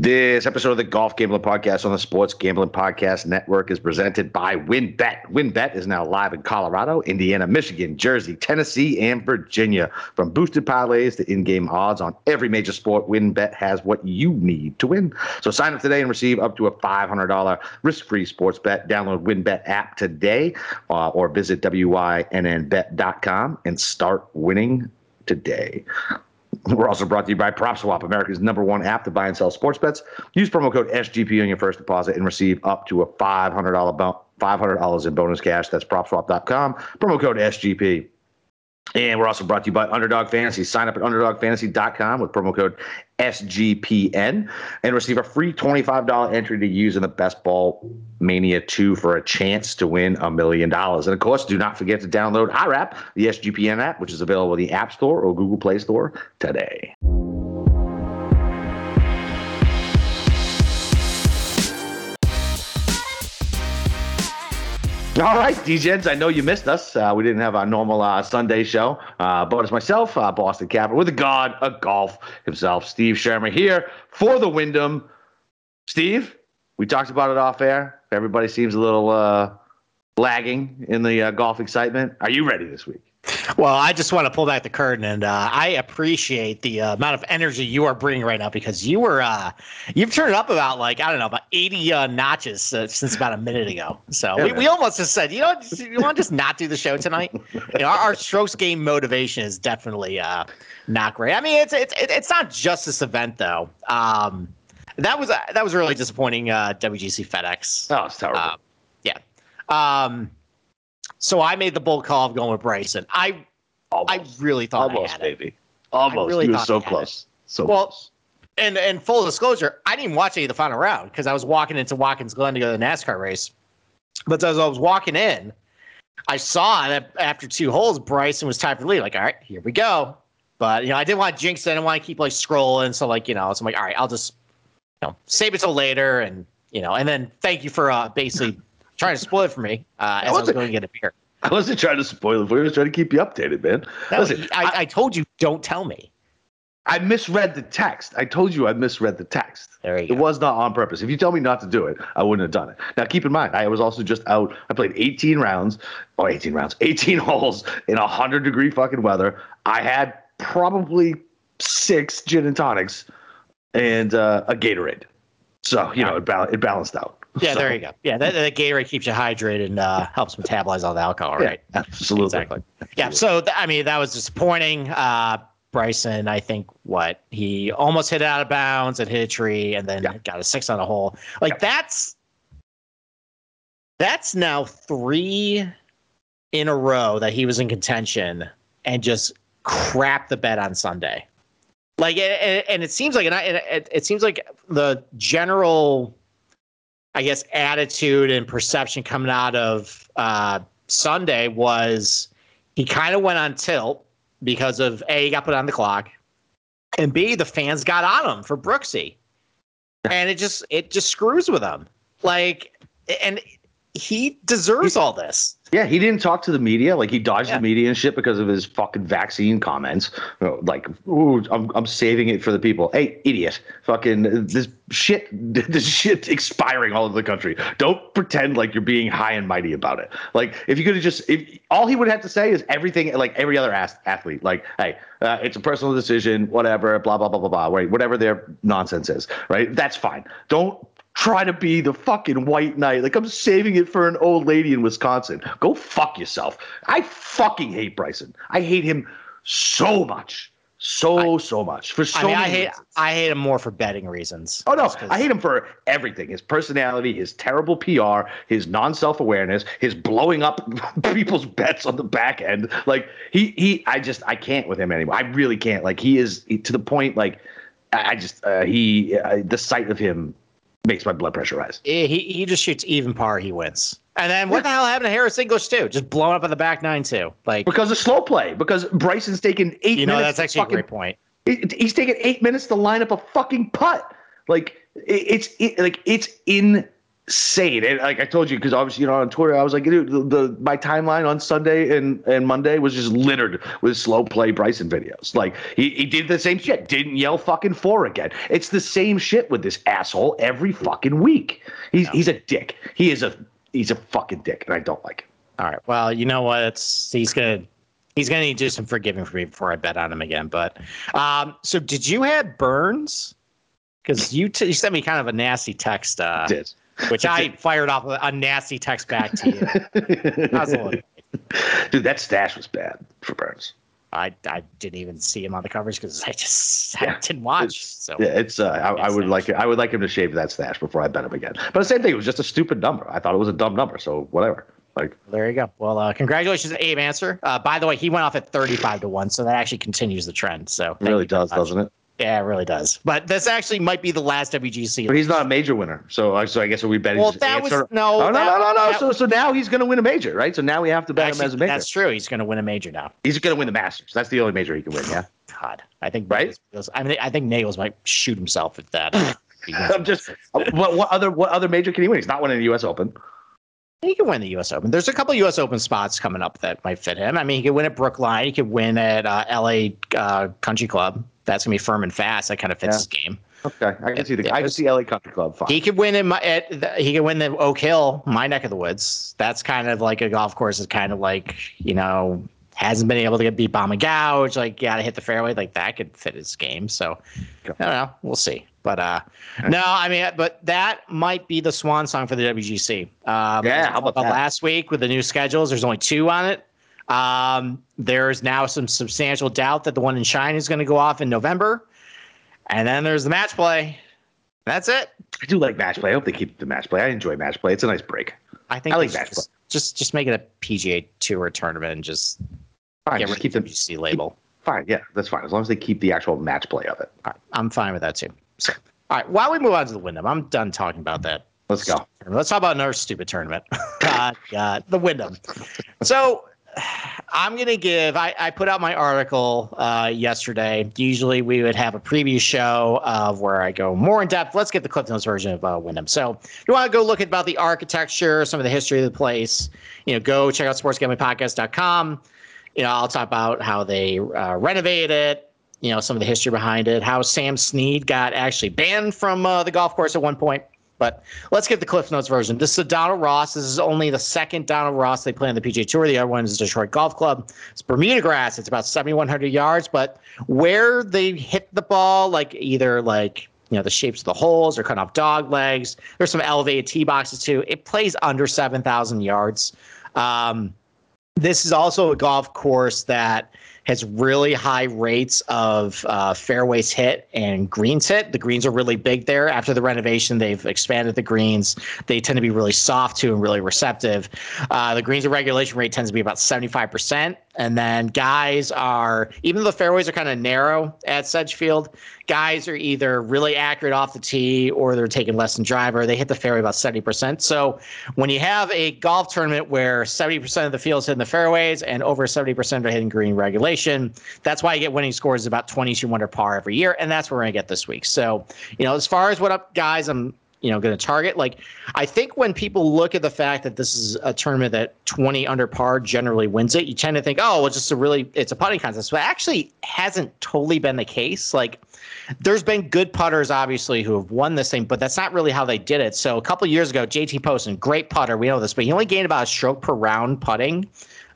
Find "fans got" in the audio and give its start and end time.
207.44-208.04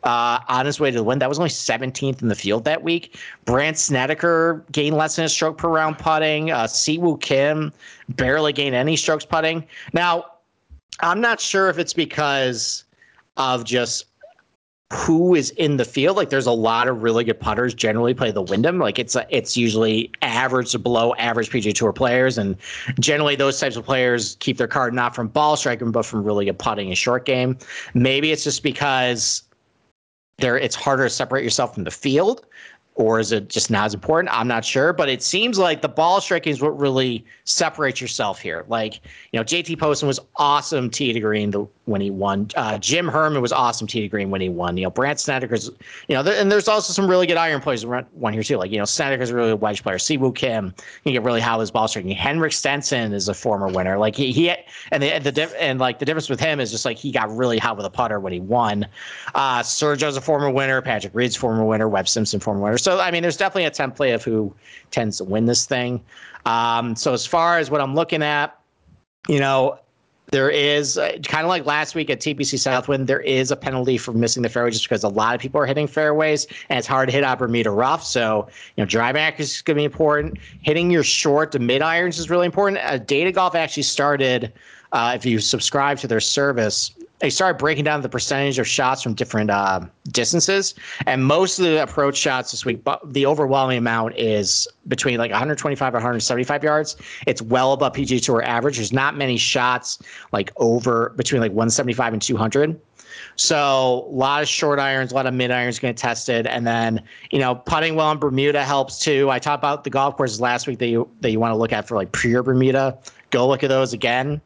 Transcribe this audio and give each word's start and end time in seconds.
uh, 0.05 0.41
on 0.49 0.67
his 0.67 0.81
way 0.81 0.91
to 0.91 0.97
the 0.97 1.05
win. 1.05 1.19
That 1.19 1.29
was 1.29 1.39
only 1.39 1.51
17th 1.51 2.23
in 2.23 2.29
the 2.29 2.35
field 2.35 2.65
that 2.65 2.83
week. 2.83 3.19
Brandt 3.45 3.79
Snedeker 3.79 4.65
gained 4.73 4.97
less 4.97 5.17
than 5.17 5.25
a 5.25 5.29
stroke 5.29 5.59
per 5.59 5.69
round 5.69 5.99
putting. 5.99 6.51
Uh, 6.51 6.65
Siwoo 6.65 7.21
Kim 7.21 7.73
barely 8.11 8.53
gained 8.53 8.75
any 8.75 8.97
strokes 8.97 9.25
putting. 9.25 9.65
Now, 9.93 10.27
I'm 11.01 11.21
not 11.21 11.41
sure 11.41 11.69
if 11.69 11.79
it's 11.79 11.93
because 11.93 12.85
of 13.37 13.65
just 13.65 14.07
who 14.93 15.35
is 15.35 15.51
in 15.51 15.79
the 15.79 15.87
field. 15.87 16.19
Like, 16.19 16.29
there's 16.29 16.47
a 16.47 16.53
lot 16.53 16.87
of 16.87 17.03
really 17.03 17.25
good 17.25 17.41
putters 17.41 17.73
generally 17.73 18.13
play 18.13 18.31
the 18.31 18.43
Wyndham. 18.43 18.79
Like, 18.79 18.99
it's 18.99 19.17
a, 19.17 19.27
it's 19.31 19.57
usually 19.57 20.11
average 20.21 20.73
to 20.73 20.79
below 20.79 21.15
average 21.15 21.51
PGA 21.51 21.73
Tour 21.73 21.95
players, 21.95 22.37
and 22.37 22.57
generally 23.01 23.35
those 23.35 23.59
types 23.59 23.77
of 23.77 23.87
players 23.87 24.37
keep 24.41 24.59
their 24.59 24.69
card 24.69 24.93
not 24.93 25.15
from 25.15 25.29
ball 25.29 25.57
striking, 25.57 25.93
but 25.93 26.05
from 26.05 26.23
really 26.23 26.45
good 26.45 26.59
putting 26.59 26.89
and 26.89 26.99
short 26.99 27.25
game. 27.25 27.57
Maybe 27.95 28.33
it's 28.33 28.45
just 28.45 28.63
because 28.63 29.45
there 30.43 30.59
it's 30.59 30.75
harder 30.77 31.05
to 31.05 31.11
separate 31.11 31.43
yourself 31.43 31.73
from 31.73 31.85
the 31.85 31.91
field. 31.91 32.45
Or 32.95 33.19
is 33.19 33.33
it 33.33 33.49
just 33.49 33.71
not 33.71 33.87
as 33.87 33.95
important? 33.95 34.35
I'm 34.35 34.49
not 34.49 34.65
sure, 34.65 34.93
but 34.93 35.09
it 35.09 35.23
seems 35.23 35.59
like 35.59 35.81
the 35.81 35.89
ball 35.89 36.21
striking 36.21 36.53
is 36.53 36.61
what 36.61 36.79
really 36.79 37.25
separates 37.45 38.01
yourself 38.01 38.39
here. 38.39 38.65
Like, 38.69 39.01
you 39.33 39.41
know, 39.41 39.45
JT 39.45 39.79
Poston 39.79 40.07
was 40.07 40.21
awesome 40.37 40.91
tee 40.91 41.13
to 41.13 41.21
green 41.21 41.53
when 41.87 42.01
he 42.03 42.11
won. 42.11 42.49
Uh, 42.55 42.77
Jim 42.77 43.09
Herman 43.09 43.41
was 43.41 43.51
awesome 43.51 43.87
tee 43.87 44.03
to 44.03 44.09
green 44.09 44.31
when 44.31 44.43
he 44.43 44.51
won. 44.51 44.77
You 44.77 44.85
know, 44.85 44.91
Brandt 44.91 45.21
Snedeker's, 45.21 45.71
you 46.09 46.15
know, 46.15 46.21
and 46.31 46.53
there's 46.53 46.69
also 46.69 46.93
some 46.93 47.09
really 47.09 47.27
good 47.27 47.39
iron 47.39 47.63
players 47.63 47.87
one 47.87 48.33
here 48.33 48.43
too. 48.43 48.59
Like, 48.59 48.71
you 48.71 48.79
know, 48.79 48.85
Snedeker's 48.85 49.31
a 49.31 49.35
really 49.35 49.55
wedge 49.55 49.83
player. 49.83 49.97
Siwoo 49.97 50.35
Kim, 50.35 50.75
you 51.05 51.13
get 51.13 51.23
really 51.23 51.41
how 51.41 51.61
his 51.61 51.71
ball 51.71 51.89
striking. 51.89 52.11
Henrik 52.11 52.53
Stenson 52.53 53.15
is 53.15 53.29
a 53.29 53.35
former 53.35 53.69
winner. 53.69 53.97
Like 53.97 54.15
he, 54.15 54.33
he 54.33 54.51
and 54.91 55.03
the, 55.03 55.19
the 55.19 55.63
and 55.63 55.81
like 55.81 55.99
the 55.99 56.05
difference 56.05 56.29
with 56.29 56.41
him 56.41 56.61
is 56.61 56.71
just 56.71 56.85
like 56.85 56.99
he 56.99 57.11
got 57.11 57.35
really 57.35 57.59
hot 57.59 57.79
with 57.79 57.87
a 57.87 57.91
putter 57.91 58.21
when 58.21 58.35
he 58.35 58.41
won. 58.41 58.87
Uh, 59.35 59.61
Sergio's 59.61 60.17
a 60.17 60.21
former 60.21 60.51
winner. 60.51 60.83
Patrick 60.83 61.15
Reed's 61.15 61.37
former 61.37 61.65
winner. 61.65 61.89
Webb 61.89 62.09
Simpson 62.09 62.39
former 62.39 62.61
winner. 62.61 62.79
So 62.83 63.01
I 63.01 63.11
mean, 63.11 63.23
there's 63.23 63.37
definitely 63.37 63.65
a 63.65 63.71
template 63.71 64.15
of 64.15 64.25
who 64.25 64.55
tends 64.91 65.19
to 65.19 65.25
win 65.25 65.47
this 65.47 65.67
thing. 65.67 66.03
Um, 66.47 66.97
so 66.97 67.13
as 67.13 67.25
far 67.25 67.59
as 67.59 67.71
what 67.71 67.81
I'm 67.81 67.95
looking 67.95 68.23
at, 68.23 68.59
you 69.29 69.39
know, 69.39 69.79
there 70.33 70.49
is 70.49 70.97
uh, 70.97 71.19
kind 71.25 71.45
of 71.45 71.49
like 71.51 71.67
last 71.67 71.95
week 71.95 72.09
at 72.09 72.19
TPC 72.19 72.59
Southwind, 72.59 73.07
there 73.07 73.21
is 73.21 73.51
a 73.51 73.57
penalty 73.57 73.99
for 73.99 74.13
missing 74.13 74.43
the 74.43 74.49
fairway 74.49 74.71
just 74.71 74.85
because 74.85 75.05
a 75.05 75.09
lot 75.09 75.35
of 75.35 75.41
people 75.41 75.61
are 75.61 75.67
hitting 75.67 75.87
fairways 75.87 76.47
and 76.71 76.79
it's 76.79 76.89
hard 76.89 77.09
to 77.09 77.15
hit 77.15 77.23
out 77.23 77.39
Bermuda 77.39 77.71
rough. 77.71 78.03
So, 78.03 78.49
you 78.77 78.83
know, 78.83 78.87
drive 78.87 79.15
accuracy 79.15 79.57
is 79.57 79.63
going 79.63 79.77
to 79.77 79.81
be 79.81 79.85
important. 79.85 80.39
Hitting 80.63 80.91
your 80.91 81.03
short 81.03 81.53
to 81.53 81.59
mid 81.59 81.83
irons 81.83 82.19
is 82.19 82.31
really 82.31 82.47
important. 82.47 82.81
Uh, 82.83 82.97
Data 82.97 83.31
Golf 83.31 83.55
actually 83.55 83.83
started, 83.83 84.53
uh, 84.93 85.13
if 85.15 85.27
you 85.27 85.39
subscribe 85.39 85.99
to 85.99 86.07
their 86.07 86.21
service, 86.21 86.93
they 87.23 87.31
started 87.31 87.57
breaking 87.57 87.85
down 87.85 88.03
the 88.03 88.09
percentage 88.09 88.59
of 88.59 88.67
shots 88.67 89.01
from 89.01 89.15
different 89.15 89.49
uh, 89.49 89.81
distances, 90.09 90.75
and 91.07 91.25
most 91.25 91.59
of 91.59 91.65
the 91.65 91.81
approach 91.81 92.17
shots 92.17 92.51
this 92.51 92.65
week, 92.65 92.83
but 92.83 93.01
the 93.13 93.25
overwhelming 93.25 93.79
amount 93.79 94.17
is 94.19 94.67
between 94.89 95.19
like 95.19 95.31
125 95.31 95.95
or 95.95 95.97
175 95.97 96.65
yards. 96.65 96.97
It's 97.29 97.41
well 97.41 97.73
above 97.73 97.93
PGA 97.93 98.21
Tour 98.23 98.43
average. 98.43 98.77
There's 98.77 98.93
not 98.93 99.17
many 99.17 99.37
shots 99.37 100.03
like 100.33 100.53
over 100.57 101.11
between 101.11 101.41
like 101.41 101.53
175 101.53 102.13
and 102.13 102.21
200. 102.21 102.81
So 103.37 104.07
a 104.09 104.13
lot 104.13 104.43
of 104.43 104.49
short 104.49 104.81
irons, 104.81 105.13
a 105.13 105.15
lot 105.15 105.27
of 105.27 105.35
mid 105.35 105.53
irons 105.53 105.79
getting 105.79 105.95
tested, 105.95 106.49
and 106.49 106.67
then 106.67 107.01
you 107.31 107.39
know 107.39 107.55
putting 107.55 107.95
well 107.95 108.11
in 108.11 108.19
Bermuda 108.19 108.65
helps 108.65 108.99
too. 108.99 109.31
I 109.31 109.39
talked 109.39 109.61
about 109.61 109.85
the 109.85 109.91
golf 109.91 110.17
courses 110.17 110.41
last 110.41 110.67
week 110.67 110.81
that 110.81 110.89
you 110.89 111.09
that 111.21 111.31
you 111.31 111.39
want 111.39 111.53
to 111.53 111.57
look 111.57 111.73
at 111.73 111.87
for 111.87 111.95
like 111.95 112.11
pure 112.11 112.43
Bermuda. 112.43 112.99
Go 113.31 113.47
look 113.47 113.63
at 113.63 113.69
those 113.69 113.93
again. 113.93 114.41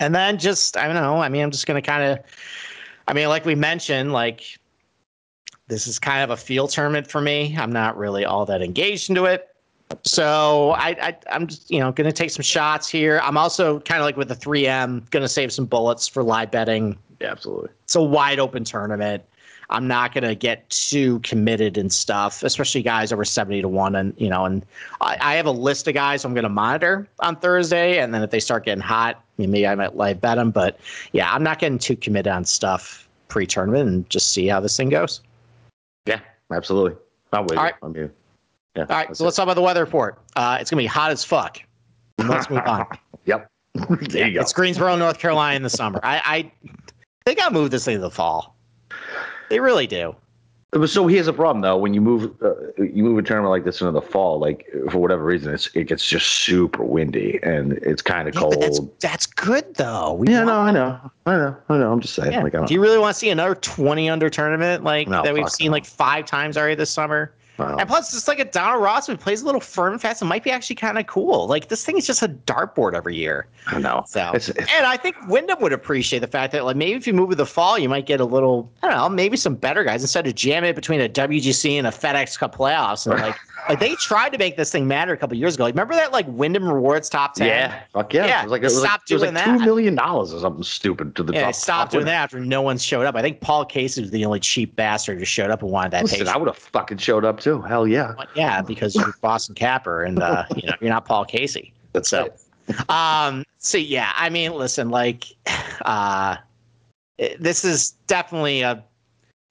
And 0.00 0.14
then 0.14 0.38
just 0.38 0.76
I 0.76 0.86
don't 0.86 0.96
know. 0.96 1.20
I 1.20 1.28
mean, 1.28 1.42
I'm 1.42 1.50
just 1.50 1.66
gonna 1.66 1.82
kind 1.82 2.02
of. 2.02 2.18
I 3.08 3.12
mean, 3.12 3.28
like 3.28 3.44
we 3.44 3.54
mentioned, 3.54 4.12
like 4.12 4.58
this 5.68 5.86
is 5.86 5.98
kind 5.98 6.22
of 6.22 6.30
a 6.30 6.36
field 6.36 6.70
tournament 6.70 7.06
for 7.06 7.20
me. 7.20 7.56
I'm 7.58 7.72
not 7.72 7.96
really 7.96 8.24
all 8.24 8.46
that 8.46 8.62
engaged 8.62 9.08
into 9.08 9.24
it. 9.24 9.48
So 10.04 10.72
I, 10.72 10.96
I 11.00 11.16
am 11.34 11.46
just 11.46 11.70
you 11.70 11.80
know 11.80 11.92
gonna 11.92 12.12
take 12.12 12.30
some 12.30 12.42
shots 12.42 12.88
here. 12.88 13.20
I'm 13.22 13.36
also 13.36 13.80
kind 13.80 14.00
of 14.00 14.04
like 14.04 14.16
with 14.16 14.28
the 14.28 14.36
3M, 14.36 15.10
gonna 15.10 15.28
save 15.28 15.52
some 15.52 15.66
bullets 15.66 16.08
for 16.08 16.22
live 16.22 16.50
betting. 16.50 16.98
Yeah, 17.20 17.30
absolutely. 17.30 17.70
It's 17.84 17.94
a 17.94 18.02
wide 18.02 18.38
open 18.38 18.64
tournament. 18.64 19.22
I'm 19.72 19.88
not 19.88 20.14
going 20.14 20.24
to 20.24 20.34
get 20.34 20.68
too 20.70 21.18
committed 21.20 21.78
and 21.78 21.92
stuff, 21.92 22.42
especially 22.42 22.82
guys 22.82 23.12
over 23.12 23.24
70 23.24 23.62
to 23.62 23.68
1. 23.68 23.96
And, 23.96 24.14
you 24.18 24.28
know, 24.28 24.44
and 24.44 24.64
I, 25.00 25.16
I 25.20 25.34
have 25.34 25.46
a 25.46 25.50
list 25.50 25.88
of 25.88 25.94
guys 25.94 26.24
I'm 26.24 26.34
going 26.34 26.44
to 26.44 26.50
monitor 26.50 27.08
on 27.20 27.36
Thursday. 27.36 27.98
And 27.98 28.14
then 28.14 28.22
if 28.22 28.30
they 28.30 28.40
start 28.40 28.64
getting 28.64 28.82
hot, 28.82 29.24
maybe 29.38 29.66
I 29.66 29.74
might 29.74 29.96
live 29.96 30.20
bet 30.20 30.36
them. 30.36 30.50
But 30.50 30.78
yeah, 31.12 31.32
I'm 31.32 31.42
not 31.42 31.58
getting 31.58 31.78
too 31.78 31.96
committed 31.96 32.32
on 32.32 32.44
stuff 32.44 33.08
pre 33.28 33.46
tournament 33.46 33.88
and 33.88 34.10
just 34.10 34.30
see 34.32 34.46
how 34.46 34.60
this 34.60 34.76
thing 34.76 34.90
goes. 34.90 35.22
Yeah, 36.06 36.20
absolutely. 36.52 36.98
I'm 37.32 37.44
with 37.44 37.56
All 37.58 37.64
you. 37.64 37.70
right. 37.70 37.74
I'm 37.82 37.96
you. 37.96 38.10
Yeah, 38.76 38.82
All 38.82 38.96
right. 38.96 39.16
So 39.16 39.24
let's 39.24 39.36
talk 39.36 39.44
about 39.44 39.54
the 39.54 39.62
weather 39.62 39.84
report. 39.84 40.18
Uh, 40.36 40.58
it's 40.60 40.70
going 40.70 40.78
to 40.78 40.84
be 40.84 40.86
hot 40.86 41.10
as 41.10 41.24
fuck. 41.24 41.60
Let's 42.18 42.48
move 42.48 42.62
on. 42.66 42.86
Yep. 43.24 43.50
there 44.10 44.28
you 44.28 44.34
go. 44.34 44.40
It's 44.40 44.52
Greensboro, 44.52 44.96
North 44.96 45.18
Carolina 45.18 45.56
in 45.56 45.62
the 45.62 45.70
summer. 45.70 45.98
I, 46.02 46.22
I 46.24 46.52
they 47.24 47.34
got 47.34 47.48
to 47.48 47.54
move 47.54 47.70
this 47.70 47.84
thing 47.84 47.96
to 47.96 48.00
the 48.00 48.10
fall. 48.10 48.54
They 49.52 49.60
really 49.60 49.86
do. 49.86 50.16
So 50.86 51.06
here's 51.06 51.28
a 51.28 51.34
problem 51.34 51.60
though. 51.60 51.76
When 51.76 51.92
you 51.92 52.00
move, 52.00 52.32
uh, 52.42 52.54
you 52.82 53.04
move 53.04 53.18
a 53.18 53.22
tournament 53.22 53.50
like 53.50 53.64
this 53.64 53.82
into 53.82 53.92
the 53.92 54.00
fall, 54.00 54.38
like 54.38 54.66
for 54.90 54.96
whatever 55.00 55.22
reason, 55.22 55.52
it's 55.52 55.68
it 55.74 55.84
gets 55.88 56.06
just 56.06 56.26
super 56.26 56.82
windy 56.82 57.38
and 57.42 57.74
it's 57.74 58.00
kind 58.00 58.26
of 58.26 58.34
Yeah, 58.34 58.40
cold. 58.40 58.62
that's 58.62 58.80
that's 59.00 59.26
good 59.26 59.74
though. 59.74 60.14
We 60.14 60.28
yeah, 60.28 60.44
no, 60.44 60.54
I 60.54 60.70
know, 60.70 60.98
I 61.26 61.36
know, 61.36 61.56
I 61.68 61.76
know. 61.76 61.92
I'm 61.92 62.00
just 62.00 62.14
saying. 62.14 62.32
Yeah. 62.32 62.42
Like, 62.42 62.54
Do 62.66 62.72
you 62.72 62.80
really 62.80 62.96
want 62.96 63.12
to 63.14 63.18
see 63.18 63.28
another 63.28 63.54
20 63.54 64.08
under 64.08 64.30
tournament 64.30 64.82
like 64.82 65.08
No, 65.08 65.22
that 65.22 65.34
we've 65.34 65.46
seen 65.50 65.66
no. 65.66 65.72
like 65.72 65.84
five 65.84 66.24
times 66.24 66.56
already 66.56 66.74
this 66.76 66.88
summer? 66.88 67.34
Well, 67.58 67.78
And 67.78 67.88
plus, 67.88 68.12
just 68.12 68.28
like 68.28 68.38
a 68.38 68.44
Donald 68.44 68.82
Ross 68.82 69.06
who 69.06 69.16
plays 69.16 69.42
a 69.42 69.46
little 69.46 69.60
firm 69.60 69.92
and 69.92 70.00
fast, 70.00 70.22
it 70.22 70.24
might 70.24 70.42
be 70.42 70.50
actually 70.50 70.76
kind 70.76 70.98
of 70.98 71.06
cool. 71.06 71.46
Like 71.46 71.68
this 71.68 71.84
thing 71.84 71.98
is 71.98 72.06
just 72.06 72.22
a 72.22 72.28
dartboard 72.28 72.94
every 72.94 73.14
year. 73.14 73.46
I 73.66 73.78
know. 73.78 74.04
So, 74.06 74.30
It's, 74.34 74.48
it's, 74.48 74.70
and 74.72 74.86
I 74.86 74.96
think 74.96 75.16
Wyndham 75.28 75.60
would 75.60 75.72
appreciate 75.72 76.20
the 76.20 76.26
fact 76.26 76.52
that 76.52 76.64
like 76.64 76.76
maybe 76.76 76.94
if 76.94 77.06
you 77.06 77.12
move 77.12 77.30
to 77.30 77.36
the 77.36 77.46
fall, 77.46 77.78
you 77.78 77.88
might 77.88 78.06
get 78.06 78.20
a 78.20 78.24
little 78.24 78.70
I 78.82 78.88
don't 78.88 78.96
know, 78.96 79.08
maybe 79.08 79.36
some 79.36 79.54
better 79.54 79.84
guys 79.84 80.02
instead 80.02 80.26
of 80.26 80.34
jamming 80.34 80.70
it 80.70 80.76
between 80.76 81.00
a 81.00 81.08
WGC 81.08 81.72
and 81.72 81.86
a 81.86 81.90
FedEx 81.90 82.38
Cup 82.38 82.54
playoffs. 82.56 83.06
And 83.06 83.20
like, 83.20 83.36
like 83.68 83.78
they 83.80 83.94
tried 83.96 84.30
to 84.32 84.38
make 84.38 84.56
this 84.56 84.70
thing 84.72 84.86
matter 84.88 85.12
a 85.12 85.16
couple 85.16 85.36
years 85.36 85.54
ago. 85.54 85.64
Like, 85.64 85.74
remember 85.74 85.94
that 85.94 86.12
like 86.12 86.26
Wyndham 86.28 86.64
Rewards 86.68 87.08
top 87.08 87.34
ten? 87.34 87.46
yeah, 87.46 87.82
fuck 87.92 88.12
yeah. 88.12 88.26
Yeah, 88.26 88.40
It 88.40 88.44
was 88.44 88.50
like 88.52 88.62
it 88.62 88.64
was 88.64 88.78
stop 88.78 89.00
like, 89.00 89.10
it 89.10 89.14
was 89.14 89.22
like 89.22 89.34
that. 89.34 89.44
two 89.44 89.64
million 89.64 89.94
dollars 89.94 90.32
or 90.34 90.40
something 90.40 90.62
stupid 90.62 91.14
to 91.16 91.22
the 91.22 91.32
Yeah, 91.32 91.44
top. 91.46 91.54
stopped 91.54 91.80
top 91.86 91.90
doing 91.92 92.04
that 92.06 92.14
after 92.24 92.40
no 92.40 92.60
one 92.62 92.78
showed 92.78 93.06
up. 93.06 93.14
I 93.14 93.22
think 93.22 93.40
Paul 93.40 93.64
Casey 93.64 94.00
was 94.00 94.10
the 94.10 94.24
only 94.24 94.40
cheap 94.40 94.74
bastard 94.76 95.18
who 95.18 95.24
showed 95.24 95.50
up 95.50 95.62
and 95.62 95.70
wanted 95.70 95.92
that 95.92 96.02
Listen, 96.04 96.18
page. 96.20 96.28
I 96.28 96.36
would 96.36 96.48
have 96.48 96.56
fucking 96.58 96.98
showed 96.98 97.24
up 97.24 97.40
too. 97.40 97.60
Hell 97.62 97.86
yeah. 97.86 98.14
Yeah, 98.34 98.62
because 98.62 98.94
you're 98.96 99.14
Boston 99.20 99.54
Capper 99.54 100.02
and 100.02 100.22
uh, 100.22 100.44
you 100.56 100.68
know 100.68 100.74
you're 100.80 100.90
not 100.90 101.04
Paul 101.04 101.24
Casey. 101.24 101.72
That's 101.92 102.08
So, 102.08 102.32
um, 102.88 103.44
so 103.58 103.78
yeah, 103.78 104.12
I 104.16 104.30
mean, 104.30 104.52
listen, 104.54 104.88
like, 104.90 105.24
uh, 105.84 106.36
this 107.38 107.64
is 107.64 107.90
definitely 108.06 108.62
a 108.62 108.82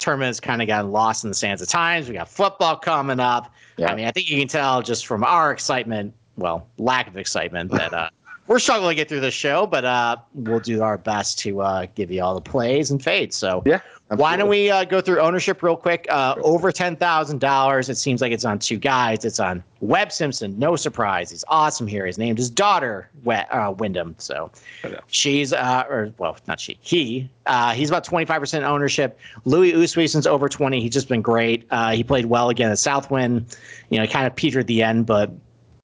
tournament 0.02 0.30
that's 0.30 0.40
kind 0.40 0.62
of 0.62 0.68
gotten 0.68 0.92
lost 0.92 1.24
in 1.24 1.30
the 1.30 1.36
sands 1.36 1.62
of 1.62 1.68
times. 1.68 2.08
We 2.08 2.16
got 2.16 2.28
football 2.28 2.78
coming 2.78 3.20
up. 3.20 3.54
Yeah. 3.78 3.92
I 3.92 3.96
mean, 3.96 4.06
I 4.06 4.12
think 4.12 4.30
you 4.30 4.38
can 4.38 4.48
tell 4.48 4.82
just 4.82 5.06
from 5.06 5.24
our 5.24 5.52
excitement, 5.52 6.14
well, 6.38 6.68
lack 6.78 7.08
of 7.08 7.18
excitement, 7.18 7.72
that 7.72 7.94
uh, 7.94 8.10
we're 8.48 8.60
struggling 8.60 8.92
to 8.92 8.96
get 8.96 9.08
through 9.08 9.22
this 9.22 9.34
show, 9.34 9.66
but 9.66 9.86
uh, 9.86 10.18
we'll 10.34 10.60
do 10.60 10.82
our 10.82 10.98
best 10.98 11.40
to 11.40 11.62
uh, 11.62 11.86
give 11.96 12.12
you 12.12 12.22
all 12.22 12.36
the 12.36 12.42
plays 12.42 12.92
and 12.92 13.02
fades. 13.02 13.38
So 13.38 13.64
Yeah. 13.66 13.80
Why 14.16 14.36
don't 14.36 14.50
we 14.50 14.70
uh, 14.70 14.84
go 14.84 15.00
through 15.00 15.20
ownership 15.20 15.64
real 15.64 15.78
quick? 15.78 16.06
Uh, 16.10 16.36
over 16.44 16.72
ten 16.72 16.96
thousand 16.96 17.40
dollars. 17.40 17.90
It 17.90 17.96
seems 17.96 18.22
like 18.22 18.32
it's 18.32 18.46
on 18.46 18.60
two 18.60 18.78
guys. 18.78 19.24
It's 19.24 19.40
on 19.40 19.64
Webb 19.80 20.12
Simpson. 20.12 20.58
No 20.60 20.76
surprise. 20.76 21.32
He's 21.32 21.46
awesome 21.48 21.88
here. 21.88 22.06
He's 22.06 22.18
named 22.18 22.38
his 22.38 22.50
daughter 22.50 23.10
we- 23.24 23.36
uh, 23.36 23.72
Wyndham. 23.72 24.16
So 24.18 24.52
she's 25.08 25.54
uh, 25.54 25.86
or 25.90 26.14
well, 26.18 26.38
not 26.48 26.60
she. 26.60 26.78
He. 26.82 27.30
Uh, 27.46 27.72
he's 27.74 27.90
about 27.90 28.04
twenty 28.04 28.26
five 28.26 28.40
percent 28.40 28.66
ownership. 28.66 29.20
Louis 29.46 29.74
Oosthuizen's 29.74 30.28
over 30.28 30.50
twenty. 30.50 30.82
He's 30.82 30.94
just 30.94 31.08
been 31.08 31.22
great. 31.22 31.66
Uh, 31.72 31.92
he 31.92 32.04
played 32.04 32.26
well 32.26 32.50
again 32.50 32.70
at 32.70 32.80
Southwind. 32.80 33.56
You 33.90 34.00
know, 34.00 34.08
kind 34.08 34.28
of 34.28 34.36
petered 34.36 34.62
at 34.62 34.68
the 34.68 34.84
end, 34.84 35.06
but 35.06 35.32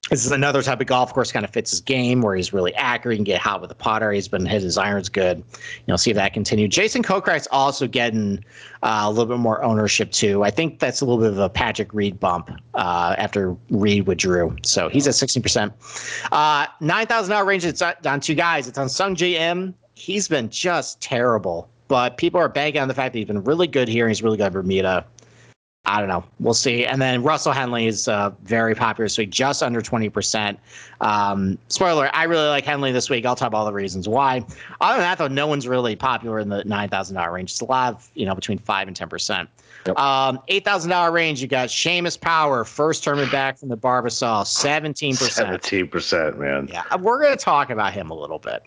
this 0.09 0.25
is 0.25 0.31
another 0.31 0.61
type 0.61 0.79
of 0.79 0.87
golf 0.87 1.13
course 1.13 1.31
kind 1.31 1.43
of 1.43 1.51
fits 1.51 1.71
his 1.71 1.81
game 1.81 2.21
where 2.21 2.35
he's 2.35 2.53
really 2.53 2.73
accurate. 2.75 3.13
He 3.13 3.17
can 3.17 3.23
get 3.25 3.41
hot 3.41 3.61
with 3.61 3.69
the 3.69 3.75
putter. 3.75 4.11
He's 4.11 4.27
been 4.27 4.45
hitting 4.45 4.65
his 4.65 4.77
irons 4.77 5.09
good. 5.09 5.37
You 5.37 5.43
know, 5.87 5.95
see 5.97 6.11
if 6.11 6.15
that 6.15 6.33
continues. 6.33 6.73
Jason 6.73 7.03
Kokrak's 7.03 7.47
also 7.51 7.87
getting 7.87 8.43
uh, 8.83 9.01
a 9.03 9.09
little 9.09 9.25
bit 9.25 9.39
more 9.39 9.61
ownership 9.63 10.11
too. 10.11 10.43
I 10.43 10.51
think 10.51 10.79
that's 10.79 11.01
a 11.01 11.05
little 11.05 11.21
bit 11.21 11.31
of 11.31 11.39
a 11.39 11.49
Patrick 11.49 11.93
Reed 11.93 12.19
bump 12.19 12.51
uh, 12.75 13.15
after 13.17 13.55
Reed 13.69 14.07
withdrew. 14.07 14.55
So 14.63 14.89
he's 14.89 15.07
at 15.07 15.13
16%. 15.13 15.71
Uh, 16.31 16.67
$9,000 16.81 17.45
range. 17.45 17.65
It's 17.65 17.81
on, 17.81 17.93
on 18.05 18.19
two 18.19 18.35
guys. 18.35 18.67
It's 18.67 18.77
on 18.77 18.87
Sungjae 18.87 19.33
Im. 19.33 19.75
He's 19.95 20.27
been 20.27 20.49
just 20.49 21.01
terrible, 21.01 21.69
but 21.87 22.17
people 22.17 22.39
are 22.39 22.49
banking 22.49 22.81
on 22.81 22.87
the 22.87 22.93
fact 22.93 23.13
that 23.13 23.19
he's 23.19 23.27
been 23.27 23.43
really 23.43 23.67
good 23.67 23.87
here. 23.87 24.05
And 24.05 24.11
he's 24.11 24.21
really 24.21 24.37
good 24.37 24.45
at 24.45 24.53
Bermuda. 24.53 25.05
I 25.87 25.99
don't 25.99 26.09
know. 26.09 26.23
We'll 26.41 26.53
see. 26.53 26.85
And 26.85 27.01
then 27.01 27.23
Russell 27.23 27.53
Henley 27.53 27.87
is 27.87 28.09
uh, 28.09 28.31
very 28.43 28.75
popular 28.75 29.05
this 29.05 29.17
week, 29.17 29.29
just 29.29 29.63
under 29.63 29.81
20%. 29.81 30.57
Um, 30.99 31.57
spoiler, 31.69 32.09
I 32.13 32.23
really 32.23 32.49
like 32.49 32.65
Henley 32.65 32.91
this 32.91 33.09
week. 33.09 33.25
I'll 33.25 33.37
talk 33.37 33.47
about 33.47 33.59
all 33.59 33.65
the 33.65 33.73
reasons 33.73 34.07
why. 34.07 34.45
Other 34.81 34.99
than 34.99 35.01
that, 35.03 35.17
though, 35.17 35.29
no 35.29 35.47
one's 35.47 35.65
really 35.65 35.95
popular 35.95 36.39
in 36.39 36.49
the 36.49 36.61
$9,000 36.63 37.31
range. 37.31 37.51
It's 37.51 37.61
a 37.61 37.65
lot 37.65 37.93
of, 37.93 38.11
you 38.15 38.25
know, 38.25 38.35
between 38.35 38.57
5 38.57 38.87
and 38.89 38.97
10%. 38.97 39.47
Yep. 39.85 39.97
Um, 39.97 40.39
$8,000 40.49 41.13
range, 41.13 41.41
you 41.41 41.47
got 41.47 41.69
Seamus 41.69 42.19
Power, 42.19 42.65
first 42.65 43.05
tournament 43.05 43.31
back 43.31 43.57
from 43.57 43.69
the 43.69 43.77
Barbasol, 43.77 44.43
17%. 44.43 45.15
Seventeen 45.15 45.87
percent, 45.87 46.37
man. 46.37 46.67
Yeah, 46.69 46.83
we're 46.97 47.21
going 47.21 47.37
to 47.37 47.41
talk 47.41 47.69
about 47.69 47.93
him 47.93 48.09
a 48.09 48.13
little 48.13 48.39
bit. 48.39 48.63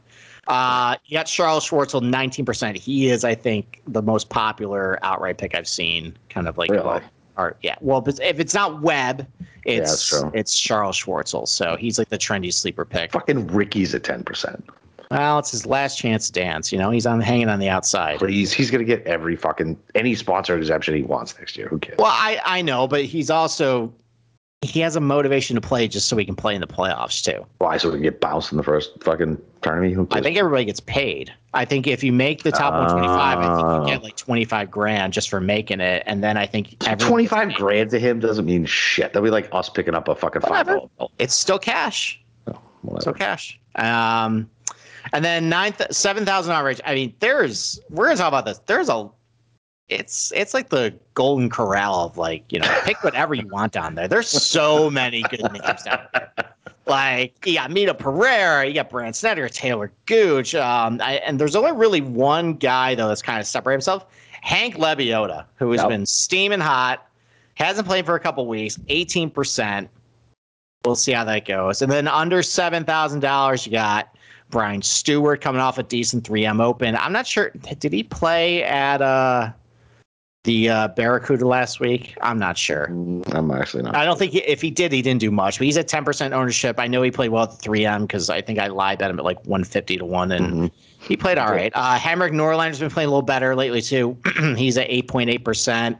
Uh, 0.46 0.96
you 1.04 1.16
got 1.16 1.26
Charles 1.26 1.68
Schwartzel, 1.68 2.02
19%. 2.02 2.76
He 2.76 3.08
is, 3.08 3.24
I 3.24 3.34
think, 3.34 3.82
the 3.86 4.02
most 4.02 4.28
popular 4.30 4.98
outright 5.02 5.38
pick 5.38 5.54
I've 5.54 5.68
seen. 5.68 6.16
Kind 6.28 6.48
of 6.48 6.58
like, 6.58 6.70
Really? 6.70 6.84
well, 6.84 7.00
or 7.36 7.56
yeah, 7.62 7.76
well, 7.80 8.04
if 8.06 8.40
it's 8.40 8.54
not 8.54 8.82
Webb, 8.82 9.26
it's 9.64 10.06
true. 10.08 10.30
it's 10.34 10.58
Charles 10.58 10.98
Schwartzel. 11.00 11.46
So 11.48 11.76
he's 11.76 11.98
like 11.98 12.08
the 12.08 12.18
trendy 12.18 12.52
sleeper 12.52 12.84
pick. 12.84 13.12
Fucking 13.12 13.46
Rickie's 13.48 13.94
at 13.94 14.04
ten 14.04 14.24
percent. 14.24 14.68
Well, 15.10 15.38
it's 15.40 15.50
his 15.50 15.66
last 15.66 15.96
chance 15.98 16.26
to 16.30 16.32
dance. 16.40 16.70
You 16.70 16.78
know, 16.78 16.90
he's 16.90 17.04
on 17.06 17.20
hanging 17.20 17.48
on 17.48 17.58
the 17.58 17.68
outside. 17.68 18.18
Please, 18.18 18.52
he's 18.52 18.70
gonna 18.70 18.84
get 18.84 19.04
every 19.06 19.36
fucking 19.36 19.78
any 19.94 20.14
sponsor 20.14 20.56
exemption 20.56 20.94
he 20.94 21.02
wants 21.02 21.36
next 21.38 21.56
year. 21.56 21.68
Who 21.68 21.78
cares? 21.78 21.96
Well, 21.98 22.06
I 22.12 22.40
I 22.44 22.62
know, 22.62 22.86
but 22.86 23.04
he's 23.04 23.30
also 23.30 23.92
he 24.62 24.80
has 24.80 24.94
a 24.94 25.00
motivation 25.00 25.54
to 25.54 25.60
play 25.60 25.88
just 25.88 26.06
so 26.08 26.16
he 26.18 26.24
can 26.24 26.36
play 26.36 26.54
in 26.54 26.60
the 26.60 26.66
playoffs 26.66 27.24
too. 27.24 27.46
Why? 27.58 27.78
So 27.78 27.88
we 27.88 27.94
can 27.94 28.02
get 28.02 28.20
bounced 28.20 28.52
in 28.52 28.58
the 28.58 28.62
first 28.62 28.92
fucking 29.02 29.40
tournament? 29.62 30.12
I 30.12 30.20
think 30.20 30.36
everybody 30.36 30.66
gets 30.66 30.80
paid. 30.80 31.32
I 31.54 31.64
think 31.64 31.86
if 31.86 32.04
you 32.04 32.12
make 32.12 32.42
the 32.42 32.52
top 32.52 32.74
125, 32.74 33.38
I 33.38 33.42
think 33.56 33.66
Oh. 33.66 33.80
you 33.82 33.86
get 33.94 34.02
like 34.02 34.16
25 34.16 34.70
grand 34.70 35.14
just 35.14 35.30
for 35.30 35.40
making 35.40 35.80
it, 35.80 36.02
and 36.06 36.22
then 36.22 36.36
I 36.36 36.46
think 36.46 36.76
everyone 36.86 37.08
Twenty 37.08 37.22
gets 37.24 37.32
five 37.34 37.48
paid. 37.48 37.56
grand 37.56 37.90
to 37.90 37.98
him 37.98 38.20
doesn't 38.20 38.44
mean 38.44 38.66
shit. 38.66 39.14
That'd 39.14 39.24
be 39.24 39.30
like 39.30 39.48
us 39.52 39.70
picking 39.70 39.94
up 39.94 40.08
a 40.08 40.14
fucking 40.14 40.42
five. 40.42 40.68
It's 41.18 41.34
still 41.34 41.58
cash. 41.58 42.20
Whatever. 42.82 43.00
Still 43.00 43.12
cash. 43.14 43.58
Um, 43.76 44.48
and 45.14 45.24
then 45.24 45.48
nine, 45.48 45.74
seven 45.90 46.26
thousand 46.26 46.52
average. 46.52 46.80
I 46.84 46.94
mean, 46.94 47.14
there's 47.20 47.80
we're 47.88 48.04
gonna 48.06 48.16
talk 48.18 48.28
about 48.28 48.44
this. 48.44 48.58
There's 48.66 48.88
a, 48.90 49.08
it's 49.90 50.32
it's 50.34 50.54
like 50.54 50.70
the 50.70 50.94
golden 51.14 51.50
corral 51.50 52.06
of 52.06 52.16
like 52.16 52.44
you 52.50 52.60
know 52.60 52.80
pick 52.84 53.02
whatever 53.02 53.34
you 53.34 53.46
want 53.48 53.72
down 53.72 53.94
there. 53.96 54.08
There's 54.08 54.28
so 54.28 54.88
many 54.88 55.22
good 55.22 55.42
names 55.52 55.82
down 55.82 56.06
there. 56.14 56.32
Like 56.86 57.46
you 57.46 57.54
got 57.54 57.70
Mito 57.70 57.96
Pereira, 57.96 58.66
you 58.66 58.72
got 58.74 58.88
Brandt 58.88 59.16
Snedeker, 59.16 59.48
Taylor 59.48 59.92
Gooch, 60.06 60.54
um, 60.54 61.00
I, 61.02 61.14
and 61.16 61.38
there's 61.38 61.54
only 61.56 61.72
really 61.72 62.00
one 62.00 62.54
guy 62.54 62.94
though 62.94 63.08
that's 63.08 63.22
kind 63.22 63.38
of 63.40 63.46
separated 63.46 63.76
himself. 63.76 64.06
Hank 64.42 64.76
Lebioda, 64.76 65.44
who 65.56 65.70
has 65.72 65.80
Yep. 65.82 65.88
been 65.90 66.06
steaming 66.06 66.60
hot, 66.60 67.06
hasn't 67.54 67.86
played 67.86 68.06
for 68.06 68.14
a 68.14 68.20
couple 68.20 68.46
weeks, 68.46 68.78
18%. 68.88 69.88
We'll 70.84 70.94
see 70.96 71.12
how 71.12 71.24
that 71.24 71.46
goes. 71.46 71.82
And 71.82 71.92
then 71.92 72.08
under 72.08 72.42
seven 72.42 72.84
thousand 72.84 73.20
dollars, 73.20 73.66
you 73.66 73.72
got 73.72 74.16
Brian 74.48 74.80
Stuard 74.80 75.40
coming 75.42 75.60
off 75.60 75.76
a 75.78 75.82
decent 75.82 76.24
3M 76.24 76.60
Open. 76.60 76.96
I'm 76.96 77.12
not 77.12 77.26
sure. 77.26 77.50
Did 77.78 77.92
he 77.92 78.02
play 78.02 78.64
at 78.64 79.02
uh, 79.02 79.50
the 80.44 80.68
uh, 80.70 80.88
Barracuda 80.88 81.46
last 81.46 81.80
week? 81.80 82.16
I'm 82.22 82.38
not 82.38 82.56
sure. 82.56 82.88
Mm, 82.90 83.34
I'm 83.34 83.50
actually 83.50 83.82
not. 83.82 83.94
I 83.94 84.04
don't 84.04 84.18
think 84.18 84.32
he, 84.32 84.38
if 84.40 84.62
he 84.62 84.70
did, 84.70 84.90
he 84.92 85.02
didn't 85.02 85.20
do 85.20 85.30
much. 85.30 85.58
But 85.58 85.66
he's 85.66 85.76
at 85.76 85.88
10% 85.88 86.32
ownership. 86.32 86.78
I 86.78 86.86
know 86.86 87.02
he 87.02 87.10
played 87.10 87.28
well 87.30 87.44
at 87.44 87.50
the 87.50 87.68
3M 87.68 88.02
because 88.02 88.30
I 88.30 88.40
think 88.40 88.58
I 88.58 88.68
lied 88.68 89.02
at 89.02 89.10
him 89.10 89.18
at 89.18 89.24
like 89.24 89.38
150 89.46 89.98
to 89.98 90.04
one, 90.04 90.32
and 90.32 90.46
Mhm. 90.52 90.70
he 91.00 91.16
played 91.16 91.36
all 91.38 91.50
right. 91.52 91.72
Uh, 91.74 91.98
Henrik 91.98 92.32
Norlander's 92.32 92.80
been 92.80 92.90
playing 92.90 93.08
a 93.08 93.10
little 93.10 93.22
better 93.22 93.54
lately 93.54 93.82
too. 93.82 94.16
He's 94.56 94.78
at 94.78 94.88
8.8%. 94.88 95.98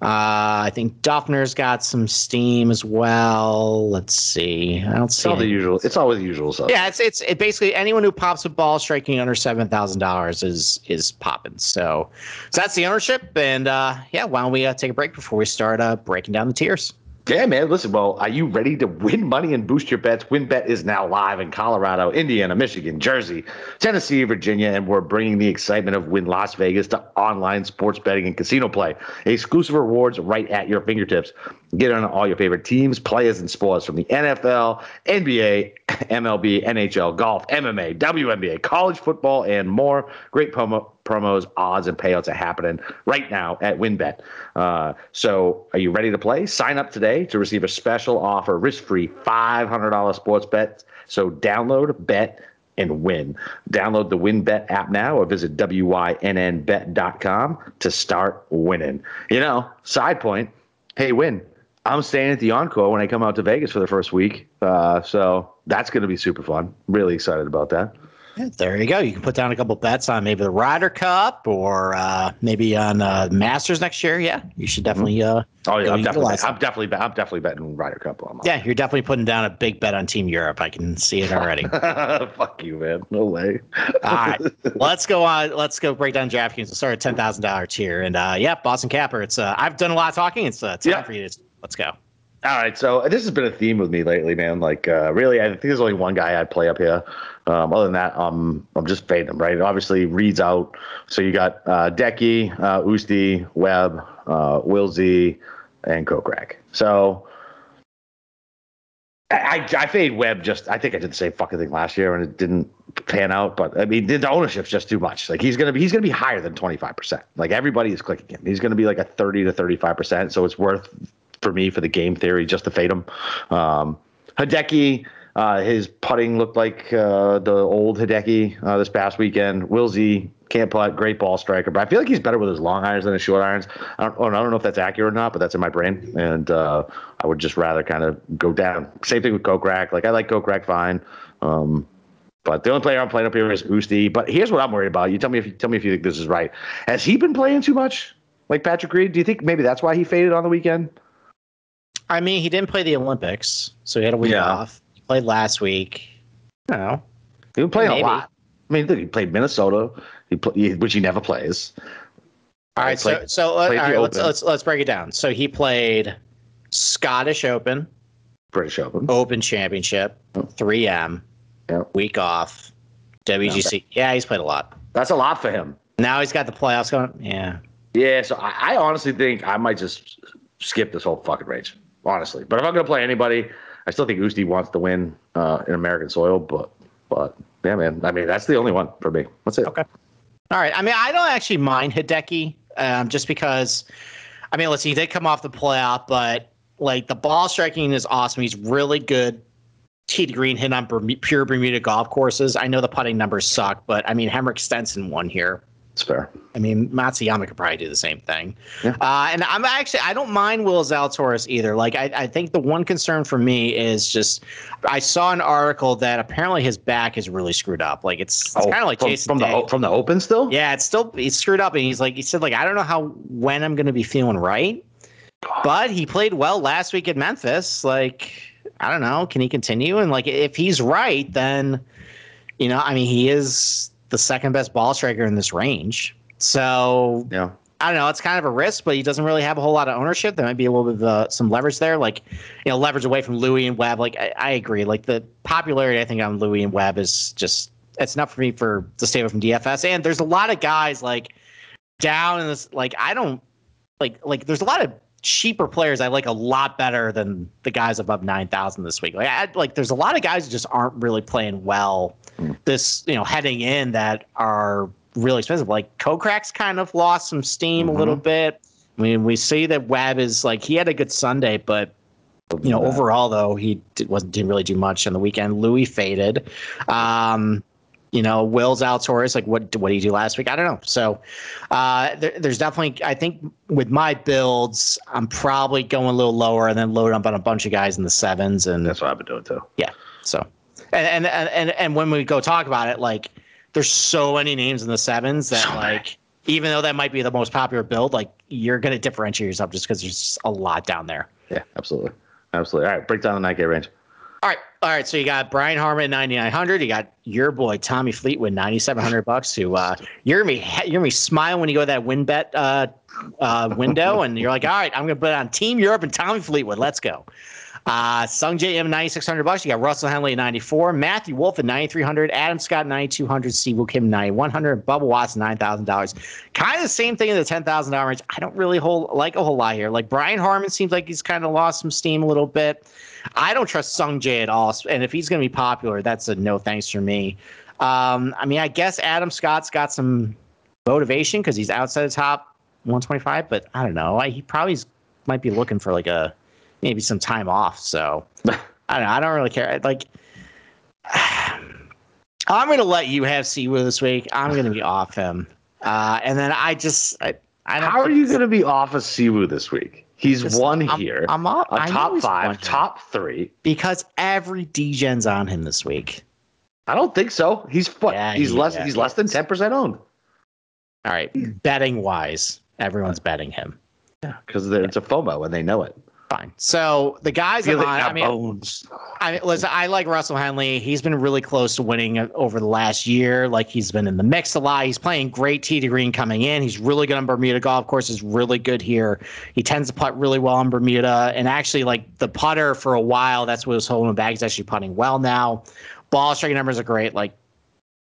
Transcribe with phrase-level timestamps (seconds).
[0.00, 3.90] Uh, I think Dufner's got some steam as well.
[3.90, 4.80] Let's see.
[4.86, 5.28] I don't It's see.
[5.28, 5.80] all the usual.
[5.82, 6.70] It's always the usual stuff.
[6.70, 10.44] yeah, it's it's it basically anyone who pops a ball striking under seven thousand dollars
[10.44, 11.58] is is popping.
[11.58, 12.08] So,
[12.50, 15.36] so that's the ownership, and uh, yeah, why don't we uh, take a break before
[15.36, 16.92] we start uh, breaking down the tiers?
[17.28, 17.68] Yeah, man.
[17.68, 20.24] Listen, well, are you ready to win money and boost your bets?
[20.24, 23.44] WynnBET is now live in Colorado, Indiana, Michigan, Jersey,
[23.80, 28.26] Tennessee, Virginia, and we're bringing the excitement of Wynn Las Vegas to online sports betting
[28.26, 28.94] and casino play.
[29.26, 31.34] Exclusive rewards right at your fingertips.
[31.76, 37.14] Get on all your favorite teams, players, and sports from the NFL, NBA, MLB, NHL,
[37.14, 40.10] golf, MMA, WNBA, college football, and more.
[40.30, 44.20] Great promo, promos, odds, and payouts are happening right now at WynnBET.
[44.56, 46.46] Uh, so, are you ready to play?
[46.46, 50.84] Sign up today to receive a special offer, risk-free $500 sports bet.
[51.06, 52.40] So, download, bet,
[52.78, 53.36] and win.
[53.70, 59.02] Download the WynnBET app now or visit wynnbet.com to start winning.
[59.28, 60.48] You know, side point,
[60.96, 61.42] hey, win.
[61.88, 64.48] I'm staying at the Encore when I come out to Vegas for the first week.
[64.62, 66.74] Uh, so that's going to be super fun.
[66.86, 67.94] Really excited about that.
[68.36, 69.00] Yeah, there you go.
[69.00, 72.76] You can put down a couple bets on maybe the Ryder Cup or uh, maybe
[72.76, 74.20] on uh, Masters next year.
[74.20, 75.20] Yeah, you should definitely.
[75.24, 78.40] Uh, Oh yeah, I'm definitely, I'm definitely, I'm definitely betting Ryder Cup on.
[78.44, 80.62] yeah, you're definitely putting down a big bet on Team Europe.
[80.62, 81.64] I can see it already.
[82.36, 83.02] Fuck you, man.
[83.10, 83.60] No way.
[84.02, 84.40] All right,
[84.76, 85.54] let's go on.
[85.54, 86.56] Let's go break down DraftKings.
[86.68, 89.20] We'll start at ten thousand dollar tier, and uh, yeah, Boston Capper.
[89.20, 90.46] It's uh, I've done a lot of talking.
[90.46, 91.02] It's uh, time Yeah.
[91.02, 91.92] for you to let's go.
[92.44, 94.60] All right, so this has been a theme with me lately, man.
[94.60, 97.02] Like, uh, really, I think there's only one guy I'd play up here.
[97.48, 99.60] Um, other than that, um, I'm just fading him, right?
[99.60, 100.76] Obviously, Reed's out,
[101.08, 105.38] so you got uh, Decky, uh, Usti, Webb, uh, Wilsey,
[105.82, 106.56] and Kokrak.
[106.70, 107.26] So
[109.30, 110.42] I, I, I fade Webb.
[110.42, 112.70] Just I think I did the same fucking thing last year, and it didn't
[113.06, 113.56] pan out.
[113.56, 115.28] But I mean, the the ownership's just too much.
[115.28, 117.22] Like he's gonna be he's gonna be higher than 25 percent.
[117.36, 118.42] Like everybody is clicking him.
[118.46, 120.32] He's gonna be like a 30 to 35 percent.
[120.32, 120.88] So it's worth
[121.42, 123.04] for me for the game theory just to fade him.
[123.50, 123.98] Um,
[124.38, 129.64] Hideki, uh, his putting looked like uh, the old Hideki uh, this past weekend.
[129.64, 132.84] Wilsey can't putt, great ball striker, but I feel like he's better with his long
[132.84, 133.68] irons than his short irons.
[133.98, 136.14] I don't, I don't know if that's accurate or not, but that's in my brain,
[136.16, 136.84] and uh,
[137.22, 138.90] I would just rather kind of go down.
[139.04, 139.92] Same thing with Kokrak.
[139.92, 141.00] Like I like Kokrak fine.
[141.42, 141.86] Um,
[142.44, 144.10] but the only player I'm playing up here is Usti.
[144.10, 145.12] But here's what I'm worried about.
[145.12, 146.50] You tell me if you tell me if you think this is right.
[146.86, 148.14] Has he been playing too much,
[148.48, 149.12] like Patrick Reed?
[149.12, 150.88] Do you think maybe that's why he faded on the weekend?
[152.10, 154.44] I mean, he didn't play the Olympics, so he had a week Yeah.
[154.44, 154.80] off.
[154.94, 156.08] He played last week.
[156.70, 157.02] I don't know.
[157.56, 158.02] He was playing Maybe.
[158.02, 158.30] a lot.
[158.70, 159.90] I mean, look, he played Minnesota,
[160.30, 161.72] he play, which he never plays.
[162.76, 164.84] All right, so Played- so uh, all played the right, let's let's let's break it
[164.84, 165.10] down.
[165.12, 166.14] So he played
[166.70, 167.86] Scottish Open,
[168.52, 169.06] British Open.
[169.08, 171.22] Open Championship, 3M,
[171.70, 171.82] Yeah.
[171.94, 172.70] week off,
[173.26, 173.84] WGC.
[173.92, 174.78] Yeah, he's played a lot.
[174.92, 175.76] That's a lot for him.
[175.98, 177.12] Now he's got the playoffs going.
[177.20, 177.58] Yeah.
[177.94, 180.20] Yeah, so I, I honestly think I might just
[180.60, 181.76] skip this whole fucking range,
[182.08, 182.44] honestly.
[182.44, 183.48] But if I'm gonna play anybody,
[183.86, 186.38] I still think Usti wants to win uh, in American soil.
[186.38, 186.70] But
[187.08, 188.00] but yeah, man.
[188.04, 189.26] I mean, that's the only one for me.
[189.44, 189.66] That's it.
[189.66, 189.84] Okay.
[190.50, 190.76] All right.
[190.76, 193.84] I mean, I don't actually mind Hideki, um, just because.
[194.50, 194.88] I mean, let's see.
[194.88, 198.42] He did come off the playoff, but like the ball striking is awesome.
[198.42, 199.42] He's really good.
[200.06, 202.56] Tee to green hit on Bermu- pure Bermuda golf courses.
[202.56, 205.62] I know the putting numbers suck, but I mean, Henrik Stenson won here.
[205.98, 206.30] It's fair.
[206.54, 208.54] I mean, Matsuyama could probably do the same thing.
[208.84, 208.94] Yeah.
[209.00, 211.74] Uh, and I'm actually, I don't mind Will Zalatoris either.
[211.74, 214.44] Like, I, I think the one concern for me is just,
[214.88, 218.04] I saw an article that apparently his back is really screwed up.
[218.04, 219.52] Like, it's, it's kind of like Oh, from, Jason from the Day.
[219.54, 220.52] o- from the open still.
[220.52, 222.82] Yeah, it's still he's screwed up, and he's like he said like I don't know
[222.84, 224.84] how when I'm going to be feeling right,
[225.64, 227.82] but he played well last week at Memphis.
[227.82, 228.30] Like
[228.78, 229.98] I don't know, can he continue?
[229.98, 231.80] And like if he's right, then
[232.60, 236.16] you know, I mean, he is the second best ball striker in this range.
[236.38, 237.50] So Yeah.
[237.80, 238.08] I don't know.
[238.08, 240.34] It's kind of a risk, but he doesn't really have a whole lot of ownership.
[240.34, 242.22] There might be a little bit of uh, some leverage there, like
[242.66, 244.00] you know, leverage away from Louis and Webb.
[244.00, 244.84] Like I, I agree.
[244.84, 248.50] Like the popularity I think on Louis and Webb is just it's enough for me
[248.50, 249.84] for to stay away from DFS.
[249.84, 251.34] And there's a lot of guys like
[252.00, 252.68] down in this.
[252.72, 253.40] Like I don't
[254.00, 257.70] like like there's a lot of cheaper players I like a lot better than the
[257.70, 259.14] guys above nine thousand this week.
[259.14, 262.16] Like I like there's a lot of guys who just aren't really playing well
[262.64, 265.68] this you know heading in that are really expensive.
[265.68, 268.60] Like Kokrak's kind of lost some steam a little bit.
[268.98, 271.94] I mean, we see that Webb is like he had a good Sunday, but
[272.62, 275.60] you know overall though he did, wasn't didn't really do much on the weekend.
[275.60, 276.48] Louis faded.
[276.88, 277.62] Um,
[278.12, 279.34] you know, Will's out outsourced.
[279.34, 280.48] Like, what what did he do last week?
[280.50, 280.80] I don't know.
[280.82, 281.20] So,
[281.70, 283.02] uh, there, there's definitely.
[283.04, 287.26] I think with my builds, I'm probably going a little lower and then load up
[287.26, 289.60] on a bunch of guys in the sevens and That's what I've been doing too.
[289.76, 289.90] yeah.
[290.22, 290.46] So,
[290.92, 293.30] and and and and, when we go talk about it, like
[293.72, 295.80] there's so many names in the sevens that So many.
[295.80, 299.70] like even though that might be the most popular build, like you're gonna differentiate yourself
[299.70, 301.28] just because there's a lot down there.
[301.50, 302.12] Yeah, absolutely,
[302.54, 302.90] absolutely.
[302.90, 303.88] All right, break down the 9K range.
[304.42, 305.06] All right, all right.
[305.06, 306.80] So you got Brian Harman at 9,900.
[306.80, 309.54] You got your boy Tommy Fleetwood 9,700 bucks.
[309.54, 312.46] Who uh, you're gonna be you're gonna be smiling when you go to that WynnBET
[312.54, 312.86] uh,
[313.40, 316.40] uh, window, and you're like, all right, I'm gonna put on Team Europe and Tommy
[316.40, 316.78] Fleetwood.
[316.78, 317.26] Let's go.
[317.88, 319.64] Uh, Sungjae Im 9,600 bucks.
[319.64, 324.10] You got Russell Henley at 94, Matthew Wolff at 9,300, Adam Scott 9,200, Siwoo Kim
[324.10, 326.14] 9,100, and Bubba Watts $9,000.
[326.52, 328.20] Kind of the same thing in the $10,000 range.
[328.28, 329.88] I don't really hold, like a whole lot here.
[329.88, 332.86] Like Brian Harman seems like he's kind of lost some steam a little bit.
[333.36, 334.74] I don't trust Sung Jae at all.
[334.90, 337.38] And if he's going to be popular, that's a no thanks for me.
[337.80, 340.36] Um, I mean, I guess Adam Scott's got some
[340.86, 344.18] motivation because he's outside the top 125, but I don't know.
[344.18, 344.76] I, he probably
[345.24, 346.34] might be looking for like a
[346.82, 347.78] maybe some time off.
[347.78, 348.50] So I
[348.98, 349.10] don't know.
[349.10, 349.80] I don't really care.
[349.82, 350.04] Like,
[352.50, 354.26] I'm going to let you have Siwoo this week.
[354.32, 355.46] I'm going to be off him.
[355.82, 357.34] Uh, and then I just, I,
[357.66, 360.06] I don't How are you going to be off of Siwoo this week?
[360.16, 361.68] He's one I'm- here, I'm up.
[361.70, 363.52] a top five, top three.
[363.62, 366.24] because every DGen's on him this week.
[366.88, 367.68] I don't think so.
[367.70, 368.14] He's what?
[368.14, 368.74] Yeah, he's he- less.
[368.74, 369.94] yeah, he's less than ten percent owned.
[371.04, 373.78] All right, betting wise, everyone's betting him.
[374.24, 375.96] Yeah, because it's a FOMO and they know it.
[376.28, 376.52] Fine.
[376.58, 378.86] So the guys Feel I'm on, I mean, bones.
[379.20, 380.78] I mean, listen, I like Russell Henley.
[380.78, 383.48] He's been really close to winning over the last year.
[383.48, 384.84] Like he's been in the mix a lot.
[384.84, 386.60] He's playing great tee to green coming in.
[386.60, 388.10] He's really good on Bermuda golf course.
[388.10, 389.20] Is really good here.
[389.54, 391.32] He tends to putt really well on Bermuda.
[391.34, 394.30] And actually, like the putter for a while, that's what was holding him back.
[394.30, 395.64] He's actually putting well now.
[396.10, 397.14] Ball striking numbers are great.
[397.14, 397.32] Like,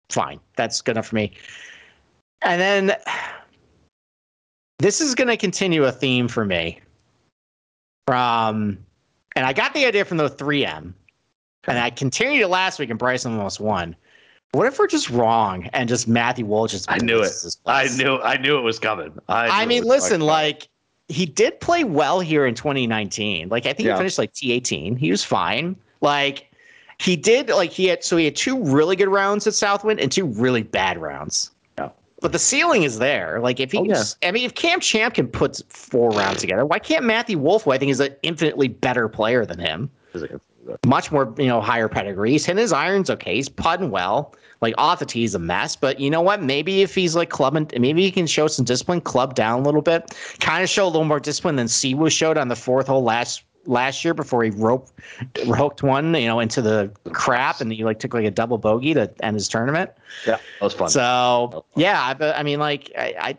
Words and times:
fine, 0.10 0.40
that's 0.56 0.82
good 0.82 0.94
enough 0.94 1.08
for 1.08 1.16
me. 1.16 1.34
And 2.42 2.60
then 2.60 2.98
this 4.80 5.02
is 5.02 5.14
going 5.14 5.28
to 5.28 5.38
continue 5.38 5.86
a 5.86 5.92
theme 5.92 6.28
for 6.28 6.46
me. 6.46 6.82
From 8.08 8.80
and 9.36 9.46
I 9.46 9.54
got 9.54 9.74
the 9.74 9.86
idea 9.86 10.06
from 10.06 10.18
the 10.18 10.30
3M. 10.30 10.94
And 11.68 11.78
I 11.78 11.90
continued 11.90 12.42
it 12.42 12.48
last 12.48 12.80
week 12.80 12.90
and 12.90 12.98
Bryson 12.98 13.34
almost 13.34 13.60
won. 13.60 13.96
What 14.54 14.66
if 14.68 14.80
we're 14.80 14.88
just 14.88 15.10
wrong 15.10 15.70
and 15.74 15.90
just 15.90 16.08
Matthew 16.08 16.46
Walsh 16.46 16.72
just 16.72 16.90
I 16.90 16.98
knew 17.00 17.22
it. 17.22 17.34
I 17.66 17.90
knew. 17.98 18.18
I 18.20 18.38
knew 18.38 18.58
it 18.58 18.62
was 18.62 18.80
coming. 18.80 19.14
I, 19.28 19.64
I 19.64 19.66
mean, 19.66 19.84
listen, 19.84 20.22
like 20.22 20.70
he 21.10 21.26
did 21.26 21.60
play 21.60 21.84
well 21.84 22.22
here 22.22 22.46
in 22.46 22.56
2019. 22.56 23.50
Like 23.50 23.66
I 23.66 23.74
think 23.74 23.88
Yeah. 23.88 23.94
he 23.94 23.98
finished 23.98 24.18
like 24.18 24.34
T18. 24.34 24.98
He 24.98 25.12
was 25.12 25.24
fine. 25.24 25.76
Like 26.00 26.50
he 27.00 27.18
did 27.18 27.50
like 27.50 27.72
he 27.72 27.86
had 27.86 28.04
so 28.04 28.16
he 28.16 28.26
had 28.26 28.36
two 28.38 28.64
really 28.64 28.96
good 28.96 29.10
rounds 29.10 29.46
at 29.46 29.54
Southwind 29.54 30.00
and 30.00 30.12
two 30.12 30.26
really 30.26 30.64
bad 30.64 30.98
rounds. 30.98 31.52
But 32.22 32.32
the 32.32 32.40
ceiling 32.40 32.84
is 32.84 32.98
there. 33.00 33.40
Like 33.40 33.60
if 33.60 33.72
he, 33.72 33.78
Oh, 33.78 33.84
yeah. 33.84 34.04
I 34.24 34.32
mean, 34.32 34.44
if 34.46 34.56
Cam 34.56 34.80
Champ 34.80 35.14
can 35.14 35.28
put 35.28 35.62
four 35.70 36.10
rounds 36.12 36.42
together, 36.42 36.66
why 36.66 36.80
can't 36.80 37.06
Matthew 37.06 37.38
Wolff, 37.38 37.64
who 37.64 37.72
I 37.72 37.78
think 37.78 37.92
is 37.92 38.00
an 38.00 38.16
infinitely 38.24 38.68
better 38.70 39.08
player 39.08 39.46
than 39.46 39.60
him, 39.60 39.90
much 40.86 41.12
more 41.12 41.34
you 41.38 41.46
know 41.46 41.62
higher 41.62 41.88
pedigree. 41.88 42.32
He's 42.32 42.46
hitting 42.46 42.62
his 42.62 42.74
irons 42.74 43.10
okay. 43.10 43.36
He's 43.36 43.50
putting 43.50 43.92
well. 43.92 44.34
Like 44.60 44.74
off 44.80 44.98
the 44.98 45.06
tee, 45.06 45.22
he's 45.22 45.36
a 45.36 45.40
mess. 45.40 45.76
But 45.76 46.00
you 46.00 46.10
know 46.10 46.22
what? 46.22 46.42
Maybe 46.42 46.82
if 46.82 46.96
he's 46.96 47.16
like 47.16 47.30
clubbing, 47.30 47.70
maybe 47.78 48.02
he 48.02 48.12
can 48.12 48.26
show 48.26 48.48
some 48.48 48.66
discipline, 48.66 49.02
club 49.02 49.36
down 49.36 49.60
a 49.60 49.64
little 49.64 49.84
bit, 49.84 50.16
kind 50.40 50.64
of 50.64 50.70
show 50.70 50.86
a 50.86 50.88
little 50.88 51.06
more 51.06 51.20
discipline 51.20 51.58
than 51.58 51.68
Siwoo 51.68 52.12
showed 52.12 52.38
on 52.38 52.48
the 52.48 52.56
fourth 52.56 52.88
hole 52.88 53.04
last 53.04 53.44
last 53.68 54.04
year 54.04 54.14
before 54.14 54.44
he 54.44 54.50
rope 54.50 54.90
roped 55.46 55.84
one, 55.84 56.16
you 56.16 56.26
know, 56.26 56.40
into 56.40 56.62
the 56.62 56.92
crap 57.12 57.62
and 57.62 57.72
he 57.72 57.84
like 57.84 58.00
took 58.00 58.14
like 58.14 58.26
a 58.26 58.32
double 58.32 58.58
bogey 58.58 58.94
to 58.94 59.12
end 59.22 59.36
his 59.36 59.48
tournament. 59.48 59.92
Yeah, 60.26 60.38
that 60.38 60.66
was 60.66 60.74
fun. 60.74 60.90
So 60.90 61.66
yeah, 61.76 62.16
I, 62.20 62.32
I 62.34 62.44
mean, 62.44 62.60
like 62.60 62.92
I, 62.98 63.14
I, 63.20 63.38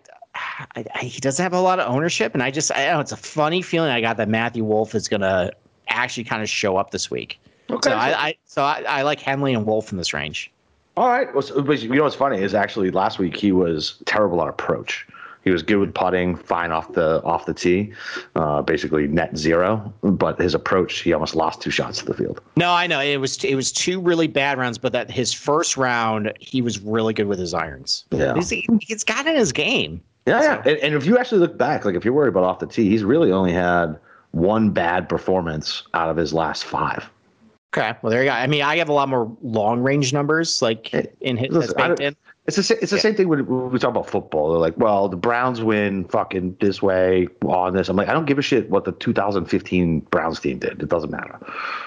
I, 0.76 0.84
I, 0.94 0.98
he 1.04 1.20
doesn't 1.20 1.42
have 1.42 1.54
a 1.54 1.60
lot 1.60 1.80
of 1.80 1.92
ownership, 1.92 2.34
and 2.34 2.42
I 2.42 2.50
just 2.50 2.70
I 2.72 2.86
don't 2.86 2.94
know. 2.94 3.00
It's 3.00 3.12
a 3.12 3.16
funny 3.16 3.62
feeling 3.62 3.90
I 3.90 4.00
got 4.00 4.18
that 4.18 4.28
Matthew 4.28 4.64
Wolff 4.64 4.94
is 4.94 5.08
gonna 5.08 5.50
actually 5.88 6.24
kind 6.24 6.42
of 6.42 6.48
show 6.48 6.76
up 6.76 6.90
this 6.90 7.10
week. 7.10 7.40
okay. 7.70 7.90
So 7.90 7.96
I, 7.96 8.28
I 8.28 8.34
so 8.44 8.62
I, 8.62 8.84
I 8.86 9.02
like 9.02 9.20
Henley 9.20 9.54
and 9.54 9.66
Wolff 9.66 9.90
in 9.90 9.98
this 9.98 10.12
range. 10.12 10.52
All 10.96 11.08
right. 11.08 11.32
Well, 11.32 11.42
so, 11.42 11.62
but 11.62 11.80
you 11.80 11.88
know 11.90 12.02
what's 12.02 12.16
funny 12.16 12.42
is 12.42 12.54
actually 12.54 12.90
last 12.90 13.18
week 13.18 13.36
he 13.36 13.52
was 13.52 14.02
terrible 14.04 14.40
on 14.40 14.48
approach. 14.48 15.06
He 15.48 15.52
was 15.52 15.62
good 15.62 15.78
with 15.78 15.94
putting, 15.94 16.36
fine 16.36 16.72
off 16.72 16.92
the 16.92 17.22
off 17.24 17.46
the 17.46 17.54
tee, 17.54 17.90
uh, 18.36 18.60
basically 18.60 19.08
net 19.08 19.34
zero. 19.34 19.90
But 20.02 20.38
his 20.38 20.54
approach, 20.54 20.98
he 20.98 21.14
almost 21.14 21.34
lost 21.34 21.62
two 21.62 21.70
shots 21.70 22.00
to 22.00 22.04
the 22.04 22.12
field. 22.12 22.42
No, 22.56 22.70
I 22.70 22.86
know 22.86 23.00
it 23.00 23.16
was 23.16 23.42
it 23.42 23.54
was 23.54 23.72
two 23.72 23.98
really 23.98 24.26
bad 24.26 24.58
rounds, 24.58 24.76
but 24.76 24.92
that 24.92 25.10
his 25.10 25.32
first 25.32 25.78
round 25.78 26.34
he 26.38 26.60
was 26.60 26.80
really 26.80 27.14
good 27.14 27.28
with 27.28 27.38
his 27.38 27.54
irons. 27.54 28.04
Yeah. 28.10 28.34
He's, 28.34 28.50
he's 28.50 29.04
got 29.04 29.26
in 29.26 29.36
his 29.36 29.50
game. 29.52 30.02
Yeah, 30.26 30.42
yeah. 30.42 30.62
And, 30.66 30.76
and 30.80 30.94
if 30.94 31.06
you 31.06 31.16
actually 31.16 31.38
look 31.40 31.56
back, 31.56 31.86
like 31.86 31.94
if 31.94 32.04
you're 32.04 32.12
worried 32.12 32.28
about 32.28 32.44
off 32.44 32.58
the 32.58 32.66
tee, 32.66 32.90
he's 32.90 33.04
really 33.04 33.32
only 33.32 33.52
had 33.52 33.98
one 34.32 34.68
bad 34.68 35.08
performance 35.08 35.82
out 35.94 36.10
of 36.10 36.18
his 36.18 36.34
last 36.34 36.64
five. 36.64 37.08
Okay, 37.72 37.94
well 38.02 38.10
there 38.10 38.22
you 38.22 38.28
go. 38.28 38.34
I 38.34 38.46
mean, 38.46 38.60
I 38.60 38.76
have 38.76 38.90
a 38.90 38.92
lot 38.92 39.08
more 39.08 39.34
long 39.40 39.80
range 39.82 40.12
numbers 40.12 40.60
like 40.60 40.92
in 41.22 41.38
his 41.38 41.48
Listen, 41.50 41.60
that's 41.60 41.72
I 41.72 41.88
baked 41.88 42.00
don't- 42.00 42.06
in. 42.08 42.16
It's 42.48 42.56
the 42.56 42.78
it's 42.82 42.90
the 42.90 42.96
Yeah. 42.96 43.02
same 43.02 43.14
thing 43.14 43.28
when, 43.28 43.46
we 43.70 43.78
talk 43.78 43.90
about 43.90 44.08
football. 44.08 44.50
They're 44.50 44.58
like, 44.58 44.76
well, 44.78 45.08
the 45.08 45.16
Browns 45.18 45.62
win 45.62 46.04
fucking 46.06 46.56
this 46.60 46.80
way 46.82 47.28
on 47.44 47.74
this. 47.74 47.88
I'm 47.90 47.94
like, 47.96 48.08
I 48.08 48.12
don't 48.14 48.24
give 48.24 48.38
a 48.38 48.42
shit 48.42 48.68
what 48.70 48.84
the 48.84 48.92
2015 48.92 50.00
Browns 50.10 50.40
team 50.40 50.58
did. 50.58 50.82
It 50.82 50.88
doesn't 50.88 51.10
matter. 51.10 51.38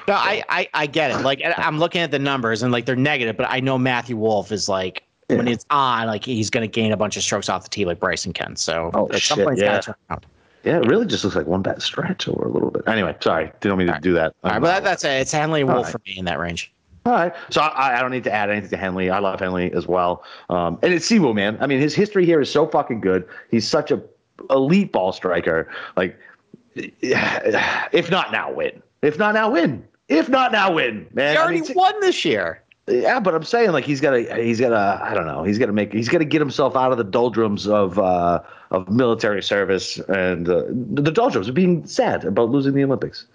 No, 0.08 0.14
I, 0.14 0.44
I 0.50 0.70
I 0.74 0.86
get 0.86 1.12
it. 1.12 1.24
Like 1.24 1.42
I'm 1.58 1.80
looking 1.80 2.02
at 2.02 2.12
the 2.12 2.20
numbers 2.20 2.62
and 2.64 2.72
like 2.72 2.86
they're 2.86 2.96
negative, 2.96 3.36
but 3.36 3.48
I 3.50 3.60
know 3.60 3.78
Matthew 3.78 4.16
Wolff 4.16 4.52
is 4.52 4.70
like 4.70 5.04
when 5.28 5.48
it's 5.48 5.66
on, 5.72 6.06
like 6.08 6.24
he's 6.24 6.50
going 6.50 6.62
to 6.70 6.72
gain 6.72 6.92
a 6.92 6.98
bunch 6.98 7.18
of 7.18 7.24
strokes 7.24 7.50
off 7.50 7.64
the 7.64 7.70
tee 7.70 7.86
like 7.86 8.00
Bryson 8.00 8.32
can. 8.32 8.56
So 8.56 8.92
Oh, 8.94 9.08
at 9.12 9.22
some 9.22 9.38
shit, 9.40 9.46
point, 9.46 9.58
it's 9.58 9.64
yeah. 9.64 9.72
got 9.74 9.82
to 9.82 9.86
turn 9.88 9.96
around. 10.12 10.26
Yeah, 10.64 10.78
it 10.78 10.86
really 10.88 11.08
just 11.08 11.24
looks 11.24 11.36
like 11.36 11.48
one 11.48 11.64
bad 11.64 11.82
stretch 11.82 12.28
over 12.28 12.44
a 12.46 12.50
little 12.52 12.70
bit. 12.70 12.84
Anyway, 12.86 13.16
sorry, 13.22 13.52
didn't 13.62 13.80
mean 13.80 13.88
to 13.88 14.00
do 14.00 14.14
that. 14.14 14.36
All 14.44 14.52
right, 14.52 14.60
but 14.62 14.68
that, 14.68 14.84
that's 14.84 15.04
it. 15.04 15.10
It's 15.22 15.32
Henley 15.32 15.64
Wolff 15.64 15.86
right. 15.86 15.92
for 15.94 16.02
me 16.06 16.18
in 16.20 16.26
that 16.26 16.38
range. 16.38 16.72
All 17.06 17.14
right. 17.14 17.34
So 17.50 17.62
I, 17.62 17.98
I 17.98 18.02
don't 18.02 18.12
need 18.12 18.24
to 18.26 18.32
add 18.32 18.50
anything 18.50 18.70
to 18.70 18.78
Henley. 18.78 19.10
I 19.10 19.20
love 19.20 19.40
Henley 19.40 19.72
as 19.74 19.88
well. 19.88 20.24
Um, 20.50 20.78
and 20.84 20.94
it's 20.94 21.10
Siwoo, 21.10 21.34
man. 21.34 21.58
I 21.60 21.68
mean, 21.68 21.80
his 21.80 21.96
history 21.96 22.26
here 22.26 22.42
is 22.42 22.52
so 22.52 22.68
fucking 22.68 23.02
good. 23.02 23.28
He's 23.50 23.68
such 23.68 23.92
a 23.92 24.02
elite 24.50 24.92
ball 24.92 25.12
striker. 25.12 25.68
Like, 25.98 26.18
if 26.76 28.12
not 28.12 28.32
now, 28.32 28.52
win. 28.52 28.82
If 29.02 29.18
not 29.18 29.34
now, 29.34 29.50
win. 29.50 29.88
If 30.10 30.30
not 30.30 30.52
now, 30.52 30.74
win, 30.74 31.08
man. 31.14 31.34
He 31.34 31.38
I 31.38 31.42
already 31.42 31.62
mean, 31.62 31.74
won 31.74 32.00
this 32.02 32.24
year. 32.26 32.62
yeah, 32.88 33.20
but 33.20 33.34
I'm 33.34 33.44
saying 33.44 33.72
like 33.72 33.86
he's 33.86 34.02
got 34.02 34.12
to 34.12 34.44
he's 34.44 34.60
got 34.60 34.70
to 34.70 35.00
I 35.04 35.14
don't 35.14 35.26
know 35.26 35.44
he's 35.44 35.58
got 35.58 35.68
to 35.68 35.72
make 35.72 35.94
he's 35.94 36.10
got 36.10 36.18
to 36.18 36.26
get 36.26 36.42
himself 36.42 36.76
out 36.76 36.92
of 36.92 36.98
the 36.98 37.04
doldrums 37.04 37.66
of 37.68 37.98
uh, 37.98 38.42
of 38.72 38.90
military 38.90 39.42
service 39.42 40.00
and 40.10 40.50
uh, 40.50 40.64
the 40.68 41.12
doldrums 41.12 41.48
of 41.48 41.56
being 41.56 41.86
sad 41.88 42.26
about 42.26 42.50
losing 42.50 42.74
the 42.74 42.84
Olympics. 42.84 43.26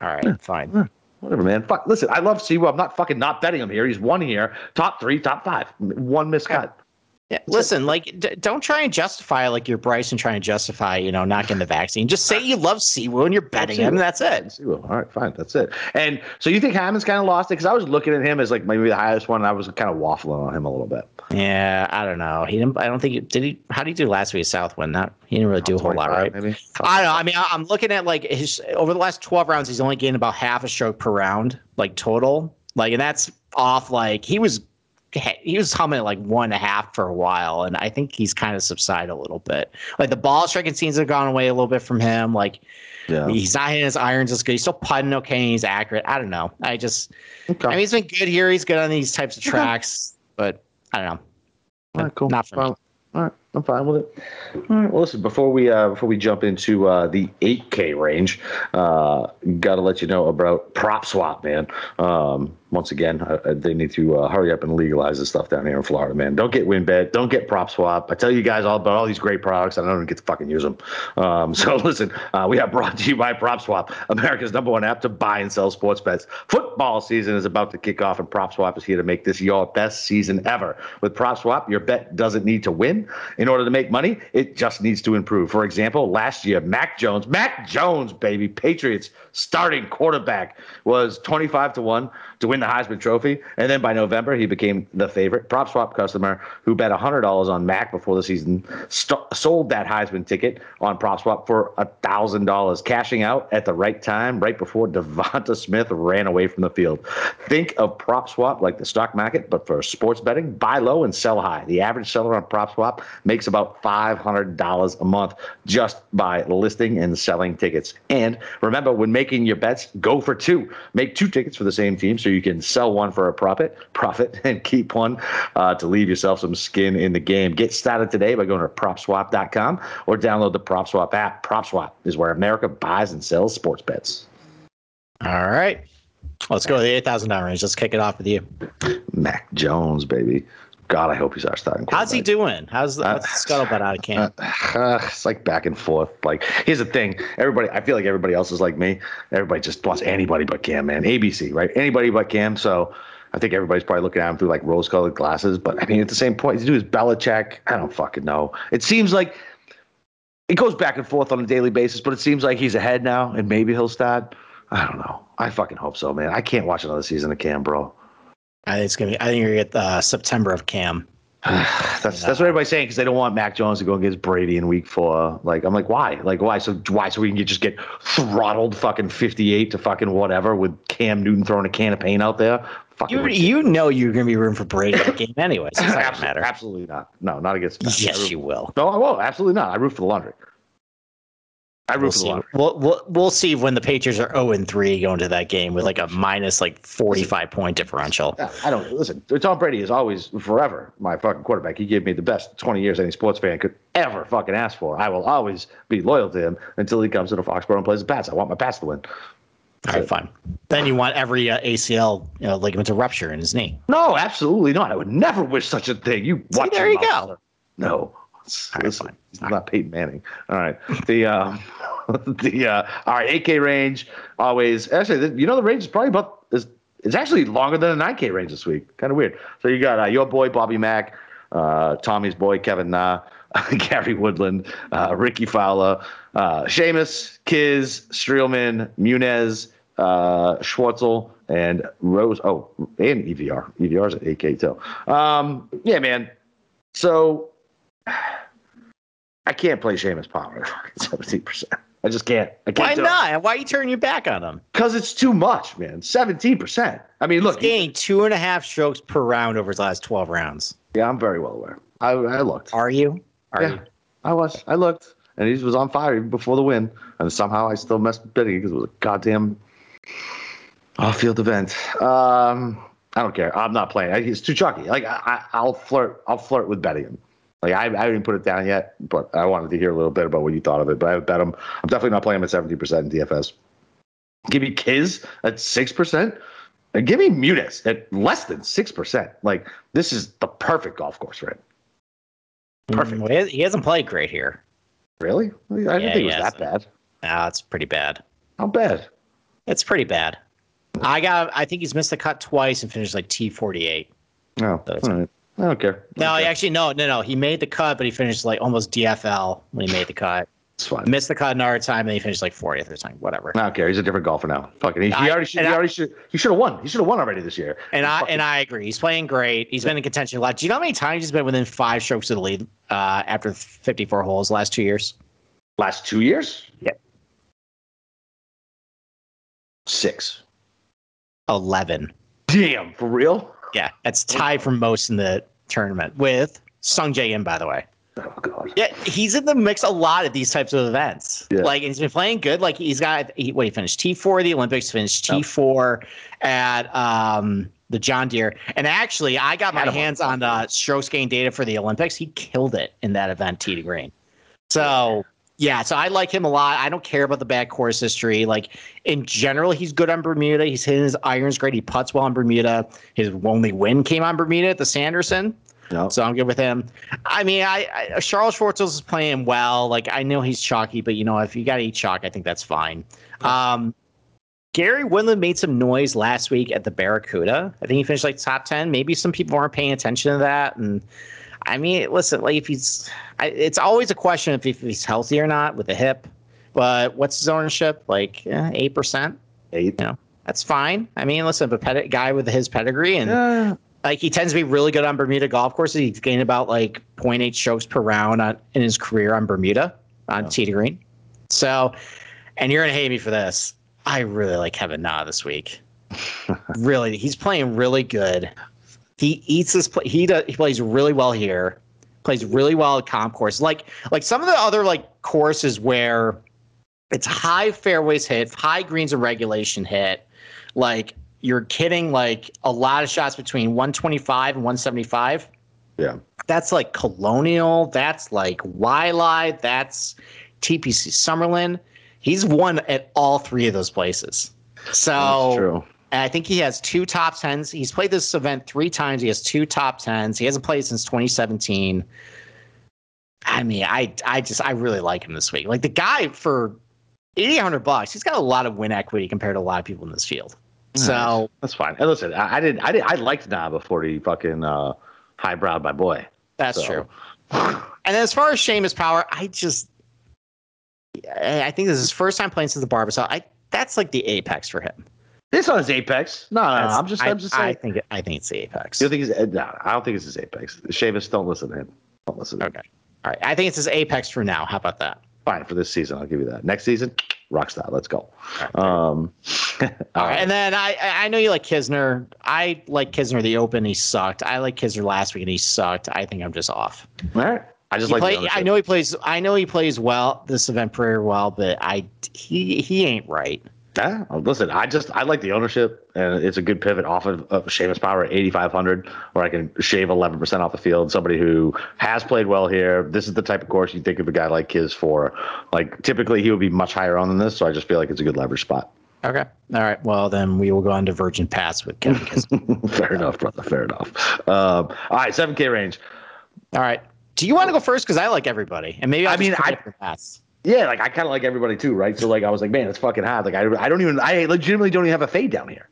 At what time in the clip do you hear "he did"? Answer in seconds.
23.14-23.42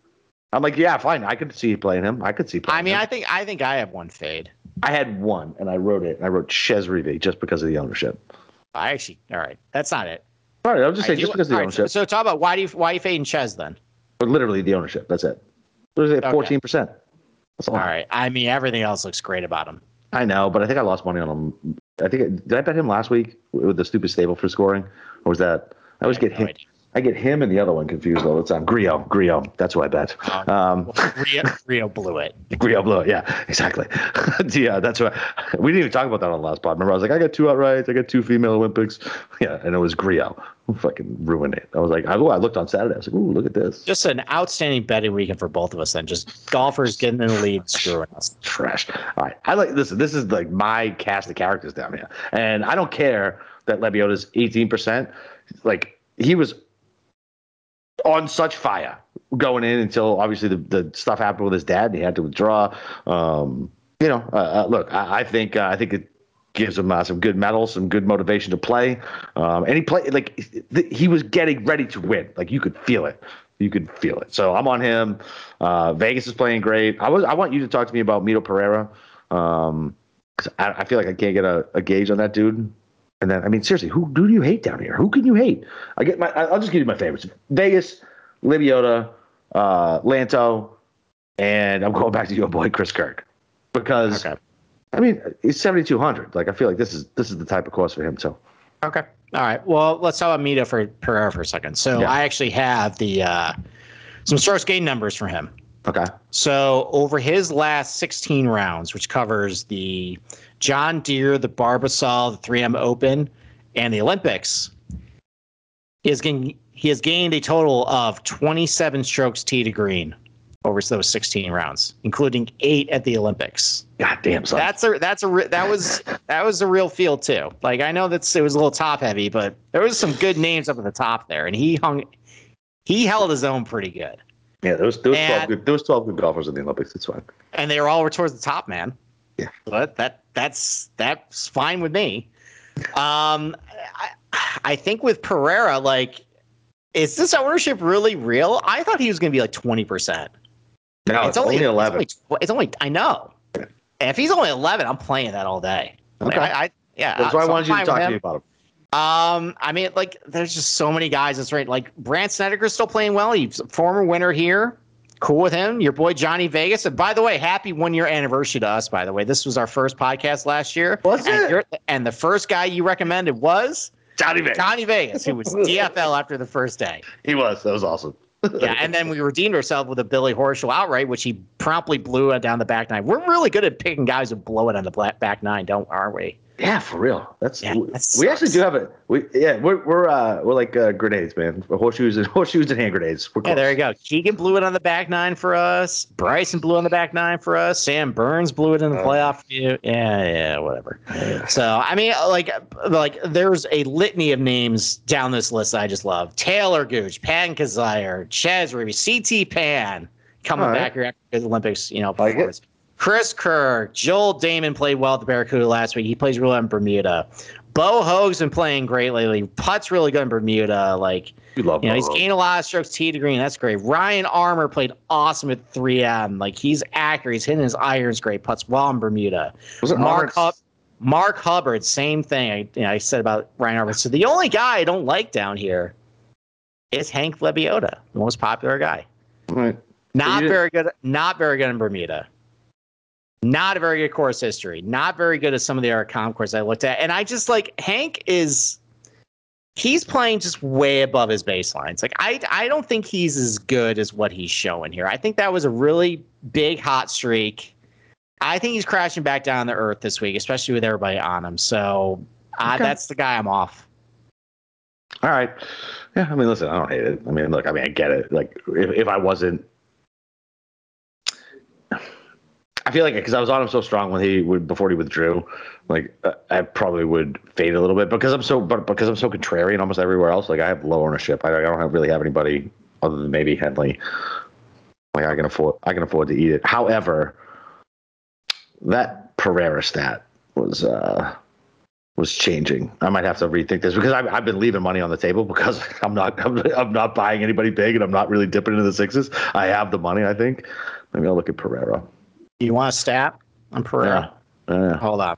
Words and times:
I'm 0.52 0.62
like, 0.62 0.76
yeah, 0.76 0.96
fine. 0.98 1.24
I 1.24 1.34
could 1.34 1.54
see 1.54 1.76
playing 1.76 2.04
him. 2.04 2.22
I 2.22 2.32
could 2.32 2.48
see 2.48 2.60
playing. 2.60 2.78
I 2.78 2.82
mean, 2.82 2.94
him. 2.94 3.00
I 3.00 3.06
think, 3.06 3.32
I 3.32 3.44
think 3.44 3.62
I 3.62 3.76
have 3.76 3.90
one 3.90 4.08
fade. 4.08 4.50
I 4.82 4.92
had 4.92 5.20
one, 5.20 5.54
and 5.58 5.68
I 5.68 5.76
wrote 5.76 6.04
it. 6.04 6.16
And 6.16 6.24
I 6.24 6.28
wrote 6.28 6.50
Chez 6.50 6.86
Reavie 6.86 7.20
just 7.20 7.40
because 7.40 7.62
of 7.62 7.68
the 7.68 7.78
ownership. 7.78 8.32
I 8.74 8.92
actually, 8.92 9.18
all 9.30 9.38
right, 9.38 9.58
that's 9.72 9.90
not 9.90 10.06
it. 10.06 10.24
All 10.64 10.72
right, 10.72 10.82
I'll 10.82 10.92
just 10.92 11.06
say 11.06 11.16
just 11.16 11.32
because 11.32 11.48
of 11.48 11.50
the 11.50 11.56
right, 11.56 11.62
ownership. 11.62 11.88
So, 11.88 12.00
so 12.00 12.04
talk 12.04 12.20
about 12.20 12.40
why 12.40 12.56
do 12.56 12.62
you 12.62 12.68
why 12.68 12.90
are 12.90 12.94
you 12.94 13.00
fading 13.00 13.24
Chez 13.24 13.56
then? 13.56 13.76
But 14.18 14.28
literally 14.28 14.62
the 14.62 14.74
ownership. 14.74 15.08
That's 15.08 15.24
it. 15.24 15.42
What 15.94 16.04
is 16.04 16.12
it? 16.12 16.24
Fourteen 16.30 16.60
percent. 16.60 16.90
All 17.66 17.74
right. 17.74 18.06
I 18.10 18.28
mean, 18.28 18.46
everything 18.46 18.82
else 18.82 19.04
looks 19.04 19.20
great 19.20 19.44
about 19.44 19.66
him. 19.66 19.80
I 20.12 20.24
know, 20.24 20.48
but 20.48 20.62
I 20.62 20.66
think 20.66 20.78
I 20.78 20.82
lost 20.82 21.04
money 21.04 21.20
on 21.20 21.28
him. 21.28 21.76
I 22.02 22.08
think 22.08 22.46
did 22.46 22.58
I 22.58 22.60
bet 22.60 22.76
him 22.76 22.88
last 22.88 23.10
week 23.10 23.36
with 23.52 23.76
the 23.76 23.84
stupid 23.84 24.10
stable 24.10 24.36
for 24.36 24.48
scoring, 24.48 24.84
or 25.24 25.30
was 25.30 25.38
that 25.38 25.74
I 26.00 26.04
always 26.04 26.18
get 26.18 26.32
no 26.32 26.38
him? 26.38 26.48
idea. 26.48 26.67
I 26.94 27.00
get 27.00 27.16
him 27.16 27.42
and 27.42 27.52
the 27.52 27.60
other 27.60 27.72
one 27.72 27.86
confused 27.86 28.24
all 28.24 28.36
the 28.36 28.42
time. 28.42 28.64
Grillo, 28.64 29.04
Grillo, 29.10 29.44
that's 29.58 29.74
who 29.74 29.82
I 29.82 29.88
bet. 29.88 30.16
Um, 30.48 30.48
Um, 30.48 30.92
Well, 30.96 31.12
Rio, 31.22 31.42
Rio 31.66 31.88
blew 31.88 32.18
it. 32.18 32.34
Grillo 32.58 32.82
blew 32.82 33.00
it. 33.00 33.08
Yeah, 33.08 33.44
exactly. 33.46 33.86
yeah, 34.60 34.80
that's 34.80 34.98
what 34.98 35.14
we 35.58 35.70
didn't 35.70 35.80
even 35.80 35.92
talk 35.92 36.06
about 36.06 36.20
that 36.20 36.30
on 36.30 36.40
the 36.40 36.46
last 36.48 36.62
pod. 36.62 36.76
Remember, 36.76 36.92
I 36.92 36.94
was 36.94 37.02
like, 37.02 37.10
I 37.10 37.18
got 37.18 37.32
two 37.34 37.44
outrights, 37.44 37.88
I 37.88 37.92
got 37.92 38.08
two 38.08 38.22
female 38.22 38.52
Olympics. 38.52 38.98
Yeah, 39.40 39.60
and 39.62 39.72
it 39.72 39.78
was 39.78 39.94
Grillo. 39.94 40.36
Fucking 40.80 41.16
ruined 41.20 41.54
it. 41.54 41.68
I 41.72 41.78
was 41.78 41.92
like, 41.92 42.04
I, 42.06 42.16
oh, 42.16 42.26
I 42.26 42.38
looked 42.38 42.56
on 42.56 42.66
Saturday. 42.66 42.94
I 42.94 42.96
was 42.98 43.06
like, 43.06 43.14
ooh, 43.14 43.32
look 43.32 43.46
at 43.46 43.54
this. 43.54 43.84
Just 43.84 44.04
an 44.04 44.20
outstanding 44.32 44.82
betting 44.82 45.12
weekend 45.14 45.38
for 45.38 45.46
both 45.48 45.72
of 45.72 45.78
us. 45.78 45.92
Then 45.92 46.06
just 46.06 46.50
golfers 46.50 46.96
getting 46.96 47.20
in 47.22 47.28
the 47.28 47.40
lead, 47.40 47.70
screwing 47.70 48.08
us. 48.16 48.34
trash. 48.42 48.88
All 48.90 49.24
right, 49.24 49.36
I 49.44 49.54
like 49.54 49.74
this. 49.76 49.90
This 49.90 50.12
is 50.12 50.24
like 50.32 50.50
my 50.50 50.90
cast 50.98 51.30
of 51.30 51.36
characters 51.36 51.72
down 51.72 51.92
here, 51.92 52.08
and 52.32 52.64
I 52.64 52.74
don't 52.74 52.90
care 52.90 53.40
that 53.66 53.78
Lebioda's 53.80 54.26
eighteen 54.34 54.68
percent. 54.68 55.08
Like 55.62 56.00
he 56.16 56.34
was 56.34 56.54
on 58.04 58.28
such 58.28 58.56
fire 58.56 58.98
going 59.36 59.64
in 59.64 59.78
until 59.80 60.20
obviously 60.20 60.48
the, 60.48 60.56
the 60.56 60.90
stuff 60.94 61.18
happened 61.18 61.44
with 61.44 61.52
his 61.52 61.64
dad, 61.64 61.86
and 61.86 61.94
he 61.96 62.00
had 62.00 62.16
to 62.16 62.22
withdraw. 62.22 62.74
Um, 63.06 63.70
you 64.00 64.08
know, 64.08 64.24
uh, 64.32 64.36
uh, 64.36 64.66
look, 64.68 64.92
I, 64.92 65.20
I 65.20 65.24
think 65.24 65.56
uh, 65.56 65.68
I 65.70 65.76
think 65.76 65.92
it 65.92 66.10
gives 66.54 66.78
him 66.78 66.90
uh, 66.90 67.04
some 67.04 67.20
good 67.20 67.36
medals, 67.36 67.72
some 67.74 67.88
good 67.88 68.06
motivation 68.06 68.50
to 68.50 68.56
play. 68.56 69.00
Um, 69.36 69.64
and 69.64 69.74
he 69.74 69.82
played 69.82 70.12
like 70.14 70.38
he 70.90 71.08
was 71.08 71.22
getting 71.22 71.64
ready 71.64 71.86
to 71.86 72.00
win. 72.00 72.28
Like 72.36 72.50
you 72.50 72.60
could 72.60 72.76
feel 72.78 73.06
it. 73.06 73.22
You 73.58 73.70
could 73.70 73.90
feel 73.90 74.18
it. 74.20 74.32
So 74.32 74.54
I'm 74.54 74.68
on 74.68 74.80
him. 74.80 75.18
Uh, 75.60 75.92
Vegas 75.92 76.26
is 76.28 76.34
playing 76.34 76.60
great. 76.60 76.96
I 77.00 77.08
was. 77.08 77.24
I 77.24 77.34
want 77.34 77.52
you 77.52 77.60
to 77.60 77.68
talk 77.68 77.88
to 77.88 77.92
me 77.94 78.00
about 78.00 78.24
Mito 78.24 78.42
Pereira. 78.42 78.88
Um, 79.30 79.94
'cause 80.36 80.48
I, 80.58 80.70
I 80.70 80.84
feel 80.84 80.96
like 80.98 81.08
I 81.08 81.12
can't 81.14 81.34
get 81.34 81.44
a, 81.44 81.66
a 81.74 81.82
gauge 81.82 82.10
on 82.10 82.18
that 82.18 82.32
dude. 82.32 82.72
And 83.20 83.30
then, 83.30 83.42
I 83.44 83.48
mean, 83.48 83.62
seriously, 83.62 83.88
who, 83.88 84.08
do 84.12 84.28
you 84.28 84.42
hate 84.42 84.62
down 84.62 84.78
here? 84.80 84.94
Who 84.94 85.10
can 85.10 85.26
you 85.26 85.34
hate? 85.34 85.64
I 85.96 86.04
get 86.04 86.18
my. 86.18 86.30
I'll 86.32 86.60
just 86.60 86.70
give 86.70 86.78
you 86.80 86.86
my 86.86 86.96
favorites: 86.96 87.26
Vegas, 87.50 88.00
Lebioda, 88.44 89.10
uh, 89.54 90.00
Lanto, 90.02 90.70
and 91.38 91.84
I'm 91.84 91.92
going 91.92 92.12
back 92.12 92.28
to 92.28 92.34
your 92.34 92.48
boy 92.48 92.70
Chris 92.70 92.92
Kirk 92.92 93.26
because 93.72 94.24
Okay. 94.24 94.38
I 94.92 95.00
mean, 95.00 95.20
he's 95.42 95.60
7,200. 95.60 96.34
Like, 96.34 96.48
I 96.48 96.52
feel 96.52 96.66
like 96.68 96.78
this 96.78 96.94
is 96.94 97.06
this 97.16 97.30
is 97.30 97.38
the 97.38 97.44
type 97.44 97.66
of 97.66 97.72
course 97.72 97.92
for 97.92 98.04
him 98.04 98.16
too. 98.16 98.34
Okay. 98.84 99.02
All 99.34 99.42
right. 99.42 99.64
Well, 99.66 99.98
let's 100.00 100.18
talk 100.18 100.34
about 100.34 100.44
Mito 100.44 100.66
for 100.66 100.86
Pereira 100.86 101.30
for 101.32 101.42
a 101.42 101.46
second. 101.46 101.76
So 101.76 102.00
Yeah. 102.00 102.10
I 102.10 102.22
actually 102.22 102.50
have 102.50 102.96
the 102.98 103.22
uh, 103.24 103.52
some 104.24 104.38
strokes 104.38 104.64
gain 104.64 104.84
numbers 104.84 105.14
for 105.14 105.26
him. 105.26 105.50
Okay. 105.86 106.04
So 106.30 106.88
over 106.92 107.18
his 107.18 107.50
last 107.50 107.96
16 107.96 108.46
rounds, 108.46 108.94
which 108.94 109.08
covers 109.08 109.64
the 109.64 110.18
John 110.60 111.00
Deere, 111.00 111.38
the 111.38 111.48
Barbasol, 111.48 112.40
the 112.40 112.48
3M 112.48 112.76
Open, 112.76 113.28
and 113.74 113.92
the 113.94 114.00
Olympics, 114.00 114.70
he 116.02 116.10
has 116.10 116.20
gained 116.20 116.54
he 116.72 116.88
has 116.88 117.00
gained 117.00 117.34
a 117.34 117.40
total 117.40 117.86
of 117.88 118.22
27 118.22 119.02
strokes 119.02 119.42
tee 119.42 119.64
to 119.64 119.70
green 119.72 120.14
over 120.64 120.80
those 120.80 121.08
16 121.08 121.50
rounds, 121.50 121.94
including 122.04 122.48
eight 122.60 122.88
at 122.90 123.02
the 123.04 123.16
Olympics. 123.16 123.84
God 123.98 124.18
damn, 124.22 124.44
son. 124.44 124.58
That's 124.58 124.84
a 124.84 124.98
that's 124.98 125.22
a 125.22 125.48
that 125.50 125.68
was 125.68 126.02
that 126.26 126.44
was 126.44 126.62
a 126.62 126.66
real 126.66 126.88
field 126.88 127.22
too. 127.22 127.50
Like 127.62 127.80
I 127.80 127.90
know 127.92 128.06
that's 128.08 128.34
it 128.36 128.42
was 128.42 128.54
a 128.54 128.58
little 128.58 128.70
top 128.70 129.00
heavy, 129.00 129.28
but 129.28 129.56
there 129.72 129.82
was 129.82 129.98
some 129.98 130.12
good 130.14 130.36
names 130.36 130.68
up 130.68 130.78
at 130.78 130.84
the 130.84 130.92
top 130.92 131.28
there, 131.28 131.46
and 131.46 131.56
he 131.56 131.76
hung 131.76 132.04
he 132.84 133.06
held 133.06 133.30
his 133.30 133.44
own 133.44 133.64
pretty 133.64 133.90
good. 133.90 134.16
yeah, 134.62 134.74
there 134.74 134.86
was, 134.86 135.00
there 135.02 135.12
was 135.12 135.20
12 135.26 135.48
good 135.48 135.66
there 135.66 135.72
was 135.72 135.82
12 135.82 136.06
good 136.06 136.16
golfers 136.16 136.48
in 136.48 136.54
the 136.54 136.60
Olympics. 136.60 136.94
It's 136.94 137.06
fine. 137.06 137.22
and 137.54 137.70
they 137.70 137.80
were 137.80 137.88
all 137.88 138.08
towards 138.08 138.34
the 138.34 138.40
top, 138.40 138.68
man. 138.68 138.96
Yeah. 139.38 139.48
but 139.64 139.96
that 139.96 140.24
that's 140.34 140.90
that's 140.96 141.48
fine 141.48 141.80
with 141.80 141.92
me. 141.92 142.28
Um, 142.94 143.56
I, 143.94 144.10
I 144.64 144.76
think 144.76 145.02
with 145.02 145.22
Pereira, 145.22 145.78
like, 145.78 146.24
is 146.94 147.16
this 147.16 147.34
ownership 147.34 147.80
really 147.80 148.16
real? 148.16 148.60
I 148.64 148.82
thought 148.82 149.00
he 149.00 149.08
was 149.08 149.18
going 149.18 149.32
to 149.32 149.36
be 149.36 149.40
like 149.40 149.52
twenty 149.52 149.84
percent. 149.84 150.30
No, 151.08 151.26
it's, 151.26 151.38
only, 151.38 151.56
11. 151.56 152.02
It's 152.02 152.20
only, 152.28 152.38
it's 152.42 152.50
only 152.50 152.70
I 152.82 152.90
know. 152.90 153.32
And 153.54 154.10
if 154.10 154.16
he's 154.16 154.30
only 154.30 154.50
eleven, 154.50 154.86
I'm 154.86 154.98
playing 154.98 155.32
that 155.32 155.46
all 155.46 155.60
day. 155.60 155.96
Like, 156.20 156.36
Okay. 156.36 156.46
I, 156.46 156.64
I 156.64 156.70
yeah. 156.96 157.16
That's 157.16 157.34
why 157.34 157.42
I 157.42 157.46
wanted 157.46 157.68
you 157.68 157.74
I'm 157.74 157.80
to 157.80 157.86
talk 157.86 158.00
to 158.00 158.10
me 158.10 158.16
about 158.16 158.36
him. 158.36 158.42
Um, 158.90 159.54
I 159.60 159.72
mean, 159.72 159.90
like, 159.94 160.16
there's 160.26 160.54
just 160.54 160.76
so 160.76 160.90
many 160.90 161.08
guys. 161.08 161.36
That's 161.36 161.52
right. 161.52 161.68
Like, 161.68 161.94
Brandt 161.96 162.32
Snedeker's 162.32 162.72
still 162.72 162.86
playing 162.86 163.12
well. 163.14 163.32
He's 163.32 163.60
a 163.60 163.66
former 163.68 164.02
winner 164.02 164.32
here. 164.32 164.78
Cool 165.20 165.40
with 165.40 165.52
him. 165.52 165.80
Your 165.80 165.92
boy 165.92 166.12
Johnny 166.12 166.46
Vegas. 166.46 166.86
And 166.86 166.96
by 166.96 167.12
the 167.12 167.22
way, 167.22 167.38
happy 167.38 167.72
one 167.72 167.94
year 167.94 168.06
anniversary 168.06 168.60
to 168.60 168.68
us. 168.68 168.88
By 168.88 169.04
the 169.04 169.12
way, 169.12 169.24
this 169.24 169.44
was 169.44 169.58
our 169.58 169.66
first 169.66 169.96
podcast 169.96 170.46
last 170.46 170.76
year. 170.76 171.00
Was 171.04 171.26
and 171.26 171.52
it? 171.52 171.82
And 171.88 172.06
the 172.06 172.12
first 172.12 172.48
guy 172.48 172.66
you 172.66 172.84
recommended 172.84 173.40
was 173.40 173.90
Johnny 174.16 174.40
Vegas. 174.40 174.56
Johnny 174.56 174.84
Vegas, 174.84 175.24
who 175.24 175.34
was 175.34 175.48
DFL 175.54 176.18
after 176.18 176.36
the 176.36 176.46
first 176.46 176.78
day. 176.78 177.02
He 177.24 177.34
was. 177.34 177.62
That 177.62 177.72
was 177.72 177.84
awesome. 177.84 178.14
Yeah, 178.60 178.76
and 178.78 178.94
then 178.94 179.08
we 179.08 179.20
redeemed 179.20 179.56
ourselves 179.56 179.88
with 179.88 179.98
a 179.98 180.04
Billy 180.04 180.32
Horschel 180.32 180.72
outright, 180.72 181.08
which 181.08 181.24
he 181.24 181.32
promptly 181.58 181.98
blew 181.98 182.38
down 182.38 182.60
the 182.60 182.64
back 182.64 182.88
nine. 182.88 183.04
We're 183.04 183.18
really 183.26 183.50
good 183.50 183.64
at 183.64 183.80
picking 183.80 184.04
guys 184.04 184.30
who 184.30 184.36
blow 184.36 184.68
it 184.68 184.76
on 184.76 184.84
the 184.84 184.92
back 185.18 185.42
nine, 185.42 185.64
don't 185.64 185.88
aren't 185.90 186.14
we? 186.14 186.38
Yeah, 186.58 186.80
for 186.80 186.98
real. 186.98 187.36
That's 187.40 187.62
Yeah, 187.62 187.74
we, 187.76 187.86
that 187.92 188.16
we 188.18 188.28
actually 188.28 188.48
do 188.50 188.58
have 188.60 188.74
a 188.74 188.88
we 189.06 189.24
yeah 189.32 189.58
we're 189.58 189.76
we're 189.84 190.08
uh 190.08 190.42
we're 190.42 190.54
like 190.54 190.76
uh, 190.76 190.90
grenades, 190.92 191.36
man. 191.36 191.64
We're 191.68 191.76
horseshoes 191.76 192.16
and 192.16 192.26
horseshoes 192.36 192.68
and 192.70 192.80
hand 192.80 192.92
grenades. 192.92 193.32
We're 193.34 193.42
Yeah, 193.42 193.54
close. 193.54 193.56
there 193.56 193.70
you 193.70 193.76
go. 193.76 193.92
Keegan 194.02 194.34
blew 194.34 194.56
it 194.56 194.64
on 194.64 194.72
the 194.72 194.80
back 194.80 195.08
nine 195.08 195.36
for 195.36 195.54
us. 195.54 196.04
Bryson 196.16 196.58
blew 196.58 196.76
on 196.76 196.82
the 196.84 196.90
back 196.90 197.14
nine 197.14 197.38
for 197.38 197.56
us. 197.56 197.80
Sam 197.80 198.12
Burns 198.12 198.50
blew 198.50 198.74
it 198.74 198.82
in 198.82 198.90
the 198.90 198.98
Uh. 198.98 199.04
playoff. 199.06 199.42
Yeah, 199.48 199.76
yeah, 199.84 200.58
whatever. 200.58 200.98
So 201.48 201.80
I 201.84 201.94
mean, 201.94 202.12
like, 202.28 202.50
like 202.88 203.18
there's 203.24 203.64
a 203.70 203.84
litany 203.84 204.32
of 204.32 204.40
names 204.40 204.96
down 204.96 205.30
this 205.30 205.52
list 205.52 205.72
that 205.72 205.80
I 205.82 205.86
just 205.86 206.04
love. 206.04 206.34
Taylor 206.34 206.84
Gooch, 206.84 207.22
Patton 207.22 207.54
Kizzire, 207.54 208.26
Ruby, 208.74 208.92
CT 208.92 209.48
Pan 209.50 210.08
coming 210.44 210.66
right. 210.66 210.74
back 210.74 210.94
here 210.94 211.04
after 211.04 211.38
the 211.40 211.46
Olympics. 211.46 211.90
You 211.90 212.00
know, 212.02 212.10
Like 212.18 212.32
performance. 212.32 212.62
Chris 212.98 213.32
Kirk, 213.32 213.94
Joel 213.94 214.34
Dahmen 214.38 214.74
played 214.74 214.96
well 214.96 215.14
at 215.14 215.20
the 215.20 215.26
Barracuda 215.26 215.66
last 215.66 215.96
week. 215.96 216.04
He 216.04 216.14
plays 216.14 216.38
really 216.38 216.50
well 216.50 216.58
in 216.58 216.66
Bermuda. 216.66 217.26
Bo 217.74 218.02
Hoag's 218.02 218.40
been 218.40 218.50
playing 218.50 218.86
great 218.86 219.12
lately. 219.12 219.46
Putt's 219.46 219.90
really 219.92 220.10
good 220.10 220.22
in 220.22 220.28
Bermuda. 220.28 220.96
Like, 220.96 221.32
You 221.54 221.62
love 221.62 221.84
you 221.84 221.90
know, 221.90 221.94
he's 221.94 222.08
Bobo. 222.08 222.18
gained 222.18 222.32
a 222.32 222.36
lot 222.36 222.58
of 222.58 222.64
strokes 222.64 222.88
tee 222.90 223.12
to 223.12 223.18
green. 223.20 223.38
That's 223.38 223.56
great. 223.56 223.76
Ryan 223.82 224.26
Armour 224.26 224.66
played 224.66 224.92
awesome 225.10 225.50
at 225.50 225.72
3M. 225.72 226.40
Like 226.40 226.58
he's 226.58 226.82
accurate. 226.94 227.34
He's 227.34 227.44
hitting 227.44 227.62
his 227.62 227.76
irons 227.76 228.20
great. 228.20 228.42
Puts 228.42 228.68
well 228.68 228.90
in 228.90 228.98
Bermuda. 228.98 229.54
Was 229.80 229.92
it 229.92 229.98
Mark 229.98 230.34
Hub, 230.34 230.54
Mark 230.98 231.38
Hubbard, 231.38 231.84
same 231.84 232.24
thing. 232.24 232.50
I, 232.50 232.68
you 232.74 232.82
know, 232.82 232.90
I 232.90 232.98
said 232.98 233.20
about 233.20 233.50
Ryan 233.58 233.76
Armour. 233.78 233.92
So 233.92 234.08
the 234.08 234.24
only 234.24 234.48
guy 234.48 234.78
I 234.78 234.84
don't 234.84 235.04
like 235.04 235.30
down 235.30 235.56
here 235.56 235.94
is 236.90 237.10
Hank 237.10 237.38
Lebioda, 237.38 237.98
the 238.12 238.18
most 238.18 238.40
popular 238.40 238.78
guy. 238.78 239.06
Right. 239.50 239.78
Not 240.14 240.42
very 240.42 240.70
good. 240.70 240.88
Not 241.04 241.38
very 241.38 241.58
good 241.58 241.70
in 241.70 241.78
Bermuda. 241.78 242.26
Not 243.42 243.76
a 243.76 243.80
very 243.80 243.98
good 244.00 244.12
course 244.14 244.40
history. 244.40 244.82
Not 244.82 245.16
very 245.16 245.38
good 245.38 245.54
at 245.54 245.60
some 245.62 245.78
of 245.78 245.82
the 245.82 245.92
other 245.92 246.04
comp 246.04 246.36
courses 246.36 246.54
I 246.54 246.62
looked 246.62 246.84
at. 246.84 246.98
And 246.98 247.12
I 247.12 247.22
just 247.24 247.48
like 247.48 247.78
Hank 247.80 248.22
is 248.26 248.78
he's 249.76 250.02
playing 250.02 250.40
just 250.40 250.60
way 250.62 251.02
above 251.02 251.28
his 251.30 251.42
baselines. 251.44 252.02
Like 252.02 252.12
I 252.18 252.40
I 252.50 252.66
don't 252.66 252.84
think 252.84 253.06
he's 253.06 253.36
as 253.36 253.58
good 253.58 253.98
as 253.98 254.12
what 254.12 254.32
he's 254.32 254.50
showing 254.50 254.90
here. 254.92 255.06
I 255.06 255.16
think 255.16 255.36
that 255.36 255.52
was 255.52 255.64
a 255.64 255.70
really 255.70 256.24
big 256.52 256.80
hot 256.80 257.10
streak. 257.10 257.74
I 258.40 258.58
think 258.58 258.74
he's 258.74 258.84
crashing 258.84 259.22
back 259.22 259.44
down 259.44 259.66
to 259.68 259.72
earth 259.72 260.00
this 260.00 260.20
week, 260.20 260.36
especially 260.36 260.74
with 260.74 260.84
everybody 260.84 261.18
on 261.18 261.44
him. 261.44 261.58
So 261.58 262.24
uh, 262.58 262.72
Okay. 262.74 262.84
that's 262.84 263.06
the 263.06 263.14
guy 263.14 263.36
I'm 263.36 263.48
off. 263.48 263.86
All 265.22 265.30
right. 265.30 265.50
Yeah, 266.14 266.28
I 266.30 266.34
mean, 266.34 266.48
listen, 266.48 266.68
I 266.68 266.76
don't 266.76 266.90
hate 266.90 267.02
it. 267.04 267.22
I 267.26 267.30
mean, 267.30 267.50
look, 267.50 267.66
I 267.66 267.72
mean, 267.72 267.84
I 267.84 267.88
get 267.88 268.10
it. 268.10 268.30
Like, 268.30 268.60
if, 268.68 268.90
if 268.90 269.08
I 269.08 269.16
wasn't, 269.16 269.64
I 272.88 272.90
feel 272.90 273.04
like 273.04 273.12
because 273.12 273.34
I 273.34 273.40
was 273.40 273.50
on 273.50 273.60
him 273.60 273.68
so 273.68 273.82
strong 273.82 274.10
when 274.10 274.22
he 274.22 274.40
would 274.40 274.66
before 274.66 274.88
he 274.88 274.96
withdrew, 274.96 275.46
like 275.90 276.10
uh, 276.24 276.32
I 276.48 276.62
probably 276.62 277.04
would 277.04 277.38
fade 277.54 277.74
a 277.74 277.82
little 277.82 277.94
bit 277.94 278.08
because 278.08 278.32
I'm 278.32 278.42
so, 278.42 278.62
but 278.62 278.86
because 278.86 279.10
I'm 279.10 279.16
so 279.16 279.28
contrarian 279.28 279.78
almost 279.80 279.98
everywhere 279.98 280.30
else. 280.30 280.48
Like 280.48 280.60
I 280.60 280.68
have 280.68 280.82
low 280.86 281.04
ownership. 281.04 281.44
I, 281.44 281.48
I 281.48 281.60
don't 281.60 281.78
have, 281.78 281.92
really 281.92 282.08
have 282.08 282.22
anybody 282.22 282.70
other 283.02 283.16
than 283.16 283.30
maybe 283.30 283.54
Henley. 283.56 284.00
Like 285.12 285.26
I 285.26 285.36
can 285.36 285.44
afford, 285.44 285.74
I 285.82 285.92
can 285.92 286.02
afford 286.02 286.28
to 286.28 286.34
eat 286.34 286.50
it. 286.50 286.64
However, 286.64 287.36
that 288.80 289.36
Pereira 289.36 289.82
stat 289.82 290.24
was. 290.54 290.82
uh 290.82 291.36
was 292.16 292.34
changing. 292.34 292.90
I 293.00 293.10
might 293.10 293.22
have 293.22 293.38
to 293.38 293.48
rethink 293.48 293.82
this 293.82 293.94
because 293.94 294.12
I've, 294.12 294.26
I've 294.26 294.44
been 294.44 294.58
leaving 294.58 294.82
money 294.82 295.00
on 295.00 295.08
the 295.08 295.16
table 295.16 295.44
because 295.44 295.80
I'm 296.02 296.14
not 296.14 296.44
I'm, 296.44 296.58
I'm 296.76 296.92
not 296.92 297.14
buying 297.14 297.44
anybody 297.44 297.70
big 297.70 297.94
and 297.94 298.02
I'm 298.02 298.10
not 298.10 298.28
really 298.28 298.46
dipping 298.46 298.72
into 298.74 298.82
the 298.82 298.92
sixes. 298.94 299.30
I 299.54 299.66
have 299.66 299.92
the 299.92 299.98
money. 299.98 300.24
I 300.24 300.32
think. 300.32 300.66
Maybe 301.12 301.26
I'll 301.28 301.36
look 301.36 301.48
at 301.48 301.56
Pereira. 301.58 302.02
You 302.60 302.74
want 302.74 302.92
a 302.92 302.96
stat 302.96 303.38
on 303.72 303.84
Pereira? 303.84 304.34
Yeah. 304.68 304.96
Hold 304.96 305.20
on. 305.20 305.36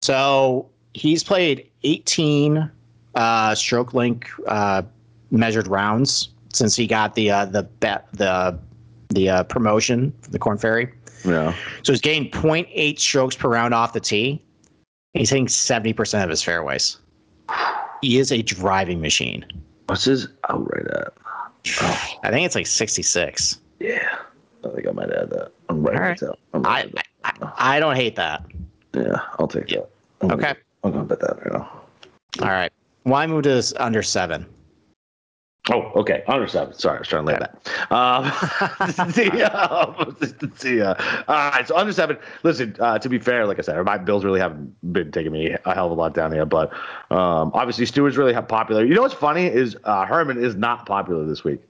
So 0.00 0.70
he's 0.94 1.22
played 1.22 1.70
18 1.82 2.70
uh, 3.14 3.50
ShotLink 3.50 4.24
uh, 4.48 4.82
measured 5.30 5.68
rounds 5.68 6.30
since 6.54 6.74
he 6.74 6.86
got 6.86 7.14
the 7.14 7.30
uh, 7.30 7.44
the 7.44 7.64
bet 7.64 8.08
the 8.14 8.58
the 9.10 9.28
uh, 9.28 9.42
promotion, 9.44 10.12
the 10.30 10.38
Corn 10.38 10.56
Ferry. 10.56 10.90
Yeah. 11.24 11.54
So 11.82 11.92
he's 11.92 12.00
gained 12.00 12.32
0.8 12.32 12.98
strokes 12.98 13.36
per 13.36 13.48
round 13.48 13.74
off 13.74 13.92
the 13.92 14.00
tee. 14.00 14.42
He's 15.12 15.30
hitting 15.30 15.46
70% 15.46 16.24
of 16.24 16.30
his 16.30 16.42
fairways. 16.42 16.98
He 18.00 18.18
is 18.18 18.32
a 18.32 18.42
driving 18.42 19.00
machine. 19.00 19.44
What's 19.86 20.04
his 20.04 20.28
outright 20.48 20.86
at? 20.88 21.12
I 22.24 22.30
think 22.30 22.44
it's 22.44 22.54
like 22.54 22.66
66. 22.66 23.60
Yeah. 23.80 24.18
I 24.64 24.68
think 24.70 24.88
I 24.88 24.90
might 24.90 25.10
add 25.10 25.30
that. 25.30 25.52
I'm 25.68 25.82
writing 25.82 26.00
right. 26.00 26.22
it 26.22 26.38
gonna 26.52 26.68
I. 26.68 26.90
I 27.24 27.76
I 27.76 27.80
don't 27.80 27.96
hate 27.96 28.16
that. 28.16 28.44
yeah, 28.94 29.20
I'll 29.38 29.48
take 29.48 29.70
Yeah. 29.70 29.80
that. 29.80 29.90
I'm 30.22 30.28
gonna- 30.28 30.42
Okay. 30.42 30.60
I'm 30.82 30.92
gonna 30.92 31.04
bet 31.04 31.20
that 31.20 31.36
right 31.44 31.52
now. 31.52 31.68
All 32.42 32.48
right. 32.48 32.72
Why 33.04 33.26
move 33.26 33.42
to 33.44 33.48
this 33.50 33.72
under 33.78 34.02
seven? 34.02 34.46
Oh, 35.72 35.90
okay. 35.96 36.22
Under 36.28 36.46
seven. 36.46 36.74
Sorry, 36.74 36.96
I 36.96 36.98
was 36.98 37.08
trying 37.08 37.24
to 37.24 37.32
lay 37.32 37.36
Okay. 37.36 37.46
that. 37.64 37.92
Um, 37.92 38.24
the, 39.12 39.42
um, 39.70 40.16
the, 40.60 40.82
uh, 40.90 41.22
all 41.26 41.50
right, 41.50 41.66
so 41.66 41.74
under 41.76 41.92
seven. 41.92 42.18
Listen, 42.42 42.76
uh, 42.80 42.98
to 42.98 43.08
be 43.08 43.18
fair, 43.18 43.46
like 43.46 43.58
I 43.58 43.62
said, 43.62 43.82
my 43.84 43.96
Bills 43.96 44.24
really 44.26 44.40
haven't 44.40 44.74
been 44.92 45.10
taking 45.10 45.32
me 45.32 45.56
a 45.64 45.74
hell 45.74 45.86
of 45.86 45.92
a 45.92 45.94
lot 45.94 46.12
down 46.12 46.32
here, 46.32 46.44
but 46.44 46.70
um, 47.10 47.50
obviously 47.54 47.86
Stuard's 47.86 48.18
really 48.18 48.34
popular. 48.34 48.84
You 48.84 48.94
know 48.94 49.00
what's 49.00 49.14
funny 49.14 49.46
is 49.46 49.74
uh, 49.84 50.04
Herman 50.04 50.42
is 50.42 50.54
not 50.54 50.84
popular 50.84 51.24
this 51.24 51.44
week. 51.44 51.62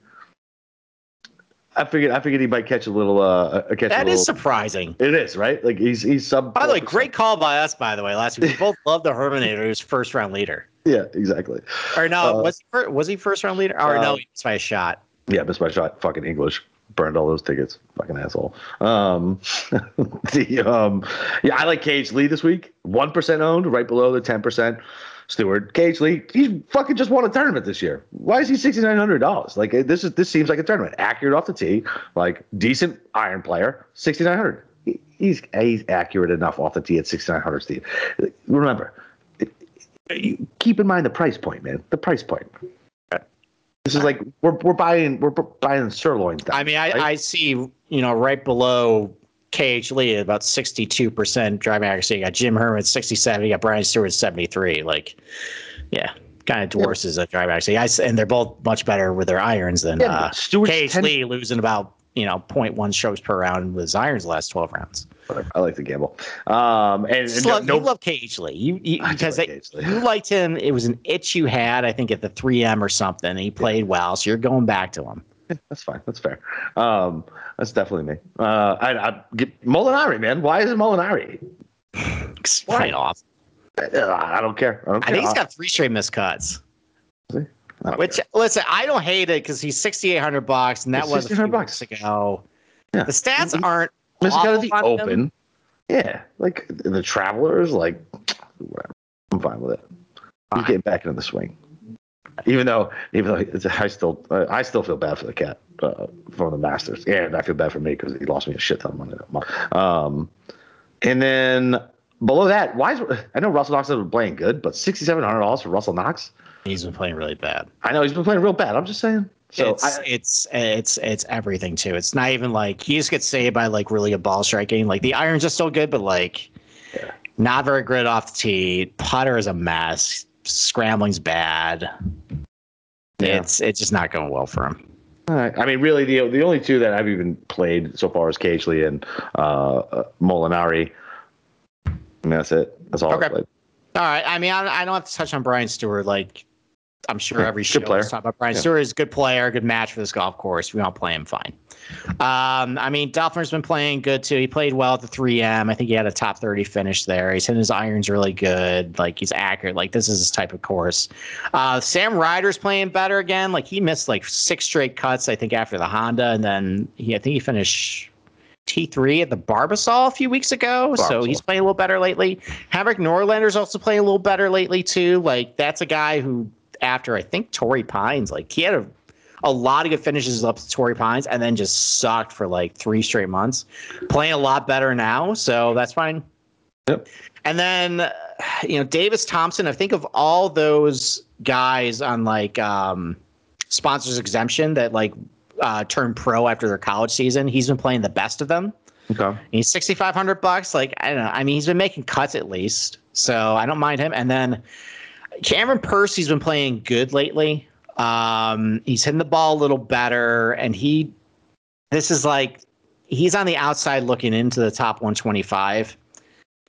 I 1.77 1.83
figured 1.85 2.11
I 2.11 2.19
figured 2.19 2.41
he 2.41 2.47
might 2.47 2.65
catch 2.65 2.87
a 2.87 2.91
little. 2.91 3.21
Uh, 3.21 3.61
catch 3.75 3.91
a 3.91 3.97
little, 3.97 4.13
is 4.13 4.25
surprising. 4.25 4.95
It 4.99 5.13
is 5.13 5.35
right. 5.35 5.63
Like 5.63 5.77
he's 5.77 6.01
he's 6.01 6.25
sub. 6.25 6.53
By 6.53 6.67
the 6.67 6.73
way, 6.73 6.79
great 6.79 7.11
call 7.13 7.35
by 7.37 7.59
us. 7.59 7.75
By 7.75 7.95
the 7.95 8.03
way, 8.03 8.15
last 8.15 8.39
week 8.39 8.51
we 8.51 8.57
both 8.59 8.75
love 8.85 9.03
the 9.03 9.11
Herminator, 9.11 9.63
who's 9.63 9.79
first 9.79 10.13
round 10.13 10.33
leader. 10.33 10.67
Yeah, 10.85 11.05
exactly. 11.13 11.61
Or 11.97 12.07
no, 12.07 12.39
Uh, 12.39 12.43
was 12.43 12.59
he 12.59 12.65
fir- 12.71 12.89
was 12.89 13.07
he 13.07 13.15
first 13.15 13.43
round 13.43 13.57
leader? 13.59 13.75
Or 13.75 13.97
uh, 13.97 14.01
no, 14.01 14.15
he 14.15 14.27
was 14.31 14.43
by 14.43 14.53
a 14.53 14.59
shot. 14.59 15.01
Yeah, 15.27 15.43
missed 15.43 15.59
my 15.59 15.69
shot. 15.69 15.99
Fucking 16.01 16.23
English. 16.23 16.63
Burned 16.95 17.17
all 17.17 17.27
those 17.27 17.41
tickets. 17.41 17.79
Fucking 17.97 18.17
asshole. 18.17 18.53
Um, 18.79 19.39
the 20.31 20.61
um, 20.65 21.03
yeah, 21.43 21.55
I 21.57 21.65
like 21.65 21.81
KH 21.81 22.13
Lee 22.13 22.27
this 22.27 22.43
week. 22.43 22.73
One 22.83 23.11
percent 23.11 23.41
owned, 23.41 23.65
right 23.65 23.87
below 23.87 24.11
the 24.13 24.21
ten 24.21 24.41
percent. 24.41 24.77
Stewart 25.27 25.73
KH 25.73 26.01
Lee, 26.01 26.21
he 26.31 26.61
fucking 26.69 26.95
just 26.95 27.09
won 27.09 27.25
a 27.25 27.29
tournament 27.29 27.65
this 27.65 27.81
year. 27.81 28.05
Why 28.11 28.41
is 28.41 28.49
he 28.49 28.55
sixty 28.55 28.81
nine 28.81 28.97
hundred 28.97 29.19
dollars? 29.19 29.57
Like 29.57 29.73
uh, 29.73 29.83
this 29.83 30.03
is 30.03 30.13
this 30.13 30.29
seems 30.29 30.49
like 30.49 30.59
a 30.59 30.63
tournament. 30.63 30.95
Accurate 30.97 31.33
off 31.33 31.45
the 31.45 31.53
tee, 31.53 31.83
like 32.15 32.43
decent 32.57 32.99
iron 33.15 33.41
player, 33.41 33.85
sixty 33.93 34.23
nine 34.23 34.37
hundred. 34.37 34.63
He's 35.17 35.41
he's 35.59 35.83
accurate 35.89 36.29
enough 36.29 36.59
off 36.59 36.73
the 36.73 36.81
tee 36.81 36.99
at 36.99 37.07
sixty 37.07 37.31
nine 37.31 37.41
hundred. 37.41 37.61
Steve, 37.61 37.83
remember, 38.47 38.93
uh, 39.41 40.15
keep 40.59 40.79
in 40.79 40.85
mind 40.85 41.05
the 41.05 41.09
price 41.09 41.37
point, 41.37 41.63
man. 41.63 41.83
The 41.89 41.97
price 41.97 42.21
point. 42.21 42.51
This 43.85 43.93
is 43.93 44.03
like 44.03 44.19
we're 44.41 44.57
we're 44.63 44.73
buying 44.73 45.19
we're 45.19 45.29
buying 45.29 45.89
sirloins. 45.91 46.43
Down, 46.43 46.55
I 46.55 46.63
mean, 46.63 46.75
I, 46.75 46.91
right? 46.91 47.01
I 47.01 47.15
see, 47.15 47.49
you 47.49 47.71
know, 47.89 48.13
right 48.13 48.43
below 48.43 49.15
KH 49.55 49.91
Lee, 49.91 50.15
about 50.15 50.41
62% 50.41 51.59
driving 51.59 51.87
accuracy. 51.87 52.15
You 52.17 52.23
got 52.25 52.33
Jim 52.33 52.55
Herman 52.55 52.79
at 52.79 52.85
67. 52.85 53.43
You 53.45 53.53
got 53.53 53.61
Brian 53.61 53.83
Stuard 53.83 54.05
at 54.07 54.13
73. 54.13 54.83
Like, 54.83 55.15
yeah, 55.91 56.11
kind 56.45 56.63
of 56.63 56.69
dwarfs 56.69 57.03
his 57.03 57.17
uh, 57.17 57.25
driving 57.27 57.51
accuracy. 57.51 57.77
I, 57.77 57.85
s- 57.85 57.99
and 57.99 58.17
they're 58.17 58.25
both 58.25 58.55
much 58.65 58.85
better 58.85 59.13
with 59.13 59.27
their 59.27 59.39
irons 59.39 59.81
than 59.81 59.99
Yeah, 59.99 60.07
uh, 60.07 60.21
but 60.27 60.33
Stuard's 60.33 60.91
KH 60.91 60.93
10 60.93 61.03
Lee 61.03 61.23
losing 61.25 61.59
about, 61.59 61.93
you 62.15 62.25
know, 62.25 62.43
0.1 62.49 62.93
strokes 62.93 63.19
per 63.19 63.37
round 63.39 63.73
with 63.75 63.83
his 63.83 63.95
irons 63.95 64.23
the 64.23 64.29
last 64.29 64.49
12 64.49 64.71
rounds. 64.73 65.07
I 65.55 65.59
like 65.59 65.75
the 65.75 65.81
gamble. 65.83 66.17
Um, 66.47 67.05
and, 67.05 67.29
and 67.29 67.45
love, 67.45 67.65
no- 67.65 67.75
you 67.75 67.81
love 67.81 67.99
KH 67.99 68.37
Lee. 68.39 68.53
You, 68.53 68.79
you, 68.83 68.99
because 69.09 69.37
like 69.37 69.47
they- 69.47 69.81
Lee. 69.81 69.85
you 69.87 69.99
liked 70.01 70.29
him. 70.29 70.55
It 70.57 70.71
was 70.71 70.85
an 70.85 70.99
itch 71.03 71.33
you 71.33 71.45
had, 71.45 71.83
I 71.83 71.91
think, 71.91 72.11
at 72.11 72.21
the 72.21 72.29
3M 72.29 72.81
or 72.81 72.89
something. 72.89 73.29
And 73.31 73.39
he 73.39 73.49
played 73.51 73.85
well. 73.85 74.15
So 74.15 74.29
you're 74.29 74.37
going 74.37 74.65
back 74.65 74.91
to 74.93 75.03
him. 75.03 75.23
That's 75.69 75.83
fine. 75.83 76.01
That's 76.05 76.19
fair. 76.19 76.39
Um, 76.75 77.23
that's 77.57 77.71
definitely 77.71 78.13
me. 78.13 78.19
Uh, 78.39 78.77
I, 78.79 79.09
I 79.09 79.23
get 79.35 79.63
Molinari, 79.65 80.19
man. 80.19 80.41
Why 80.41 80.61
is 80.61 80.71
it 80.71 80.77
Molinari? 80.77 81.39
Why? 82.65 82.91
Off. 82.91 83.23
Uh, 83.77 84.07
I 84.19 84.39
don't 84.41 84.57
care. 84.57 84.83
I 84.87 84.93
don't 84.93 85.03
I 85.07 85.11
think 85.11 85.23
he's 85.23 85.33
got 85.33 85.51
three 85.53 85.67
straight 85.67 85.91
missed 85.91 86.11
cuts. 86.13 86.59
I 87.83 87.95
Which 87.97 88.15
care. 88.15 88.25
listen, 88.33 88.63
I 88.69 88.85
don't 88.85 89.01
hate 89.03 89.29
it 89.29 89.43
because 89.43 89.59
he's 89.61 89.77
sixty 89.77 90.11
eight 90.13 90.19
hundred 90.19 90.41
bucks, 90.41 90.85
and 90.85 90.93
that 90.95 91.03
It's 91.03 91.11
was 91.11 91.25
a 91.25 91.29
few 91.29 91.35
6,800 91.35 91.59
weeks 91.59 91.81
ago. 91.81 92.43
Yeah. 92.93 93.03
The 93.03 93.11
stats 93.11 93.53
Mhm. 93.53 93.63
aren't 93.63 93.91
Missed 94.21 94.37
cut 94.37 94.55
of 94.55 94.61
the 94.61 94.71
awful 94.71 94.93
on 94.93 94.99
him. 94.99 95.07
open. 95.09 95.31
Yeah, 95.89 96.21
like 96.39 96.65
the 96.69 97.03
Travelers, 97.03 97.73
like 97.73 97.99
whatever. 98.57 98.93
I'm 99.31 99.39
fine 99.39 99.59
with 99.59 99.73
it. 99.73 99.85
He's 100.55 100.63
getting 100.65 100.81
back 100.81 101.03
into 101.05 101.15
the 101.15 101.21
swing. 101.21 101.57
Even 102.45 102.65
though, 102.65 102.91
even 103.13 103.31
though 103.31 103.37
it's, 103.39 103.65
I 103.65 103.87
still, 103.87 104.23
uh, 104.29 104.45
I 104.49 104.61
still 104.61 104.83
feel 104.83 104.97
bad 104.97 105.17
for 105.17 105.25
the 105.25 105.33
cat 105.33 105.59
uh, 105.81 106.07
from 106.31 106.51
the 106.51 106.57
Masters, 106.57 107.05
and 107.05 107.35
I 107.35 107.41
feel 107.41 107.55
bad 107.55 107.71
for 107.71 107.79
me 107.79 107.91
because 107.91 108.13
he 108.13 108.25
lost 108.25 108.47
me 108.47 108.55
a 108.55 108.59
shit 108.59 108.81
ton 108.81 108.91
of 108.91 108.97
money 108.97 109.13
that 109.17 109.31
month. 109.31 109.45
Um, 109.73 110.29
and 111.01 111.21
then 111.21 111.79
below 112.23 112.45
that, 112.47 112.75
why 112.75 112.93
is 112.93 113.01
I 113.33 113.39
know 113.39 113.49
Russell 113.49 113.75
Knox 113.75 113.87
has 113.87 113.97
been 113.97 114.09
playing 114.09 114.35
good, 114.35 114.61
but 114.61 114.75
sixty 114.75 115.05
seven 115.05 115.23
hundred 115.23 115.39
dollars 115.39 115.61
for 115.61 115.69
Russell 115.69 115.93
Knox. 115.93 116.31
He's 116.65 116.83
been 116.83 116.93
playing 116.93 117.15
really 117.15 117.35
bad. 117.35 117.67
I 117.83 117.93
know 117.93 118.01
he's 118.01 118.13
been 118.13 118.23
playing 118.23 118.41
real 118.41 118.53
bad. 118.53 118.75
I'm 118.75 118.85
just 118.85 118.99
saying. 118.99 119.29
So 119.51 119.69
it's 119.69 119.83
I, 119.85 120.03
it's 120.03 120.47
it's 120.51 120.97
it's 120.97 121.25
everything 121.29 121.75
too. 121.75 121.95
It's 121.95 122.13
not 122.13 122.31
even 122.31 122.51
like 122.51 122.81
he 122.81 122.97
just 122.97 123.11
gets 123.11 123.27
saved 123.27 123.53
by 123.53 123.67
like 123.67 123.91
really 123.91 124.11
a 124.11 124.17
ball 124.17 124.43
striking. 124.43 124.87
Like 124.87 125.01
the 125.01 125.13
irons 125.13 125.45
are 125.45 125.49
still 125.49 125.69
good, 125.69 125.89
but 125.89 126.01
like 126.01 126.49
Yeah. 126.93 127.11
not 127.37 127.63
very 127.63 127.83
good 127.83 128.05
off 128.05 128.33
the 128.33 128.37
tee. 128.37 128.93
Putter 128.97 129.37
is 129.37 129.47
a 129.47 129.53
mess. 129.53 130.25
Scrambling's 130.45 131.19
bad. 131.19 131.89
Yeah. 133.19 133.39
It's 133.39 133.61
it's 133.61 133.79
just 133.79 133.91
not 133.91 134.11
going 134.11 134.29
well 134.29 134.45
for 134.45 134.65
him. 134.65 134.89
Right. 135.27 135.57
I 135.57 135.65
mean, 135.65 135.81
really, 135.81 136.05
the 136.05 136.27
the 136.29 136.43
only 136.43 136.59
two 136.59 136.79
that 136.79 136.93
I've 136.93 137.07
even 137.07 137.35
played 137.47 137.97
so 137.97 138.09
far 138.09 138.29
is 138.29 138.37
KH 138.37 138.67
Lee 138.67 138.83
and 138.83 139.05
uh, 139.35 140.03
Molinari. 140.21 140.91
Mean, 142.25 142.37
that's 142.37 142.51
it. 142.51 142.91
That's 142.91 143.03
all 143.03 143.13
Okay. 143.13 143.27
All 143.27 143.43
right. 143.95 144.23
I 144.25 144.39
mean, 144.39 144.51
I, 144.51 144.81
I 144.81 144.85
don't 144.85 144.93
have 144.93 145.05
to 145.05 145.13
touch 145.13 145.33
on 145.33 145.41
Brian 145.41 145.67
Stuard. 145.67 146.05
Like, 146.05 146.45
I'm 147.09 147.19
sure 147.19 147.41
Yeah, 147.41 147.47
every 147.47 147.63
show 147.63 147.79
player. 147.79 147.99
is 147.99 148.09
talking 148.09 148.19
about 148.23 148.37
Brian 148.37 148.55
Yeah. 148.55 148.61
Stuard 148.61 148.81
is 148.81 148.91
a 148.91 148.95
good 148.95 149.11
player, 149.11 149.49
good 149.51 149.63
match 149.63 149.93
for 149.93 149.99
this 149.99 150.11
golf 150.11 150.37
course. 150.37 150.73
We 150.73 150.81
don't 150.81 150.95
play 150.95 151.13
him 151.13 151.25
fine. 151.25 151.53
Um, 152.19 152.77
I 152.79 152.89
mean, 152.89 153.11
Dufner's 153.11 153.51
been 153.51 153.61
playing 153.61 154.01
good 154.01 154.23
too. 154.23 154.37
He 154.39 154.47
played 154.47 154.73
well 154.73 154.95
at 154.95 155.01
the 155.01 155.07
3M. 155.07 155.69
I 155.69 155.75
think 155.75 155.87
he 155.87 155.93
had 155.93 156.07
a 156.07 156.11
top 156.11 156.39
30 156.39 156.63
finish 156.63 157.05
there. 157.05 157.31
He's 157.33 157.45
hitting 157.45 157.59
his 157.59 157.69
irons 157.69 158.09
really 158.09 158.33
good. 158.33 158.97
Like 158.97 159.19
he's 159.19 159.31
accurate. 159.33 159.75
Like 159.75 159.91
this 159.91 160.09
is 160.09 160.17
his 160.19 160.31
type 160.31 160.51
of 160.53 160.61
course. 160.63 161.09
Uh, 161.53 161.79
Sam 161.79 162.15
Ryder's 162.15 162.57
playing 162.57 162.89
better 162.89 163.19
again. 163.19 163.51
Like 163.51 163.67
he 163.67 163.79
missed 163.79 164.07
like 164.07 164.25
six 164.25 164.65
straight 164.65 164.95
cuts, 164.95 165.29
I 165.29 165.35
think, 165.35 165.53
after 165.53 165.77
the 165.77 165.85
Honda, 165.87 166.31
and 166.31 166.43
then 166.43 166.87
he 166.95 167.15
I 167.15 167.19
think 167.19 167.33
he 167.33 167.39
finished 167.39 168.09
T3 168.67 169.21
at 169.21 169.29
the 169.29 169.37
Barbasol 169.37 170.07
a 170.07 170.11
few 170.11 170.27
weeks 170.29 170.51
ago. 170.51 170.95
So 170.95 171.23
he's 171.23 171.39
playing 171.39 171.59
a 171.59 171.63
little 171.63 171.75
better 171.75 171.99
lately. 171.99 172.39
Henrik 172.69 172.97
Norlander's 172.97 173.55
also 173.55 173.77
playing 173.77 173.99
a 173.99 174.03
little 174.03 174.17
better 174.17 174.49
lately 174.49 174.81
too. 174.81 175.19
Like 175.19 175.55
that's 175.57 175.81
a 175.81 175.85
guy 175.85 176.19
who, 176.19 176.49
after 176.81 177.15
I 177.15 177.21
think 177.21 177.51
Torrey 177.51 177.83
Pines, 177.83 178.31
like 178.31 178.51
he 178.51 178.61
had 178.61 178.73
a, 178.73 178.85
a 179.43 179.51
lot 179.51 179.85
of 179.85 179.89
good 179.91 179.99
finishes 179.99 180.43
up 180.43 180.57
to 180.57 180.69
Torrey 180.69 180.95
Pines 180.95 181.27
and 181.27 181.41
then 181.41 181.55
just 181.55 181.99
sucked 181.99 182.31
for 182.31 182.47
like 182.47 182.75
three 182.75 183.01
straight 183.01 183.29
months. 183.29 183.65
Playing 184.09 184.33
a 184.33 184.37
lot 184.37 184.67
better 184.67 184.95
now, 184.95 185.33
so 185.33 185.73
that's 185.73 185.93
fine. 185.93 186.23
Yep. 186.87 187.07
And 187.45 187.59
then, 187.59 188.11
you 188.67 188.77
know, 188.77 188.83
Davis 188.83 189.25
Thompson. 189.25 189.67
I 189.67 189.71
think 189.71 189.91
of 189.91 190.05
all 190.13 190.49
those 190.49 191.23
guys 191.43 192.01
on 192.01 192.23
like 192.23 192.57
um, 192.59 193.15
sponsors 193.69 194.17
exemption 194.17 194.73
that 194.75 194.93
like 194.93 195.13
uh, 195.61 195.83
turned 195.85 196.15
pro 196.15 196.47
after 196.47 196.67
their 196.67 196.77
college 196.77 197.11
season. 197.11 197.47
He's 197.47 197.67
been 197.67 197.77
playing 197.77 198.01
the 198.01 198.09
best 198.09 198.41
of 198.41 198.47
them. 198.47 198.73
Okay. 199.11 199.37
He's 199.51 199.69
sixty 199.69 199.93
five 199.93 200.15
hundred 200.15 200.41
bucks. 200.41 200.73
Like 200.73 200.93
I 200.97 201.09
don't 201.09 201.23
know. 201.23 201.31
I 201.31 201.43
mean, 201.43 201.55
he's 201.55 201.67
been 201.67 201.77
making 201.77 202.03
cuts 202.03 202.33
at 202.33 202.49
least, 202.49 202.97
so 203.13 203.55
I 203.55 203.67
don't 203.67 203.77
mind 203.77 204.01
him. 204.01 204.11
And 204.15 204.31
then 204.31 204.63
Cameron 205.43 205.79
Percy's 205.79 206.27
been 206.27 206.39
playing 206.39 206.81
good 206.85 207.13
lately. 207.13 207.67
Um, 207.97 208.81
he's 208.85 209.03
hitting 209.03 209.17
the 209.19 209.25
ball 209.25 209.55
a 209.55 209.59
little 209.59 209.77
better, 209.77 210.53
and 210.53 210.75
he. 210.75 211.11
This 211.91 212.11
is 212.11 212.25
like 212.25 212.61
he's 213.07 213.35
on 213.35 213.45
the 213.45 213.55
outside 213.55 214.03
looking 214.03 214.33
into 214.33 214.59
the 214.59 214.71
top 214.71 215.01
one 215.01 215.15
twenty 215.15 215.41
five. 215.43 215.95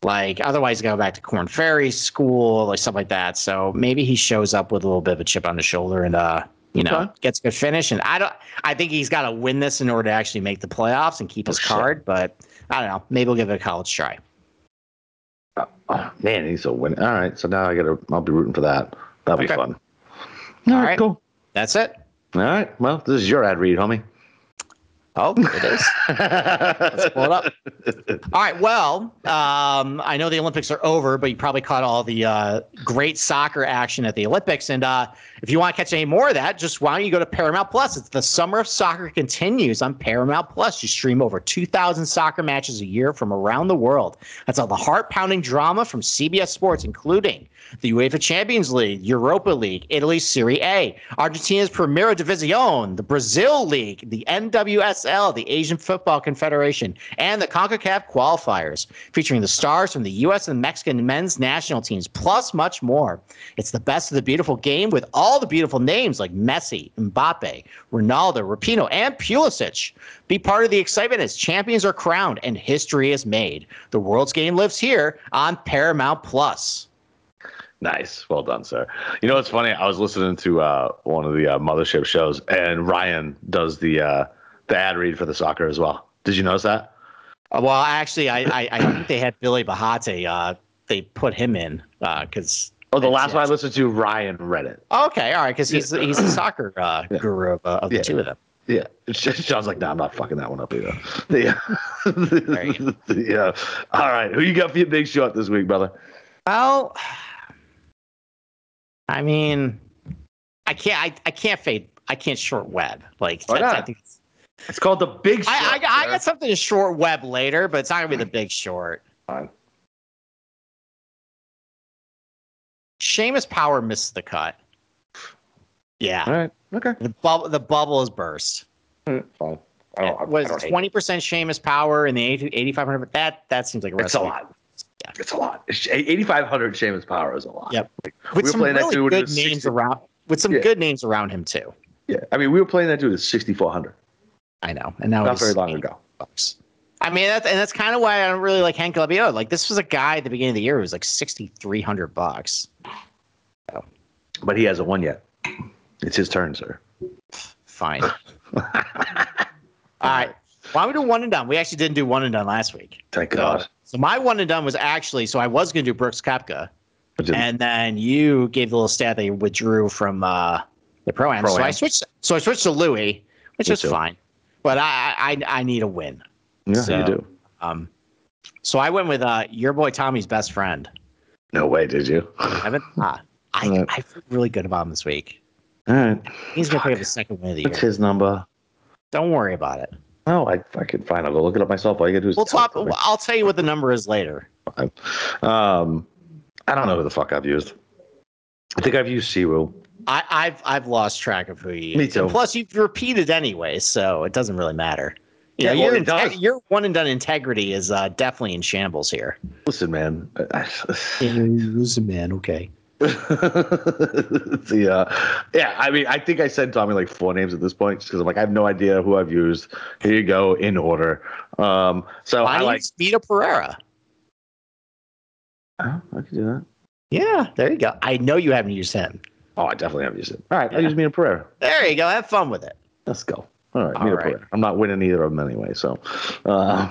Like 0.02 0.40
otherwise, 0.40 0.82
go 0.82 0.96
back 0.96 1.14
to 1.14 1.20
Corn 1.20 1.48
Ferry 1.48 1.90
School, 1.90 2.66
like 2.66 2.78
stuff 2.78 2.94
like 2.94 3.08
that. 3.08 3.36
So 3.38 3.72
maybe 3.74 4.04
he 4.04 4.14
shows 4.14 4.54
up 4.54 4.70
with 4.70 4.84
a 4.84 4.86
little 4.86 5.00
bit 5.00 5.14
of 5.14 5.20
a 5.20 5.24
chip 5.24 5.46
on 5.48 5.56
his 5.56 5.64
shoulder 5.66 6.04
and 6.04 6.14
uh, 6.14 6.44
you 6.74 6.82
know, 6.82 7.00
Okay. 7.00 7.12
gets 7.22 7.38
a 7.40 7.44
good 7.44 7.54
finish. 7.54 7.90
And 7.90 8.00
I 8.02 8.18
don't. 8.18 8.32
I 8.64 8.74
think 8.74 8.90
he's 8.92 9.08
got 9.08 9.22
to 9.22 9.32
win 9.32 9.58
this 9.60 9.80
in 9.80 9.88
order 9.88 10.08
to 10.10 10.12
actually 10.12 10.42
make 10.42 10.60
the 10.60 10.68
playoffs 10.68 11.18
and 11.18 11.28
keep 11.28 11.46
his 11.46 11.58
Oh, 11.64 11.68
card. 11.68 12.04
But 12.04 12.36
I 12.70 12.80
don't 12.80 12.90
know. 12.90 13.02
Maybe 13.10 13.28
we'll 13.28 13.36
give 13.36 13.48
it 13.50 13.54
a 13.54 13.58
college 13.58 13.92
try. 13.92 14.18
Uh, 15.56 15.66
oh, 15.88 16.12
man, 16.22 16.46
he's 16.46 16.64
a 16.64 16.72
win. 16.72 16.98
All 16.98 17.12
right. 17.12 17.38
So 17.38 17.48
now 17.48 17.68
I 17.68 17.74
got 17.74 17.82
to, 17.82 17.98
I'll 18.12 18.20
be 18.20 18.32
rooting 18.32 18.52
for 18.52 18.60
that. 18.62 18.94
That'll 19.24 19.40
be 19.40 19.46
fun. 19.46 19.76
All 20.68 20.74
All 20.74 20.82
right. 20.82 20.98
Cool. 20.98 21.20
That's 21.52 21.76
it. 21.76 21.96
All 22.34 22.42
right. 22.42 22.78
Well, 22.80 22.98
this 22.98 23.22
is 23.22 23.30
your 23.30 23.44
ad 23.44 23.58
read, 23.58 23.78
homie. 23.78 24.02
Oh, 25.18 25.34
it 25.38 25.64
is. 25.64 25.82
Let's 26.08 27.08
pull 27.10 27.24
it 27.24 27.32
up. 27.32 27.52
All 28.34 28.42
right. 28.42 28.60
Well, 28.60 29.14
um, 29.24 30.02
I 30.04 30.18
know 30.18 30.28
the 30.28 30.38
Olympics 30.38 30.70
are 30.70 30.84
over, 30.84 31.16
but 31.16 31.30
you 31.30 31.36
probably 31.36 31.62
caught 31.62 31.82
all 31.82 32.04
the 32.04 32.24
uh, 32.24 32.60
great 32.84 33.16
soccer 33.16 33.64
action 33.64 34.04
at 34.04 34.14
the 34.14 34.26
Olympics. 34.26 34.68
And 34.68 34.84
uh, 34.84 35.06
if 35.42 35.48
you 35.48 35.58
want 35.58 35.74
to 35.74 35.82
catch 35.82 35.92
any 35.94 36.04
more 36.04 36.28
of 36.28 36.34
that, 36.34 36.58
just 36.58 36.82
why 36.82 36.96
don't 36.96 37.06
you 37.06 37.10
go 37.10 37.18
to 37.18 37.24
Paramount 37.24 37.70
Plus? 37.70 37.96
It's 37.96 38.10
the 38.10 38.20
summer 38.20 38.58
of 38.58 38.68
soccer 38.68 39.08
continues 39.08 39.80
on 39.80 39.94
Paramount 39.94 40.50
Plus. 40.50 40.82
You 40.82 40.88
stream 40.88 41.22
over 41.22 41.40
2,000 41.40 42.04
soccer 42.04 42.42
matches 42.42 42.82
a 42.82 42.86
year 42.86 43.14
from 43.14 43.32
around 43.32 43.68
the 43.68 43.76
world. 43.76 44.18
That's 44.46 44.58
all 44.58 44.66
the 44.66 44.76
heart 44.76 45.08
pounding 45.08 45.40
drama 45.40 45.86
from 45.86 46.02
CBS 46.02 46.48
Sports, 46.48 46.84
including 46.84 47.48
the 47.80 47.92
UEFA 47.92 48.20
Champions 48.20 48.72
League, 48.72 49.04
Europa 49.04 49.50
League, 49.50 49.86
Italy's 49.88 50.26
Serie 50.26 50.60
A, 50.62 50.96
Argentina's 51.18 51.70
Primera 51.70 52.14
División, 52.14 52.96
the 52.96 53.02
Brazil 53.02 53.66
League, 53.66 54.08
the 54.10 54.24
NWSL, 54.28 55.34
the 55.34 55.48
Asian 55.48 55.76
Football 55.76 56.20
Confederation, 56.20 56.94
and 57.18 57.40
the 57.40 57.46
CONCACAF 57.46 58.10
qualifiers, 58.10 58.86
featuring 59.12 59.40
the 59.40 59.48
stars 59.48 59.92
from 59.92 60.02
the 60.02 60.10
U.S. 60.10 60.48
and 60.48 60.60
Mexican 60.60 61.04
men's 61.04 61.38
national 61.38 61.82
teams, 61.82 62.06
plus 62.08 62.54
much 62.54 62.82
more. 62.82 63.20
It's 63.56 63.70
the 63.70 63.80
best 63.80 64.10
of 64.10 64.16
the 64.16 64.22
beautiful 64.22 64.56
game 64.56 64.90
with 64.90 65.04
all 65.14 65.40
the 65.40 65.46
beautiful 65.46 65.80
names 65.80 66.20
like 66.20 66.34
Messi, 66.34 66.90
Mbappe, 66.98 67.64
Ronaldo, 67.92 68.42
Rapinoe, 68.42 68.88
and 68.90 69.14
Pulisic. 69.16 69.92
Be 70.28 70.38
part 70.38 70.64
of 70.64 70.70
the 70.70 70.78
excitement 70.78 71.22
as 71.22 71.36
champions 71.36 71.84
are 71.84 71.92
crowned 71.92 72.40
and 72.42 72.56
history 72.56 73.12
is 73.12 73.26
made. 73.26 73.66
The 73.90 74.00
world's 74.00 74.32
game 74.32 74.56
lives 74.56 74.78
here 74.78 75.18
on 75.32 75.56
Paramount 75.64 76.22
Plus. 76.22 76.88
Nice. 77.80 78.28
Well 78.30 78.42
done, 78.42 78.64
sir. 78.64 78.86
You 79.22 79.28
know 79.28 79.34
what's 79.34 79.50
funny? 79.50 79.70
I 79.70 79.86
was 79.86 79.98
listening 79.98 80.36
to 80.36 80.60
uh, 80.60 80.92
one 81.04 81.24
of 81.24 81.34
the 81.34 81.46
uh, 81.54 81.58
mothership 81.58 82.04
shows, 82.06 82.40
and 82.48 82.86
Ryan 82.86 83.36
does 83.50 83.78
the 83.78 84.00
uh, 84.00 84.24
the 84.68 84.76
ad 84.76 84.96
read 84.96 85.18
for 85.18 85.26
the 85.26 85.34
soccer 85.34 85.66
as 85.68 85.78
well. 85.78 86.08
Did 86.24 86.36
you 86.36 86.42
notice 86.42 86.62
that? 86.62 86.94
Uh, 87.52 87.60
well, 87.62 87.82
actually, 87.82 88.28
I, 88.28 88.40
I, 88.44 88.68
I 88.72 88.92
think 88.92 89.06
they 89.08 89.18
had 89.18 89.38
Billy 89.40 89.62
Bahate. 89.62 90.26
Uh, 90.26 90.54
they 90.88 91.02
put 91.02 91.34
him 91.34 91.54
in 91.54 91.82
because. 92.00 92.72
oh, 92.92 92.98
the 92.98 93.08
last 93.08 93.34
one 93.34 93.44
I 93.44 93.46
listened 93.46 93.74
to, 93.74 93.88
Ryan 93.88 94.36
read 94.38 94.64
it. 94.66 94.82
Okay, 94.90 95.32
all 95.34 95.44
right, 95.44 95.54
because 95.54 95.68
he's 95.68 95.90
he's 95.90 96.18
a 96.18 96.30
soccer 96.30 96.72
uh, 96.78 97.04
Yeah. 97.10 97.18
guru 97.18 97.52
of, 97.54 97.60
uh, 97.64 97.80
of 97.82 97.90
the 97.90 97.96
Yeah. 97.96 98.02
two 98.02 98.18
of 98.18 98.24
them. 98.24 98.36
Yeah, 98.68 98.86
Sean's 99.12 99.66
like, 99.68 99.78
nah, 99.78 99.90
I'm 99.92 99.96
not 99.96 100.12
fucking 100.14 100.38
that 100.38 100.50
one 100.50 100.60
up 100.60 100.72
either. 100.74 100.92
Yeah, 101.30 101.54
yeah. 103.14 103.52
All 103.92 104.08
right, 104.08 104.32
who 104.32 104.40
you 104.40 104.54
got 104.54 104.72
for 104.72 104.78
your 104.78 104.88
big 104.88 105.06
shot 105.06 105.34
this 105.34 105.48
week, 105.48 105.66
brother? 105.68 105.92
Well, 106.46 106.96
I 109.08 109.22
mean, 109.22 109.80
I 110.66 110.74
can't. 110.74 111.00
I, 111.00 111.14
I 111.26 111.30
can't 111.30 111.60
fade. 111.60 111.88
I 112.08 112.14
can't 112.14 112.38
short 112.38 112.68
Webb. 112.68 113.02
Like 113.20 113.44
Why 113.46 113.60
not? 113.60 113.76
I 113.76 113.82
think 113.82 113.98
it's- 113.98 114.20
It's 114.68 114.78
called 114.78 115.00
the 115.00 115.06
Big 115.06 115.44
Shot. 115.44 115.52
I, 115.54 115.76
I, 115.76 116.02
I 116.04 116.06
got 116.06 116.22
something 116.22 116.48
to 116.48 116.56
short 116.56 116.96
Webb 116.96 117.24
later, 117.24 117.68
but 117.68 117.78
it's 117.80 117.90
not 117.90 117.96
gonna 117.98 118.08
be 118.08 118.16
the 118.16 118.26
big 118.26 118.50
short. 118.50 119.02
Fine. 119.26 119.48
Seamus 123.00 123.48
Power 123.48 123.82
missed 123.82 124.14
the 124.14 124.22
cut. 124.22 124.58
Yeah, 126.00 126.24
All 126.26 126.32
right. 126.32 126.50
Okay. 126.74 126.94
the 127.00 127.08
bubble. 127.08 127.48
The 127.48 127.60
bubble 127.60 128.00
has 128.00 128.10
burst. 128.10 128.66
Right, 129.06 129.24
Fine. 129.38 129.58
I 129.98 130.02
don't, 130.02 130.28
was 130.28 130.48
twenty 130.68 130.88
percent 130.90 131.22
Seamus 131.22 131.62
Power 131.62 132.06
in 132.06 132.14
the 132.14 132.22
8500. 132.22 133.12
That 133.12 133.44
that 133.48 133.66
seems 133.68 133.82
like 133.84 133.94
a 133.94 133.96
it. 133.96 134.04
It's 134.04 134.14
a 134.14 134.22
recipe. 134.22 134.52
Lot. 135.04 135.18
It's 135.20 135.32
a 135.32 135.36
lot. 135.36 135.62
8,500 135.68 136.74
Seamus 136.74 137.06
Power 137.06 137.36
is 137.36 137.44
a 137.44 137.50
lot. 137.50 137.72
Yep. 137.72 137.90
Like, 138.04 138.14
With 138.34 138.36
we 138.36 138.42
were 138.42 138.48
some 138.50 138.60
playing 138.60 138.76
really 138.76 138.88
that 138.90 138.94
dude 138.94 139.10
good 139.10 139.28
names 139.36 139.52
60 139.62 139.68
around. 139.68 139.98
With 140.28 140.40
some 140.40 140.52
Yeah. 140.52 140.60
good 140.60 140.78
names 140.78 141.04
around 141.04 141.30
him 141.30 141.44
too. 141.44 141.72
Yeah. 142.08 142.16
I 142.32 142.36
mean, 142.38 142.50
we 142.50 142.58
were 142.60 142.66
playing 142.66 142.88
that 142.88 142.98
dude 143.00 143.12
at 143.12 143.20
6,400. 143.20 143.94
I 144.62 144.72
know, 144.72 144.94
and 144.98 145.10
now 145.10 145.22
it's 145.22 145.28
Not 145.28 145.38
very 145.40 145.52
long 145.54 145.74
ago. 145.74 145.96
bucks. 146.18 146.56
I 147.02 147.10
mean, 147.10 147.26
that's 147.26 147.46
and 147.46 147.58
that's 147.58 147.72
kind 147.74 147.94
of 147.94 148.00
why 148.00 148.24
I 148.24 148.28
don't 148.30 148.40
really 148.40 148.62
like 148.62 148.74
Hank 148.74 148.96
Lebioda. 148.96 149.32
Like 149.34 149.50
this 149.50 149.68
was 149.68 149.76
a 149.78 149.82
guy 149.82 150.16
at 150.16 150.24
the 150.24 150.30
beginning 150.30 150.50
of 150.50 150.54
the 150.54 150.62
year 150.62 150.76
who 150.76 150.80
was 150.80 150.92
like 150.92 151.04
sixty 151.04 151.48
three 151.60 151.82
hundred 151.82 152.08
bucks. 152.08 152.68
But 154.42 154.56
he 154.58 154.64
hasn't 154.64 154.88
won 154.88 155.02
yet. 155.02 155.22
It's 156.02 156.16
his 156.16 156.28
turn, 156.28 156.54
sir. 156.54 156.78
Fine. 157.66 158.02
All 158.54 158.62
right. 160.02 160.34
Why 160.72 160.82
don't 160.82 160.88
we 160.88 160.92
do 160.94 161.02
one 161.02 161.22
and 161.22 161.30
done? 161.32 161.48
We 161.48 161.56
actually 161.56 161.76
didn't 161.78 161.94
do 161.94 162.04
one 162.04 162.22
and 162.22 162.32
done 162.32 162.46
last 162.46 162.74
week. 162.74 163.02
Thank 163.12 163.32
So, 163.32 163.36
God. 163.38 163.68
So 163.86 163.96
my 163.98 164.18
one 164.18 164.38
and 164.40 164.48
done 164.48 164.64
was 164.64 164.74
actually 164.74 165.24
so 165.26 165.38
I 165.38 165.46
was 165.46 165.72
going 165.72 165.84
to 165.84 165.90
do 165.90 165.94
Brooks 165.94 166.20
Koepka, 166.20 166.68
and 167.32 167.58
then 167.58 167.96
you 167.96 168.48
gave 168.48 168.70
the 168.70 168.76
little 168.76 168.88
stat 168.88 169.16
that 169.16 169.24
you 169.24 169.32
withdrew 169.34 169.88
from 169.88 170.22
uh, 170.22 170.60
the 171.06 171.12
pro 171.12 171.32
am. 171.32 171.46
So 171.46 171.62
I 171.62 171.70
switched. 171.70 172.04
So 172.20 172.34
I 172.34 172.38
switched 172.38 172.64
to 172.64 172.70
Louis, 172.70 173.24
which 173.56 173.68
Me 173.68 173.72
is 173.72 173.80
too. 173.80 173.88
fine. 173.88 174.16
But 174.62 174.76
I, 174.78 175.14
I 175.16 175.36
I 175.46 175.62
need 175.62 175.82
a 175.82 175.86
win. 175.86 176.22
yeah, 176.66 176.82
so- 176.82 176.98
you 176.98 177.04
do. 177.06 177.26
Um, 177.62 177.88
so 178.62 178.78
I 178.80 178.90
went 178.90 179.06
with 179.08 179.22
uh, 179.22 179.44
your 179.50 179.72
boy 179.72 179.90
Tommy's 179.90 180.26
best 180.26 180.52
friend. 180.52 180.90
No 181.52 181.66
way, 181.66 181.86
did 181.86 182.06
you? 182.08 182.26
All 182.38 182.52
Evan. 182.66 182.82
Ah, 182.98 183.22
I 183.54 183.66
Yeah. 183.66 183.84
I 183.88 184.00
feel 184.02 184.22
really 184.30 184.48
good 184.50 184.66
about 184.66 184.82
him 184.84 184.90
this 184.90 185.04
week. 185.04 185.40
right. 185.86 186.20
He's 186.54 186.68
gonna 186.68 186.82
pick 186.82 186.92
up 186.94 186.98
the 186.98 187.04
second 187.04 187.40
win 187.40 187.50
of 187.52 187.56
the 187.56 187.62
What's 187.64 187.80
year. 187.80 187.88
his 187.90 187.98
number? 188.00 188.44
Don't 189.12 189.30
worry 189.30 189.54
about 189.54 189.78
it. 189.80 189.94
Oh, 190.26 190.46
I 190.46 190.58
fucking 190.72 191.04
fine. 191.04 191.24
I'll 191.24 191.32
go 191.32 191.42
look 191.42 191.54
it 191.56 191.62
up 191.62 191.68
myself. 191.68 192.00
All 192.00 192.08
you 192.08 192.14
gotta 192.14 192.22
do 192.24 192.28
is 192.30 192.36
We'll 192.36 192.46
talk. 192.46 192.74
me. 192.74 192.90
I'll 192.96 193.16
tell 193.16 193.36
you 193.36 193.44
what 193.44 193.56
the 193.56 193.62
number 193.62 193.92
is 193.92 194.08
later. 194.08 194.48
Um, 195.42 196.06
I 196.66 196.74
don't 196.74 196.86
know 196.86 196.96
who 196.96 197.04
the 197.04 197.10
fuck 197.10 197.32
I've 197.32 197.46
used. 197.46 197.74
I 198.76 198.80
think 198.80 198.96
I've 198.96 199.08
used 199.08 199.32
Siru. 199.34 199.72
I, 200.08 200.22
I've 200.28 200.60
I've 200.64 200.86
lost 200.88 201.20
track 201.20 201.48
of 201.48 201.60
who 201.60 201.72
you. 201.72 201.96
Me 201.96 202.08
too. 202.08 202.22
And 202.22 202.30
plus, 202.30 202.54
you've 202.54 202.74
repeated 202.76 203.30
anyway, 203.30 203.78
so 203.78 204.24
it 204.24 204.32
doesn't 204.32 204.56
really 204.56 204.74
matter. 204.74 205.14
You 205.58 205.66
Yeah, 205.66 205.72
know, 205.74 205.80
well, 205.80 205.86
your, 205.92 205.96
it 206.02 206.06
does. 206.06 206.36
your 206.36 206.60
one 206.68 206.84
and 206.84 206.92
done 206.92 207.06
integrity 207.06 207.72
is 207.72 207.90
uh, 207.90 208.08
definitely 208.10 208.54
in 208.54 208.62
shambles 208.62 209.10
here. 209.10 209.38
Listen, 209.66 209.90
man. 209.92 210.28
Listen, 211.20 212.06
man. 212.06 212.32
Okay. 212.34 212.70
the 212.98 214.88
uh, 214.90 215.14
yeah, 215.52 215.74
I 215.78 215.90
mean, 215.90 216.06
I 216.06 216.18
think 216.18 216.40
I 216.40 216.48
said 216.48 216.72
Tommy 216.72 216.94
like 216.94 217.08
four 217.08 217.34
names 217.34 217.52
at 217.52 217.60
this 217.60 217.74
point 217.74 218.00
because 218.02 218.18
I'm 218.20 218.26
like, 218.26 218.38
I 218.38 218.40
have 218.40 218.50
no 218.50 218.66
idea 218.66 219.02
who 219.02 219.16
I've 219.16 219.30
used. 219.30 219.72
Here 220.00 220.14
you 220.14 220.22
go 220.22 220.54
in 220.54 220.76
order. 220.78 221.22
Um, 221.58 222.04
so 222.24 222.44
I 222.44 222.60
like. 222.60 222.78
use 222.78 222.92
Mito 222.98 223.26
Pereira? 223.26 223.76
Oh, 225.78 226.00
I 226.12 226.16
could 226.22 226.30
do 226.30 226.44
that. 226.46 226.64
Yeah, 227.10 227.48
there 227.56 227.70
you 227.70 227.78
go. 227.78 227.92
I 228.02 228.16
know 228.16 228.36
you 228.36 228.52
haven't 228.52 228.72
used 228.72 228.92
him. 228.92 229.20
Oh, 229.58 229.66
I 229.66 229.74
definitely 229.74 230.04
haven't 230.04 230.18
used 230.18 230.32
it. 230.32 230.42
All 230.50 230.58
right, 230.58 230.72
I'll 230.72 230.80
Yeah. 230.80 230.88
use 230.88 230.96
Mito 230.96 231.12
Pereira. 231.12 231.46
There 231.60 231.86
you 231.86 231.96
go. 231.96 232.08
Have 232.08 232.26
fun 232.26 232.48
with 232.50 232.64
it. 232.64 232.76
Let's 233.06 233.22
go. 233.22 233.46
All 233.74 233.84
right, 233.84 233.94
All 233.96 234.06
Mito 234.06 234.16
right. 234.16 234.22
Pereira. 234.24 234.48
I'm 234.52 234.60
not 234.60 234.78
winning 234.78 235.02
either 235.02 235.22
of 235.22 235.36
them 235.36 235.46
anyway, 235.46 235.74
so 235.74 235.98
uh, 236.46 236.90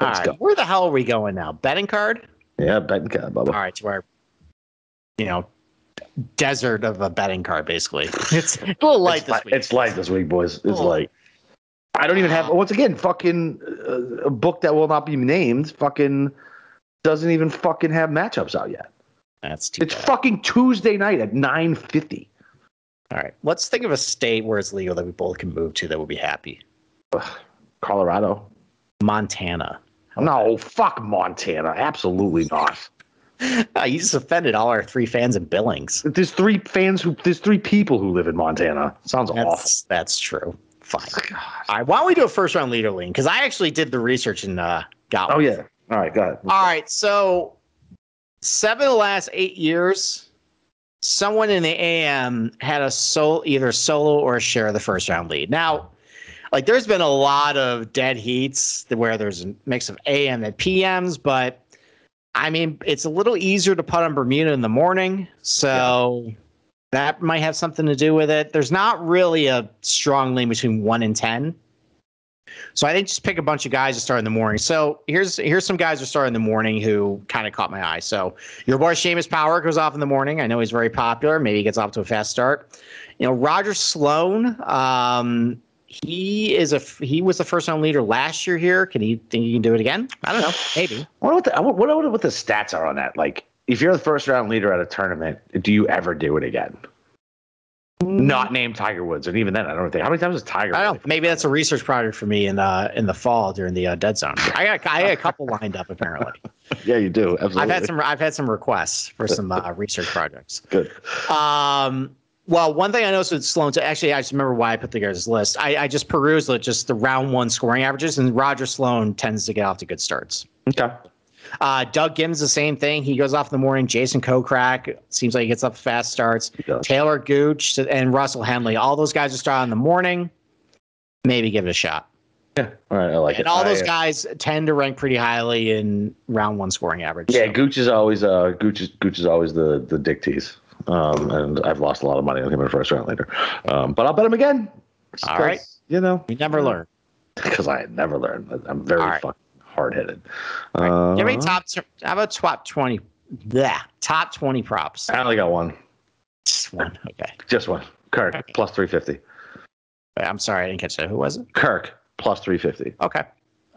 All 0.00 0.08
right. 0.08 0.24
go. 0.26 0.32
Where 0.34 0.54
the 0.54 0.64
hell 0.66 0.84
are 0.84 0.90
we 0.90 1.02
going 1.02 1.34
now? 1.34 1.52
Betting 1.52 1.86
card? 1.86 2.26
Yeah, 2.58 2.78
betting 2.80 3.08
card, 3.08 3.32
Bubba. 3.34 3.48
All 3.48 3.54
right, 3.60 3.74
to 3.76 3.86
our, 3.88 4.04
you 5.18 5.24
know, 5.26 5.46
desert 6.36 6.84
of 6.84 7.00
a 7.00 7.10
betting 7.10 7.42
card, 7.42 7.66
basically. 7.66 8.08
It's 8.32 8.56
a 8.62 8.66
little 8.66 8.98
light 9.00 9.18
it's, 9.18 9.26
this 9.26 9.32
light, 9.32 9.44
week. 9.44 9.54
it's 9.54 9.72
light 9.72 9.94
this 9.94 10.10
week, 10.10 10.28
boys. 10.28 10.56
It's 10.64 10.78
Oh. 10.80 10.86
light. 10.86 11.10
I 11.98 12.06
don't 12.06 12.18
even 12.18 12.30
have. 12.30 12.48
Once 12.50 12.70
again, 12.70 12.94
fucking 12.94 13.58
uh, 13.88 14.26
a 14.26 14.30
book 14.30 14.60
that 14.60 14.74
will 14.74 14.86
not 14.88 15.06
be 15.06 15.16
named. 15.16 15.70
Fucking 15.78 16.30
doesn't 17.04 17.30
even 17.30 17.48
fucking 17.48 17.90
have 17.90 18.10
matchups 18.10 18.54
out 18.54 18.70
yet. 18.70 18.90
That's 19.42 19.70
too 19.70 19.82
It's 19.82 19.94
bad. 19.94 20.04
fucking 20.04 20.42
Tuesday 20.42 20.98
night 20.98 21.20
at 21.20 21.32
nine 21.32 21.74
fifty. 21.74 22.28
All 23.10 23.18
right. 23.18 23.32
Let's 23.44 23.68
think 23.68 23.84
of 23.84 23.92
a 23.92 23.96
state 23.96 24.44
where 24.44 24.58
it's 24.58 24.74
legal 24.74 24.94
that 24.94 25.06
we 25.06 25.12
both 25.12 25.38
can 25.38 25.54
move 25.54 25.72
to 25.74 25.88
that 25.88 25.98
would 25.98 26.08
be 26.08 26.16
happy. 26.16 26.60
Colorado. 27.80 28.46
Montana. 29.02 29.78
No, 30.18 30.56
fuck 30.58 31.00
Montana. 31.02 31.68
Absolutely 31.76 32.46
not. 32.50 32.76
Ah, 33.76 33.84
you 33.84 33.98
just 33.98 34.14
offended 34.14 34.54
all 34.54 34.68
our 34.68 34.82
three 34.82 35.04
fans 35.04 35.36
in 35.36 35.44
Billings. 35.44 36.02
There's 36.04 36.30
three 36.30 36.58
fans 36.60 37.02
who. 37.02 37.14
There's 37.24 37.38
three 37.38 37.58
people 37.58 37.98
who 37.98 38.10
live 38.10 38.26
in 38.26 38.34
Montana. 38.36 38.96
Sounds 39.04 39.30
awful. 39.30 39.50
That's 39.50 39.82
that's 39.82 40.18
true. 40.18 40.56
Fine. 40.80 41.06
All 41.68 41.76
right. 41.76 41.86
Why 41.86 41.98
don't 41.98 42.06
we 42.06 42.14
do 42.14 42.24
a 42.24 42.28
first 42.28 42.54
round 42.54 42.70
leader 42.70 42.90
lean? 42.90 43.10
Because 43.10 43.26
I 43.26 43.44
actually 43.44 43.70
did 43.70 43.90
the 43.90 43.98
research 43.98 44.44
and 44.44 44.58
uh, 44.58 44.84
got. 45.10 45.30
Oh 45.30 45.36
one. 45.36 45.44
yeah. 45.44 45.62
All 45.90 45.98
right, 45.98 46.12
go 46.12 46.22
ahead. 46.22 46.38
All 46.48 46.64
right. 46.64 46.88
So 46.88 47.56
seven 48.40 48.86
of 48.86 48.92
the 48.92 48.98
last 48.98 49.28
eight 49.32 49.56
years, 49.56 50.30
someone 51.02 51.50
in 51.50 51.62
the 51.62 51.80
AM 51.80 52.52
had 52.60 52.82
a 52.82 52.90
sol 52.90 53.42
either 53.46 53.72
solo 53.72 54.18
or 54.18 54.36
a 54.36 54.40
share 54.40 54.66
of 54.66 54.74
the 54.74 54.80
first 54.80 55.08
round 55.08 55.30
lead. 55.30 55.50
Now, 55.50 55.90
like 56.52 56.66
there's 56.66 56.86
been 56.86 57.00
a 57.00 57.08
lot 57.08 57.56
of 57.56 57.92
dead 57.92 58.16
heats 58.16 58.86
where 58.88 59.18
there's 59.18 59.44
a 59.44 59.54
mix 59.66 59.88
of 59.88 59.98
AM 60.06 60.44
and 60.44 60.56
PMs, 60.56 61.20
but 61.22 61.62
I 62.36 62.50
mean 62.50 62.78
it's 62.84 63.04
a 63.04 63.10
little 63.10 63.36
easier 63.36 63.74
to 63.74 63.82
put 63.82 64.02
on 64.02 64.14
Bermuda 64.14 64.52
in 64.52 64.60
the 64.60 64.68
morning, 64.68 65.26
so 65.42 66.32
that 66.92 67.20
might 67.20 67.40
have 67.40 67.56
something 67.56 67.86
to 67.86 67.96
do 67.96 68.14
with 68.14 68.30
it. 68.30 68.52
There's 68.52 68.70
not 68.70 69.04
really 69.04 69.46
a 69.46 69.68
strong 69.80 70.34
lean 70.34 70.48
between 70.48 70.82
one 70.82 71.02
and 71.02 71.16
ten. 71.16 71.54
So 72.74 72.86
I 72.86 72.92
think 72.92 73.08
just 73.08 73.22
pick 73.22 73.38
a 73.38 73.42
bunch 73.42 73.66
of 73.66 73.72
guys 73.72 73.96
to 73.96 74.00
start 74.00 74.18
in 74.18 74.24
the 74.24 74.30
morning. 74.30 74.58
So 74.58 75.00
here's 75.06 75.36
here's 75.36 75.66
some 75.66 75.76
guys 75.76 75.98
to 76.00 76.06
start 76.06 76.26
in 76.26 76.32
the 76.32 76.38
morning 76.38 76.80
who 76.80 77.20
kind 77.28 77.46
of 77.46 77.52
caught 77.52 77.70
my 77.70 77.84
eye. 77.84 77.98
So 78.00 78.36
your 78.66 78.78
boy 78.78 78.94
Seamus 78.94 79.28
Power 79.28 79.60
goes 79.60 79.76
off 79.78 79.94
in 79.94 80.00
the 80.00 80.06
morning. 80.06 80.40
I 80.40 80.46
know 80.46 80.60
he's 80.60 80.70
very 80.70 80.90
popular. 80.90 81.40
Maybe 81.40 81.58
he 81.58 81.62
gets 81.64 81.78
off 81.78 81.90
to 81.92 82.00
a 82.00 82.04
fast 82.04 82.30
start. 82.30 82.80
You 83.18 83.26
know, 83.26 83.32
Roger 83.32 83.74
Sloan. 83.74 84.56
Um, 84.62 85.60
he 85.86 86.56
is 86.56 86.72
a 86.72 86.78
he 87.04 87.22
was 87.22 87.38
the 87.38 87.44
first 87.44 87.68
round 87.68 87.82
leader 87.82 88.02
last 88.02 88.46
year 88.46 88.58
here. 88.58 88.86
Can 88.86 89.00
he 89.02 89.16
think 89.30 89.44
he 89.44 89.52
can 89.54 89.62
do 89.62 89.74
it 89.74 89.80
again? 89.80 90.08
I 90.24 90.32
don't 90.32 90.42
know. 90.42 90.52
Maybe. 90.74 91.06
I 91.22 91.24
wonder 91.24 91.34
what 91.36 91.44
the, 91.44 91.62
what, 91.62 92.12
what 92.12 92.22
the 92.22 92.28
stats 92.28 92.74
are 92.74 92.86
on 92.86 92.96
that. 92.96 93.16
Like, 93.16 93.44
if 93.66 93.80
you're 93.80 93.92
the 93.92 93.98
first 93.98 94.26
round 94.28 94.48
leader 94.48 94.72
at 94.72 94.80
a 94.80 94.86
tournament, 94.86 95.38
do 95.62 95.72
you 95.72 95.86
ever 95.88 96.14
do 96.14 96.36
it 96.36 96.44
again? 96.44 96.76
Not 98.02 98.52
named 98.52 98.76
Tiger 98.76 99.04
Woods, 99.06 99.26
and 99.26 99.38
even 99.38 99.54
then, 99.54 99.66
I 99.66 99.74
don't 99.74 99.90
think. 99.90 100.04
How 100.04 100.10
many 100.10 100.20
times 100.20 100.34
has 100.34 100.42
Tiger? 100.42 100.74
I 100.74 100.82
don't 100.82 100.86
really- 100.92 100.98
know. 100.98 101.02
Maybe 101.06 101.28
that's 101.28 101.44
a 101.44 101.48
research 101.48 101.82
project 101.82 102.14
for 102.14 102.26
me 102.26 102.46
in 102.46 102.58
uh 102.58 102.92
in 102.94 103.06
the 103.06 103.14
fall 103.14 103.52
during 103.54 103.72
the 103.72 103.86
uh, 103.86 103.94
dead 103.94 104.18
zone. 104.18 104.34
I 104.36 104.64
got 104.64 104.86
I 104.86 105.02
got 105.02 105.12
a 105.12 105.16
couple 105.16 105.46
lined 105.60 105.76
up 105.76 105.88
apparently. 105.90 106.32
Yeah, 106.84 106.96
you 106.96 107.08
do. 107.08 107.34
Absolutely. 107.38 107.62
I've 107.62 107.70
had 107.70 107.86
some 107.86 108.00
I've 108.00 108.18
had 108.18 108.34
some 108.34 108.50
requests 108.50 109.06
for 109.06 109.28
some 109.28 109.52
uh, 109.52 109.72
research 109.76 110.06
projects. 110.06 110.60
good. 110.68 110.90
Um, 111.30 112.14
well, 112.48 112.72
one 112.72 112.92
thing 112.92 113.04
I 113.04 113.10
noticed 113.10 113.32
with 113.32 113.44
Sloan, 113.44 113.72
actually, 113.80 114.12
I 114.12 114.20
just 114.20 114.32
remember 114.32 114.54
why 114.54 114.72
I 114.72 114.76
put 114.76 114.90
together 114.90 115.12
this 115.12 115.26
list. 115.26 115.56
I, 115.58 115.76
I 115.84 115.88
just 115.88 116.08
perused 116.08 116.48
it, 116.50 116.60
just 116.62 116.86
the 116.86 116.94
round 116.94 117.32
one 117.32 117.50
scoring 117.50 117.82
averages, 117.82 118.18
and 118.18 118.34
Roger 118.34 118.66
Sloan 118.66 119.14
tends 119.14 119.46
to 119.46 119.52
get 119.52 119.64
off 119.64 119.78
to 119.78 119.86
good 119.86 120.00
starts. 120.00 120.46
Okay. 120.68 120.92
Uh, 121.60 121.84
Doug 121.84 122.16
Gibbons, 122.16 122.40
the 122.40 122.48
same 122.48 122.76
thing. 122.76 123.02
He 123.04 123.16
goes 123.16 123.32
off 123.32 123.46
in 123.52 123.52
the 123.52 123.64
morning. 123.64 123.86
Jason 123.86 124.20
Kokrak 124.20 124.96
seems 125.10 125.34
like 125.34 125.42
he 125.42 125.48
gets 125.48 125.62
up 125.64 125.76
fast 125.76 126.10
starts. 126.12 126.50
Taylor 126.82 127.18
Gooch 127.20 127.78
and 127.78 128.12
Russell 128.12 128.42
Henley, 128.42 128.74
all 128.76 128.96
those 128.96 129.12
guys 129.12 129.32
are 129.32 129.38
starting 129.38 129.64
in 129.64 129.70
the 129.70 129.76
morning. 129.76 130.28
Maybe 131.24 131.50
give 131.50 131.66
it 131.66 131.70
a 131.70 131.72
shot. 131.72 132.08
Yeah. 132.56 132.70
All 132.90 132.98
right. 132.98 133.10
I 133.12 133.16
like 133.18 133.36
And 133.36 133.42
it. 133.42 133.46
all 133.48 133.60
I- 133.60 133.64
those 133.64 133.82
guys 133.82 134.26
tend 134.38 134.66
to 134.68 134.74
rank 134.74 134.96
pretty 134.96 135.16
highly 135.16 135.70
in 135.72 136.14
round 136.28 136.58
one 136.58 136.70
scoring 136.70 137.02
average. 137.02 137.28
Yeah, 137.30 137.46
so. 137.46 137.52
Gooch 137.52 137.76
is 137.78 137.86
always 137.88 138.24
uh 138.24 138.52
Gooch 138.58 138.80
is 138.80 138.88
Gooch 139.00 139.18
is 139.18 139.26
always 139.26 139.52
the 139.54 139.84
the 139.86 139.98
dick 139.98 140.22
tease. 140.22 140.56
Um, 140.86 141.30
and 141.30 141.60
I've 141.64 141.80
lost 141.80 142.02
a 142.02 142.06
lot 142.06 142.18
of 142.18 142.24
money 142.24 142.40
on 142.40 142.52
him 142.52 142.60
in 142.60 142.64
the 142.64 142.70
first 142.70 142.90
round 142.90 143.08
later. 143.08 143.28
Um, 143.66 143.92
but 143.92 144.06
I'll 144.06 144.12
bet 144.12 144.24
him 144.24 144.34
again. 144.34 144.68
All 145.28 145.38
right. 145.38 145.60
You 145.88 146.00
know, 146.00 146.24
we 146.28 146.34
never 146.34 146.62
learn. 146.62 146.86
because 147.36 147.68
I 147.68 147.86
never 147.90 148.18
learned. 148.18 148.62
I'm 148.66 148.84
very 148.84 149.00
right. 149.00 149.20
fucking 149.20 149.40
hard 149.60 149.94
headed. 149.94 150.20
Right. 150.76 150.90
Uh, 150.90 151.14
Give 151.14 151.26
me 151.26 151.36
top. 151.36 151.64
How 152.02 152.12
about 152.14 152.30
top 152.30 152.66
twenty? 152.66 153.00
Yeah, 153.50 153.80
top 154.00 154.32
twenty 154.32 154.62
props. 154.62 155.10
I 155.10 155.20
only 155.20 155.36
got 155.36 155.50
one. 155.50 155.76
Just 156.44 156.72
one. 156.72 156.98
Okay. 157.10 157.32
Just 157.48 157.68
one. 157.68 157.84
Kirk 158.10 158.34
Okay. 158.34 158.52
plus 158.54 158.70
three 158.70 158.86
fifty. 158.86 159.18
I'm 160.16 160.38
sorry, 160.38 160.64
I 160.64 160.68
didn't 160.68 160.80
catch 160.80 160.96
that. 160.96 161.10
Who 161.10 161.16
was 161.16 161.36
it? 161.36 161.52
Kirk 161.52 161.94
plus 162.16 162.40
three 162.40 162.58
fifty. 162.58 162.94
Okay. 163.02 163.22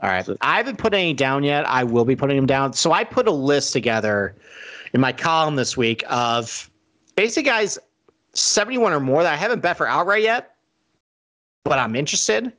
All 0.01 0.10
right. 0.10 0.26
I 0.39 0.55
haven't 0.55 0.78
put 0.78 0.93
any 0.93 1.14
down 1.14 1.43
yet. 1.43 1.68
I 1.68 1.84
will 1.84 2.05
be 2.05 2.16
putting 2.16 2.38
them 2.38 2.45
down. 2.45 2.72
So 2.72 2.93
I 2.93 3.03
put 3.03 3.28
a 3.28 3.32
list 3.32 3.74
together 3.74 4.36
in 4.93 5.01
my 5.01 5.12
column 5.12 5.57
this 5.57 5.76
week 5.76 6.03
of 6.07 6.68
basic 7.20 7.43
guys 7.43 7.78
71 8.34 8.93
or 8.93 9.01
more 9.01 9.24
that 9.24 9.34
I 9.34 9.36
haven't 9.36 9.59
bet 9.59 9.76
for 9.76 9.86
outright 9.86 10.24
yet, 10.24 10.55
but 11.65 11.78
I'm 11.78 11.93
interested. 11.93 12.53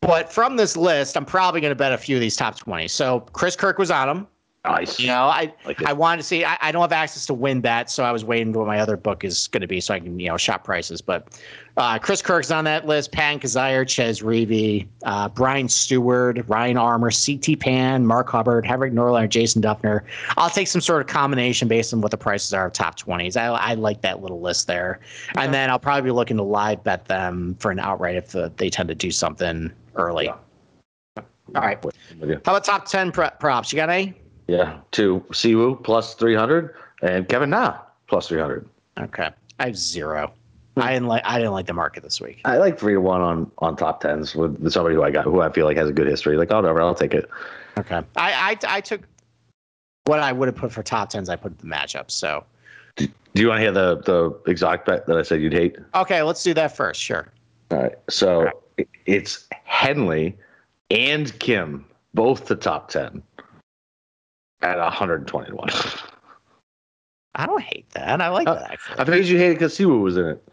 But 0.00 0.32
from 0.32 0.56
this 0.56 0.76
list, 0.76 1.16
I'm 1.16 1.24
probably 1.24 1.60
going 1.60 1.70
to 1.70 1.76
bet 1.76 1.92
a 1.92 1.98
few 1.98 2.16
of 2.16 2.20
these 2.20 2.34
top 2.34 2.58
20. 2.58 2.88
So 2.88 3.20
Chris 3.32 3.54
Kirk 3.54 3.78
was 3.78 3.92
on 3.92 4.08
them. 4.08 4.26
Nice. 4.64 5.00
You 5.00 5.08
know, 5.08 5.24
I 5.24 5.52
Like. 5.64 5.82
I 5.82 5.92
wanted 5.92 6.18
to 6.18 6.22
see. 6.22 6.44
I, 6.44 6.56
I 6.60 6.70
don't 6.70 6.82
have 6.82 6.92
access 6.92 7.26
to 7.26 7.34
WynnBET, 7.34 7.90
so 7.90 8.04
I 8.04 8.12
was 8.12 8.24
waiting 8.24 8.52
for 8.52 8.60
what 8.60 8.68
my 8.68 8.78
other 8.78 8.96
book 8.96 9.24
is 9.24 9.48
going 9.48 9.60
to 9.60 9.66
be, 9.66 9.80
so 9.80 9.92
I 9.92 9.98
can 9.98 10.20
you 10.20 10.28
know 10.28 10.36
shop 10.36 10.62
prices. 10.62 11.00
But 11.00 11.36
uh, 11.76 11.98
Chris 11.98 12.22
Kirk's 12.22 12.52
on 12.52 12.62
that 12.64 12.86
list. 12.86 13.10
Patton 13.10 13.40
Kizzire, 13.40 13.88
Chez 13.88 14.22
Reavie, 14.22 14.86
uh, 15.02 15.28
Brian 15.30 15.66
Stuard, 15.66 16.48
Ryan 16.48 16.76
Armour, 16.76 17.10
CT 17.10 17.58
Pan, 17.58 18.06
Mark 18.06 18.28
Hubbard, 18.28 18.64
Henrik 18.64 18.92
Norlander, 18.92 19.28
Jason 19.28 19.62
Dufner. 19.62 20.02
I'll 20.36 20.48
take 20.48 20.68
some 20.68 20.80
sort 20.80 21.00
of 21.00 21.08
combination 21.08 21.66
based 21.66 21.92
on 21.92 22.00
what 22.00 22.12
the 22.12 22.18
prices 22.18 22.54
are 22.54 22.66
of 22.66 22.72
top 22.72 22.96
twenties. 22.96 23.36
I, 23.36 23.46
I 23.46 23.74
like 23.74 24.02
that 24.02 24.22
little 24.22 24.40
list 24.40 24.68
there, 24.68 25.00
and 25.34 25.52
then 25.52 25.70
I'll 25.70 25.80
probably 25.80 26.02
be 26.02 26.12
looking 26.12 26.36
to 26.36 26.44
live 26.44 26.84
bet 26.84 27.06
them 27.06 27.56
for 27.58 27.72
an 27.72 27.80
outright 27.80 28.14
if 28.14 28.36
uh, 28.36 28.48
they 28.58 28.70
tend 28.70 28.90
to 28.90 28.94
do 28.94 29.10
something 29.10 29.72
early. 29.96 30.26
Yeah. 30.26 30.36
All 31.56 31.62
right. 31.62 31.82
How 31.82 32.36
about 32.44 32.62
top 32.62 32.84
ten 32.86 33.10
pro- 33.10 33.30
props? 33.30 33.72
You 33.72 33.76
got 33.76 33.90
any? 33.90 34.14
Yeah. 34.48 34.78
to 34.92 35.24
Siwoo 35.30 35.82
plus 35.82 36.14
three 36.14 36.34
hundred 36.34 36.74
and 37.02 37.28
Kevin 37.28 37.50
Na 37.50 37.78
plus 38.08 38.28
three 38.28 38.40
hundred. 38.40 38.68
Okay, 38.98 39.30
I 39.58 39.66
have 39.66 39.76
zero. 39.76 40.32
I 40.76 40.92
didn't 40.94 41.08
like. 41.08 41.22
I 41.26 41.38
didn't 41.38 41.52
like 41.52 41.66
the 41.66 41.74
market 41.74 42.02
this 42.02 42.20
week. 42.20 42.40
I 42.46 42.56
like 42.56 42.78
three 42.78 42.94
to 42.94 43.00
one 43.00 43.20
on 43.20 43.50
on 43.58 43.76
top 43.76 44.00
tens 44.00 44.34
with 44.34 44.70
somebody 44.72 44.94
who 44.94 45.02
I 45.02 45.10
got 45.10 45.24
who 45.24 45.40
I 45.42 45.52
feel 45.52 45.66
like 45.66 45.76
has 45.76 45.88
a 45.88 45.92
good 45.92 46.06
history. 46.06 46.36
Like, 46.36 46.50
oh, 46.50 46.56
whatever, 46.56 46.80
I'll 46.80 46.94
take 46.94 47.12
it. 47.14 47.28
Okay, 47.78 48.00
I 48.16 48.56
I, 48.66 48.76
I 48.76 48.80
took 48.80 49.02
what 50.06 50.20
I 50.20 50.32
would 50.32 50.48
have 50.48 50.56
put 50.56 50.72
for 50.72 50.82
top 50.82 51.10
tens. 51.10 51.28
I 51.28 51.36
put 51.36 51.58
the 51.58 51.66
matchups. 51.66 52.12
So 52.12 52.44
Do 52.96 53.06
you 53.34 53.48
want 53.48 53.58
to 53.58 53.62
hear 53.62 53.72
the 53.72 53.98
the 53.98 54.50
exact 54.50 54.86
bet 54.86 55.06
that 55.06 55.16
I 55.18 55.22
said 55.22 55.40
you'd 55.42 55.52
hate? 55.52 55.76
okay, 55.94 56.22
let's 56.22 56.42
do 56.42 56.54
that 56.54 56.74
first. 56.76 57.00
Sure. 57.00 57.28
All 57.70 57.78
right. 57.78 57.94
So 58.08 58.50
it's 59.06 59.46
Henley 59.64 60.36
and 60.90 61.38
Kim, 61.38 61.84
both 62.14 62.46
the 62.46 62.56
top 62.56 62.90
10 62.90 63.22
at 64.62 64.78
120 64.78 65.50
to 65.50 65.54
1. 65.56 65.68
I 67.34 67.46
don't 67.46 67.62
hate 67.62 67.88
that. 67.90 68.20
I 68.20 68.28
like 68.28 68.46
Uh, 68.48 68.54
that 68.54 68.70
actually. 68.72 68.98
I 68.98 69.04
figured 69.04 69.26
you 69.26 69.38
hated 69.38 69.54
because 69.54 69.76
Siwoo 69.76 70.02
was 70.02 70.16
in 70.16 70.26
it. 70.26 70.44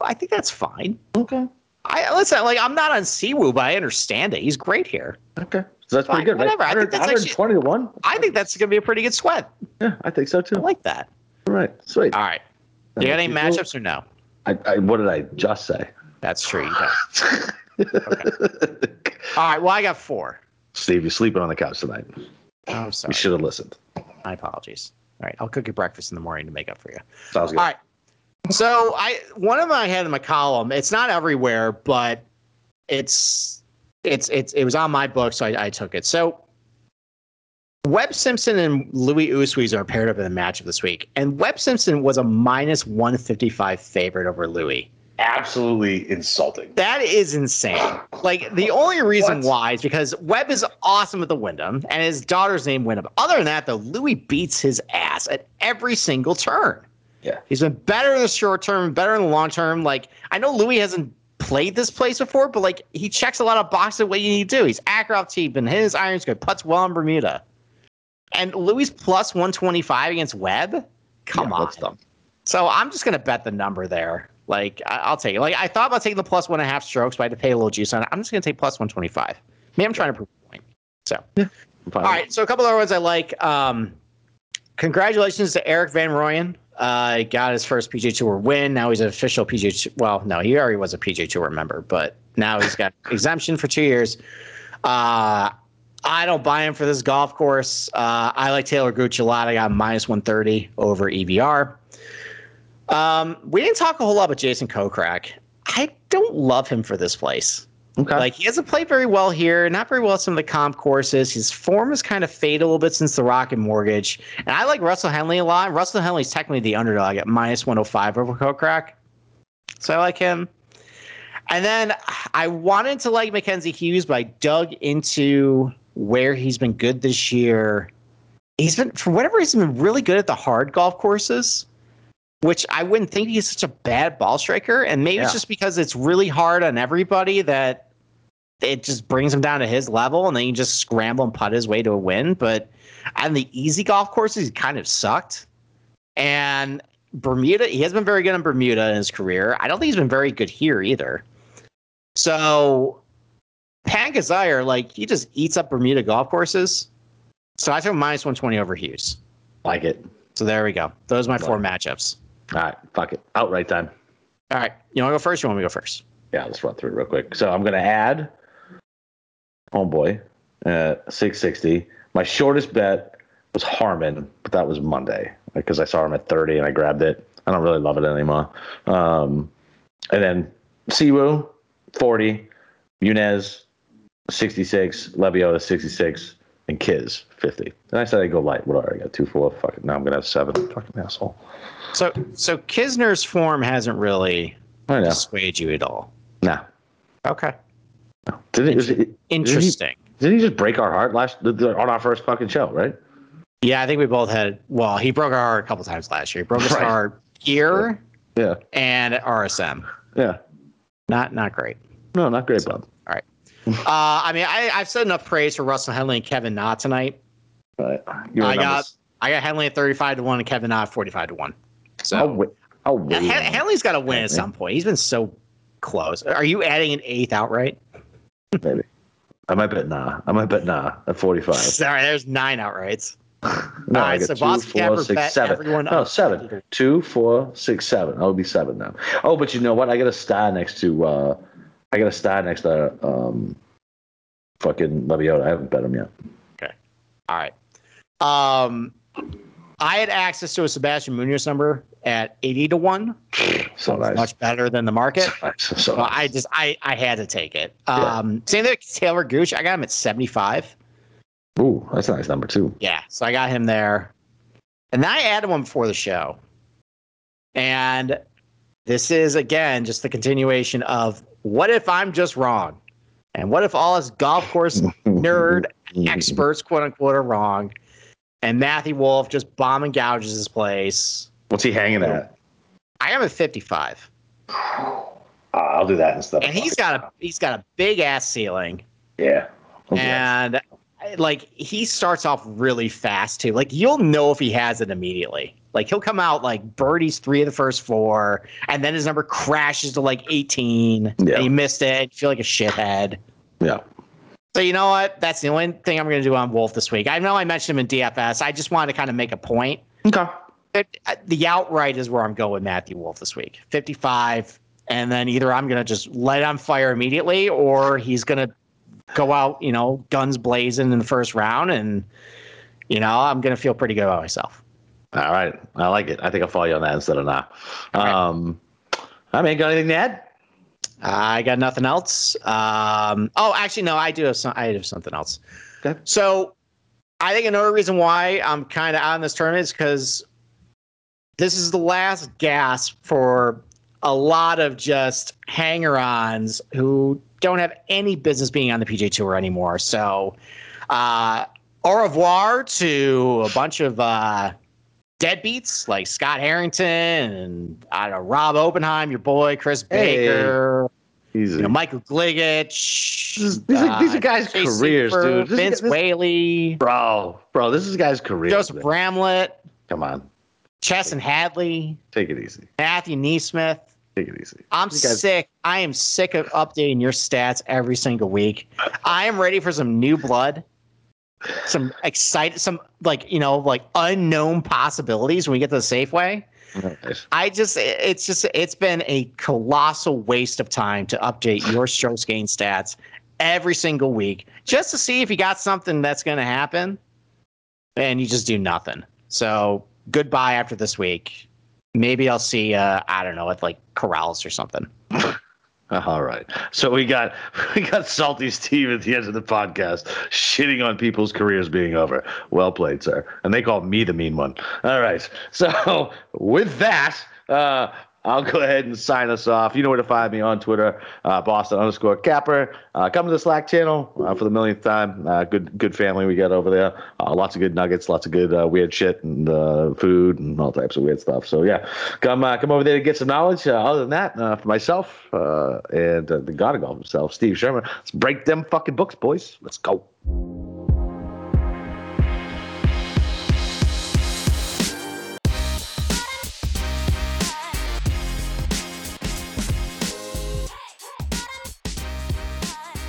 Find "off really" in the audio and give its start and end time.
292.24-292.88